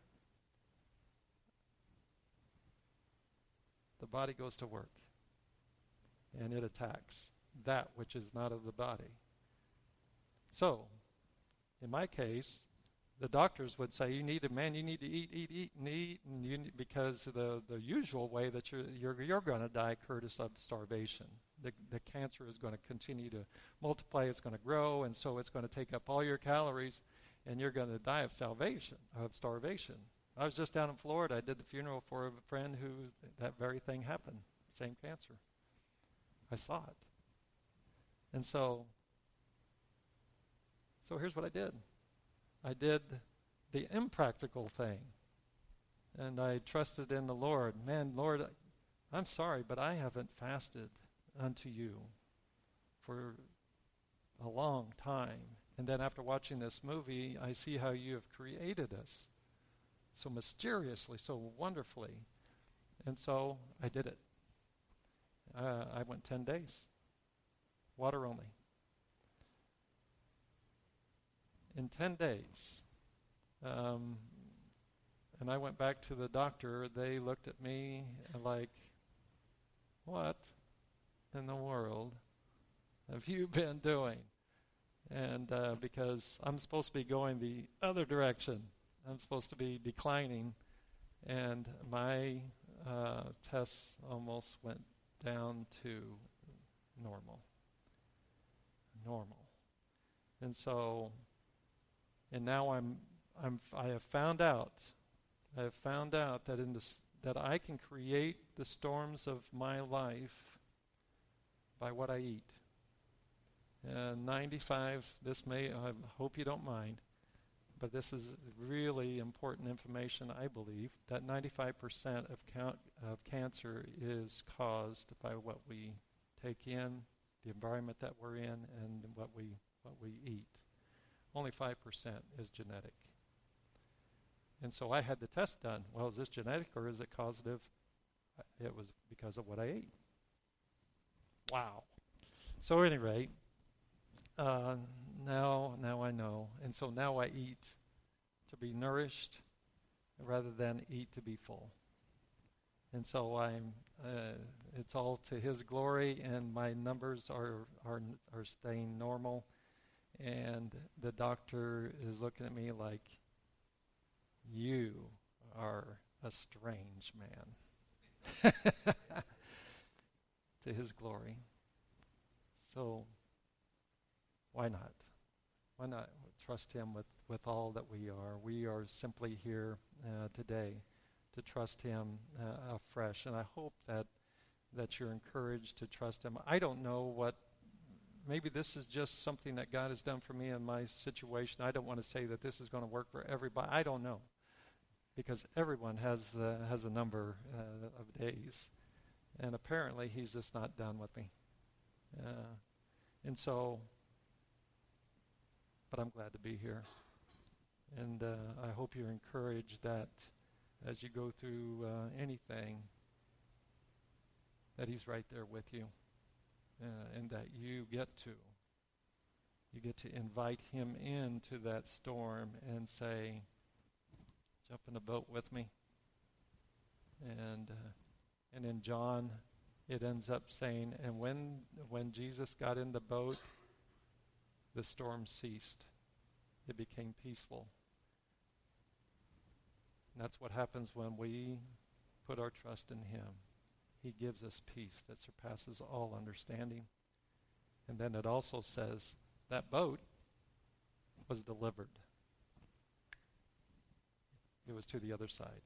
the 3.99 4.07
body 4.07 4.33
goes 4.33 4.55
to 4.57 4.67
work 4.67 4.91
and 6.39 6.53
it 6.53 6.63
attacks 6.63 7.27
that 7.65 7.89
which 7.95 8.15
is 8.15 8.33
not 8.33 8.51
of 8.51 8.65
the 8.65 8.71
body. 8.71 9.15
So, 10.53 10.85
in 11.81 11.89
my 11.89 12.07
case, 12.07 12.61
the 13.21 13.27
doctors 13.27 13.77
would 13.77 13.93
say 13.93 14.11
you 14.11 14.23
need 14.23 14.43
a 14.43 14.49
man 14.49 14.73
you 14.73 14.81
need 14.81 14.99
to 14.99 15.07
eat 15.07 15.29
eat 15.31 15.51
eat 15.51 15.71
and 15.77 15.87
eat 15.87 16.19
and 16.27 16.43
you 16.43 16.57
need, 16.57 16.75
because 16.75 17.25
the 17.25 17.61
the 17.69 17.79
usual 17.79 18.27
way 18.27 18.49
that 18.49 18.71
you're 18.71 18.85
you're, 18.99 19.21
you're 19.21 19.41
going 19.41 19.61
to 19.61 19.69
die 19.69 19.95
Curtis 20.07 20.39
of 20.39 20.51
starvation 20.57 21.27
the, 21.61 21.71
the 21.91 21.99
cancer 21.99 22.45
is 22.49 22.57
going 22.57 22.73
to 22.73 22.79
continue 22.87 23.29
to 23.29 23.45
multiply 23.81 24.23
it's 24.23 24.39
going 24.39 24.55
to 24.55 24.61
grow 24.61 25.03
and 25.03 25.15
so 25.15 25.37
it's 25.37 25.49
going 25.49 25.67
to 25.67 25.73
take 25.73 25.93
up 25.93 26.03
all 26.07 26.23
your 26.23 26.39
calories 26.39 26.99
and 27.45 27.59
you're 27.59 27.71
going 27.71 27.89
to 27.89 27.99
die 27.99 28.21
of 28.21 28.33
salvation, 28.33 28.97
of 29.19 29.35
starvation. 29.35 29.95
I 30.37 30.45
was 30.45 30.55
just 30.55 30.73
down 30.73 30.89
in 30.89 30.95
Florida. 30.95 31.35
I 31.35 31.41
did 31.41 31.57
the 31.57 31.63
funeral 31.63 32.03
for 32.07 32.27
a 32.27 32.31
friend 32.47 32.77
who 32.81 33.11
that 33.39 33.57
very 33.57 33.79
thing 33.79 34.03
happened, 34.03 34.39
same 34.77 34.95
cancer. 35.03 35.33
I 36.51 36.55
saw 36.55 36.83
it. 36.87 36.97
And 38.33 38.45
so 38.45 38.85
so 41.11 41.17
here's 41.17 41.35
what 41.35 41.43
I 41.43 41.49
did. 41.49 41.73
I 42.63 42.73
did 42.73 43.01
the 43.73 43.85
impractical 43.91 44.69
thing. 44.69 44.99
And 46.17 46.39
I 46.39 46.59
trusted 46.59 47.11
in 47.11 47.27
the 47.27 47.35
Lord. 47.35 47.75
Man, 47.85 48.13
Lord, 48.15 48.45
I'm 49.11 49.25
sorry, 49.25 49.61
but 49.67 49.77
I 49.77 49.95
haven't 49.95 50.29
fasted 50.39 50.89
unto 51.37 51.67
you 51.67 51.97
for 53.05 53.35
a 54.41 54.47
long 54.47 54.93
time. 54.95 55.57
And 55.77 55.87
then 55.87 56.01
after 56.01 56.21
watching 56.21 56.59
this 56.59 56.81
movie, 56.83 57.37
I 57.41 57.53
see 57.53 57.77
how 57.77 57.91
you 57.91 58.13
have 58.15 58.29
created 58.29 58.93
us 58.93 59.27
so 60.15 60.29
mysteriously, 60.29 61.17
so 61.17 61.51
wonderfully. 61.57 62.25
And 63.05 63.17
so 63.17 63.57
I 63.81 63.89
did 63.89 64.05
it. 64.05 64.17
Uh, 65.57 65.85
I 65.93 66.03
went 66.03 66.23
10 66.23 66.43
days, 66.43 66.77
water 67.97 68.25
only. 68.25 68.45
In 71.75 71.89
10 71.89 72.15
days, 72.15 72.81
um, 73.65 74.17
and 75.39 75.49
I 75.49 75.57
went 75.57 75.77
back 75.77 76.01
to 76.03 76.15
the 76.15 76.27
doctor, 76.27 76.87
they 76.93 77.19
looked 77.19 77.47
at 77.47 77.61
me 77.61 78.03
like, 78.43 78.69
What 80.05 80.37
in 81.33 81.47
the 81.47 81.55
world 81.55 82.13
have 83.11 83.27
you 83.27 83.47
been 83.51 83.79
doing? 83.79 84.19
And 85.13 85.51
uh, 85.51 85.75
because 85.79 86.39
I'm 86.43 86.57
supposed 86.57 86.87
to 86.87 86.93
be 86.93 87.03
going 87.03 87.39
the 87.39 87.65
other 87.81 88.05
direction, 88.05 88.63
I'm 89.09 89.17
supposed 89.17 89.49
to 89.49 89.55
be 89.55 89.79
declining, 89.83 90.53
and 91.25 91.67
my 91.89 92.37
uh, 92.87 93.23
tests 93.49 93.95
almost 94.09 94.57
went 94.63 94.81
down 95.23 95.65
to 95.83 96.17
normal. 97.01 97.39
Normal, 99.05 99.37
and 100.41 100.55
so, 100.55 101.11
and 102.31 102.45
now 102.45 102.69
I'm 102.69 102.97
I'm 103.43 103.59
I 103.75 103.87
have 103.87 104.03
found 104.03 104.39
out, 104.39 104.73
I 105.57 105.63
have 105.63 105.73
found 105.73 106.13
out 106.13 106.45
that 106.45 106.59
in 106.59 106.73
this 106.73 106.99
that 107.23 107.35
I 107.35 107.57
can 107.57 107.77
create 107.77 108.37
the 108.57 108.65
storms 108.65 109.27
of 109.27 109.41
my 109.51 109.79
life 109.81 110.59
by 111.79 111.91
what 111.91 112.11
I 112.11 112.19
eat. 112.19 112.43
Uh, 113.87 114.13
95, 114.15 115.17
this 115.23 115.47
may, 115.47 115.71
I 115.71 115.91
hope 116.17 116.37
you 116.37 116.45
don't 116.45 116.63
mind, 116.63 117.01
but 117.79 117.91
this 117.91 118.13
is 118.13 118.33
really 118.59 119.17
important 119.17 119.67
information, 119.67 120.31
I 120.31 120.47
believe, 120.47 120.91
that 121.07 121.25
95% 121.25 122.31
of, 122.31 122.37
count, 122.53 122.77
of 123.03 123.23
cancer 123.23 123.87
is 123.99 124.43
caused 124.55 125.13
by 125.23 125.31
what 125.31 125.57
we 125.67 125.93
take 126.43 126.67
in, 126.67 127.01
the 127.43 127.51
environment 127.51 127.97
that 128.01 128.13
we're 128.21 128.37
in, 128.37 128.67
and 128.83 129.03
what 129.15 129.29
we, 129.35 129.57
what 129.81 129.95
we 129.99 130.13
eat. 130.23 130.45
Only 131.33 131.49
5% 131.49 131.73
is 132.39 132.49
genetic. 132.49 132.93
And 134.61 134.71
so 134.71 134.91
I 134.91 135.01
had 135.01 135.19
the 135.19 135.27
test 135.27 135.61
done. 135.61 135.85
Well, 135.91 136.07
is 136.07 136.15
this 136.15 136.29
genetic 136.29 136.67
or 136.75 136.87
is 136.87 136.99
it 136.99 137.09
causative? 137.15 137.61
It 138.63 138.75
was 138.75 138.85
because 139.09 139.37
of 139.37 139.47
what 139.47 139.57
I 139.57 139.65
ate. 139.65 139.87
Wow. 141.51 141.83
So, 142.59 142.79
at 142.81 142.85
any 142.85 142.99
rate, 142.99 143.31
uh, 144.37 144.75
now, 145.25 145.75
now 145.81 146.03
I 146.03 146.11
know. 146.11 146.49
And 146.63 146.73
so 146.73 146.89
now 146.89 147.19
I 147.19 147.25
eat 147.25 147.65
to 148.49 148.57
be 148.57 148.73
nourished 148.73 149.41
rather 150.19 150.51
than 150.51 150.81
eat 150.89 151.13
to 151.13 151.21
be 151.21 151.35
full. 151.35 151.71
And 152.93 153.05
so 153.05 153.37
I'm, 153.37 153.73
uh, 154.03 154.33
it's 154.77 154.95
all 154.95 155.19
to 155.29 155.35
His 155.39 155.63
glory, 155.63 156.21
and 156.23 156.53
my 156.53 156.73
numbers 156.73 157.29
are, 157.29 157.67
are, 157.85 158.01
are 158.35 158.43
staying 158.43 158.97
normal. 158.97 159.45
And 160.19 160.75
the 161.01 161.11
doctor 161.11 161.93
is 162.05 162.21
looking 162.21 162.45
at 162.45 162.53
me 162.53 162.71
like, 162.71 163.07
You 164.51 165.09
are 165.57 165.99
a 166.23 166.31
strange 166.31 167.13
man. 167.17 168.53
to 170.65 170.73
His 170.73 170.91
glory. 170.91 171.37
So, 172.73 173.05
why 174.53 174.67
not? 174.67 174.91
Why 175.77 175.87
not 175.87 176.09
trust 176.43 176.73
Him 176.73 176.93
with, 176.93 177.05
with 177.27 177.47
all 177.47 177.71
that 177.71 177.89
we 177.89 178.09
are? 178.09 178.37
We 178.43 178.65
are 178.65 178.85
simply 178.87 179.37
here 179.43 179.77
uh, 180.05 180.27
today 180.33 180.83
to 181.33 181.41
trust 181.41 181.81
Him 181.81 182.19
uh, 182.39 182.75
afresh. 182.75 183.25
And 183.25 183.35
I 183.35 183.43
hope 183.55 183.73
that, 183.87 184.05
that 184.75 184.99
you're 184.99 185.11
encouraged 185.11 185.77
to 185.79 185.87
trust 185.87 186.23
Him. 186.23 186.37
I 186.45 186.59
don't 186.59 186.83
know 186.83 187.03
what, 187.03 187.35
maybe 188.27 188.49
this 188.49 188.75
is 188.75 188.85
just 188.85 189.23
something 189.23 189.55
that 189.55 189.71
God 189.71 189.89
has 189.89 190.01
done 190.01 190.19
for 190.19 190.33
me 190.33 190.49
in 190.49 190.63
my 190.63 190.85
situation. 190.85 191.63
I 191.63 191.71
don't 191.71 191.85
want 191.85 192.01
to 192.01 192.07
say 192.07 192.25
that 192.25 192.41
this 192.41 192.59
is 192.59 192.69
going 192.69 192.83
to 192.83 192.89
work 192.89 193.09
for 193.11 193.25
everybody. 193.27 193.69
I 193.71 193.83
don't 193.83 194.03
know. 194.03 194.19
Because 195.15 195.45
everyone 195.57 195.97
has, 195.97 196.35
uh, 196.35 196.55
has 196.69 196.85
a 196.85 196.89
number 196.89 197.37
uh, 197.53 197.87
of 197.99 198.13
days. 198.19 198.69
And 199.39 199.55
apparently, 199.55 200.07
He's 200.07 200.33
just 200.33 200.53
not 200.53 200.77
done 200.77 200.99
with 200.99 201.15
me. 201.17 201.31
Uh, 202.17 202.55
and 203.25 203.37
so 203.37 203.79
but 205.91 205.99
I'm 205.99 206.09
glad 206.09 206.31
to 206.31 206.39
be 206.39 206.55
here. 206.55 206.83
And 207.99 208.23
uh, 208.23 208.35
I 208.63 208.71
hope 208.71 208.95
you're 208.95 209.09
encouraged 209.09 209.79
that 209.83 210.07
as 210.87 211.03
you 211.03 211.09
go 211.09 211.31
through 211.39 211.85
uh, 211.85 212.21
anything, 212.21 212.77
that 214.79 214.87
He's 214.87 215.05
right 215.07 215.25
there 215.29 215.43
with 215.43 215.65
you, 215.71 215.83
uh, 216.81 217.17
and 217.17 217.29
that 217.29 217.47
you 217.53 217.85
get 217.91 218.15
to 218.23 218.29
you 219.73 219.81
get 219.81 219.97
to 219.97 220.15
invite 220.15 220.61
Him 220.71 220.95
into 220.95 221.61
that 221.65 221.89
storm 221.89 222.51
and 222.67 222.89
say, 222.89 223.41
"Jump 224.69 224.81
in 224.87 224.93
the 224.93 225.01
boat 225.01 225.25
with 225.29 225.51
me." 225.51 225.67
And 227.21 227.69
uh, 227.69 228.55
and 228.55 228.65
in 228.65 228.81
John, 228.81 229.31
it 229.89 230.01
ends 230.01 230.29
up 230.29 230.43
saying, 230.47 230.93
"And 231.03 231.19
when 231.19 231.59
when 231.89 232.13
Jesus 232.13 232.55
got 232.57 232.77
in 232.77 232.93
the 232.93 233.01
boat." 233.01 233.37
The 234.75 234.83
storm 234.83 235.25
ceased. 235.25 235.85
It 236.67 236.77
became 236.77 237.13
peaceful. 237.23 237.67
And 240.13 240.23
that's 240.23 240.39
what 240.39 240.51
happens 240.51 240.91
when 240.93 241.17
we 241.17 241.57
put 242.27 242.39
our 242.39 242.49
trust 242.49 242.91
in 242.91 243.03
Him. 243.11 243.27
He 244.01 244.13
gives 244.19 244.43
us 244.43 244.61
peace 244.65 245.03
that 245.07 245.21
surpasses 245.21 245.81
all 245.81 246.15
understanding. 246.17 246.85
And 247.87 247.97
then 247.97 248.15
it 248.15 248.25
also 248.25 248.61
says 248.61 249.15
that 249.49 249.69
boat 249.69 249.99
was 251.27 251.43
delivered. 251.43 251.89
It 254.67 254.73
was 254.73 254.85
to 254.87 254.99
the 254.99 255.13
other 255.13 255.27
side. 255.27 255.61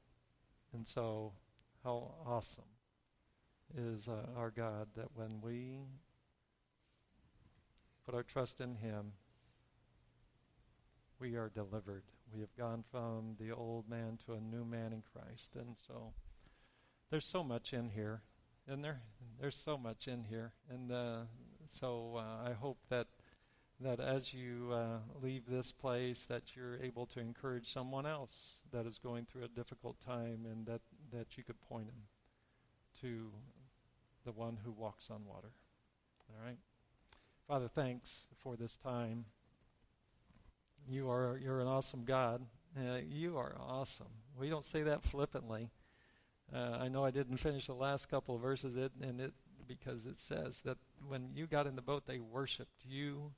And 0.74 0.88
so, 0.88 1.34
how 1.84 2.16
awesome 2.26 2.66
is 3.78 4.08
uh, 4.08 4.28
our 4.38 4.51
God 4.51 4.88
that 4.95 5.10
when 5.14 5.41
we 5.41 5.80
put 8.06 8.16
our 8.16 8.24
trust 8.24 8.62
in 8.62 8.76
Him, 8.76 9.14
we 11.20 11.36
are 11.36 11.49
delivered. 11.49 12.03
We 12.34 12.41
have 12.41 12.56
gone 12.56 12.84
from 12.91 13.36
the 13.39 13.51
old 13.51 13.89
man 13.89 14.20
to 14.26 14.34
a 14.34 14.39
new 14.39 14.66
man 14.66 14.93
in 14.93 15.01
Christ. 15.01 15.56
And 15.56 15.76
so 15.88 16.14
there's 17.10 17.26
so 17.26 17.43
much 17.43 17.74
in 17.74 17.89
here. 17.89 18.22
And 18.68 18.84
there, 18.84 19.01
there's 19.39 19.58
so 19.58 19.78
much 19.78 20.08
in 20.08 20.26
here. 20.26 20.53
And 20.70 20.91
uh, 20.91 21.18
so 21.70 22.16
uh, 22.18 22.49
I 22.49 22.53
hope 22.53 22.78
that 22.89 23.08
that 23.82 23.99
as 23.99 24.34
you 24.34 24.72
uh, 24.72 24.99
leave 25.22 25.47
this 25.47 25.74
place, 25.74 26.24
that 26.30 26.56
you're 26.56 26.78
able 26.82 27.06
to 27.08 27.20
encourage 27.20 27.72
someone 27.72 28.06
else 28.06 28.60
that 28.72 28.86
is 28.86 28.97
going 28.97 29.26
through 29.26 29.43
a 29.43 29.49
difficult 29.49 29.99
time, 29.99 30.45
and 30.49 30.66
that 30.66 30.82
that 31.12 31.38
you 31.38 31.43
could 31.43 31.60
point 31.62 31.88
them 31.88 32.03
to 33.01 33.32
the 34.26 34.32
one 34.32 34.60
who 34.64 34.72
walks 34.72 35.10
on 35.10 35.26
water. 35.26 35.51
All 36.30 36.45
right. 36.45 36.58
Father, 37.47 37.67
thanks 37.67 38.25
for 38.39 38.55
this 38.55 38.75
time. 38.75 39.25
You 40.89 41.11
are 41.11 41.39
you're 41.39 41.59
an 41.59 41.67
awesome 41.67 42.03
God. 42.03 42.41
Uh, 42.75 42.97
you 43.07 43.37
are 43.37 43.55
awesome. 43.59 44.07
We 44.35 44.49
don't 44.49 44.65
say 44.65 44.81
that 44.81 45.03
flippantly. 45.03 45.69
Uh, 46.51 46.77
I 46.79 46.87
know 46.87 47.05
I 47.05 47.11
didn't 47.11 47.37
finish 47.37 47.67
the 47.67 47.75
last 47.75 48.09
couple 48.09 48.33
of 48.33 48.41
verses, 48.41 48.77
it, 48.77 48.93
and 48.99 49.21
it 49.21 49.33
because 49.67 50.07
it 50.07 50.17
says 50.17 50.61
that 50.65 50.77
when 51.07 51.35
you 51.35 51.45
got 51.45 51.67
in 51.67 51.75
the 51.75 51.83
boat, 51.83 52.07
they 52.07 52.17
worshipped 52.17 52.83
you, 52.83 53.31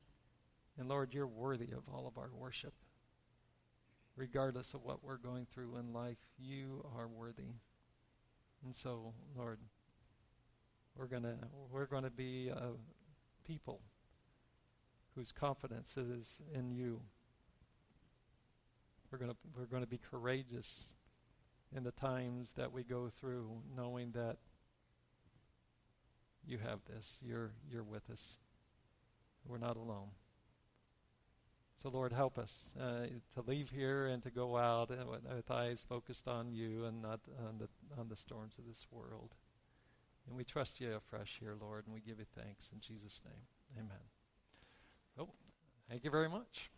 and 0.78 0.88
Lord, 0.88 1.14
you're 1.14 1.28
worthy 1.28 1.72
of 1.74 1.84
all 1.94 2.08
of 2.08 2.18
our 2.18 2.30
worship. 2.34 2.74
Regardless 4.16 4.74
of 4.74 4.86
what 4.86 5.04
we're 5.04 5.18
going 5.18 5.48
through 5.54 5.76
in 5.76 5.92
life, 5.92 6.18
you 6.40 6.86
are 6.98 7.10
worthy. 7.10 7.56
And 8.64 8.74
so, 8.74 9.14
Lord, 9.36 9.60
we're 10.96 11.08
gonna 11.08 11.36
we're 11.70 11.88
gonna 11.88 12.10
be 12.10 12.48
a 12.48 12.70
people 13.46 13.82
whose 15.18 15.32
confidence 15.32 15.98
is 15.98 16.38
in 16.54 16.72
you. 16.72 17.02
We're 19.12 19.18
going 19.18 19.32
to 19.32 19.38
we're 19.58 19.66
going 19.66 19.84
to 19.84 19.90
be 19.90 19.98
courageous 19.98 20.86
in 21.76 21.84
the 21.84 21.92
times 21.92 22.54
that 22.56 22.72
we 22.72 22.84
go 22.84 23.10
through, 23.20 23.50
knowing 23.76 24.12
that 24.12 24.38
you 26.46 26.60
have 26.60 26.80
this. 26.88 27.18
You're 27.26 27.52
you're 27.70 27.84
with 27.84 28.10
us. 28.12 28.38
We're 29.46 29.58
not 29.58 29.76
alone. 29.76 30.10
So 31.82 31.90
Lord, 31.90 32.12
help 32.12 32.38
us 32.38 32.70
uh, 32.80 33.08
to 33.36 33.42
leave 33.46 33.72
here 33.72 34.08
and 34.08 34.22
to 34.24 34.32
go 34.32 34.58
out 34.58 34.90
with 34.90 35.52
eyes 35.52 35.86
focused 35.88 36.28
on 36.28 36.52
you 36.52 36.86
and 36.86 37.02
not 37.02 37.22
on 37.48 37.58
the 37.60 37.70
on 38.00 38.10
the 38.10 38.16
storms 38.16 38.58
of 38.58 38.66
this 38.68 38.86
world. 38.92 39.34
And 40.28 40.36
we 40.36 40.44
trust 40.44 40.82
you 40.82 40.94
afresh 40.94 41.38
here, 41.40 41.56
Lord, 41.60 41.86
and 41.86 41.94
we 41.94 42.02
give 42.02 42.20
you 42.20 42.26
thanks 42.36 42.70
in 42.74 42.82
Jesus' 42.82 43.22
name. 43.26 43.46
Amen. 43.78 44.17
Oh, 45.20 45.30
thank 45.90 46.04
you 46.04 46.12
very 46.12 46.30
much. 46.30 46.70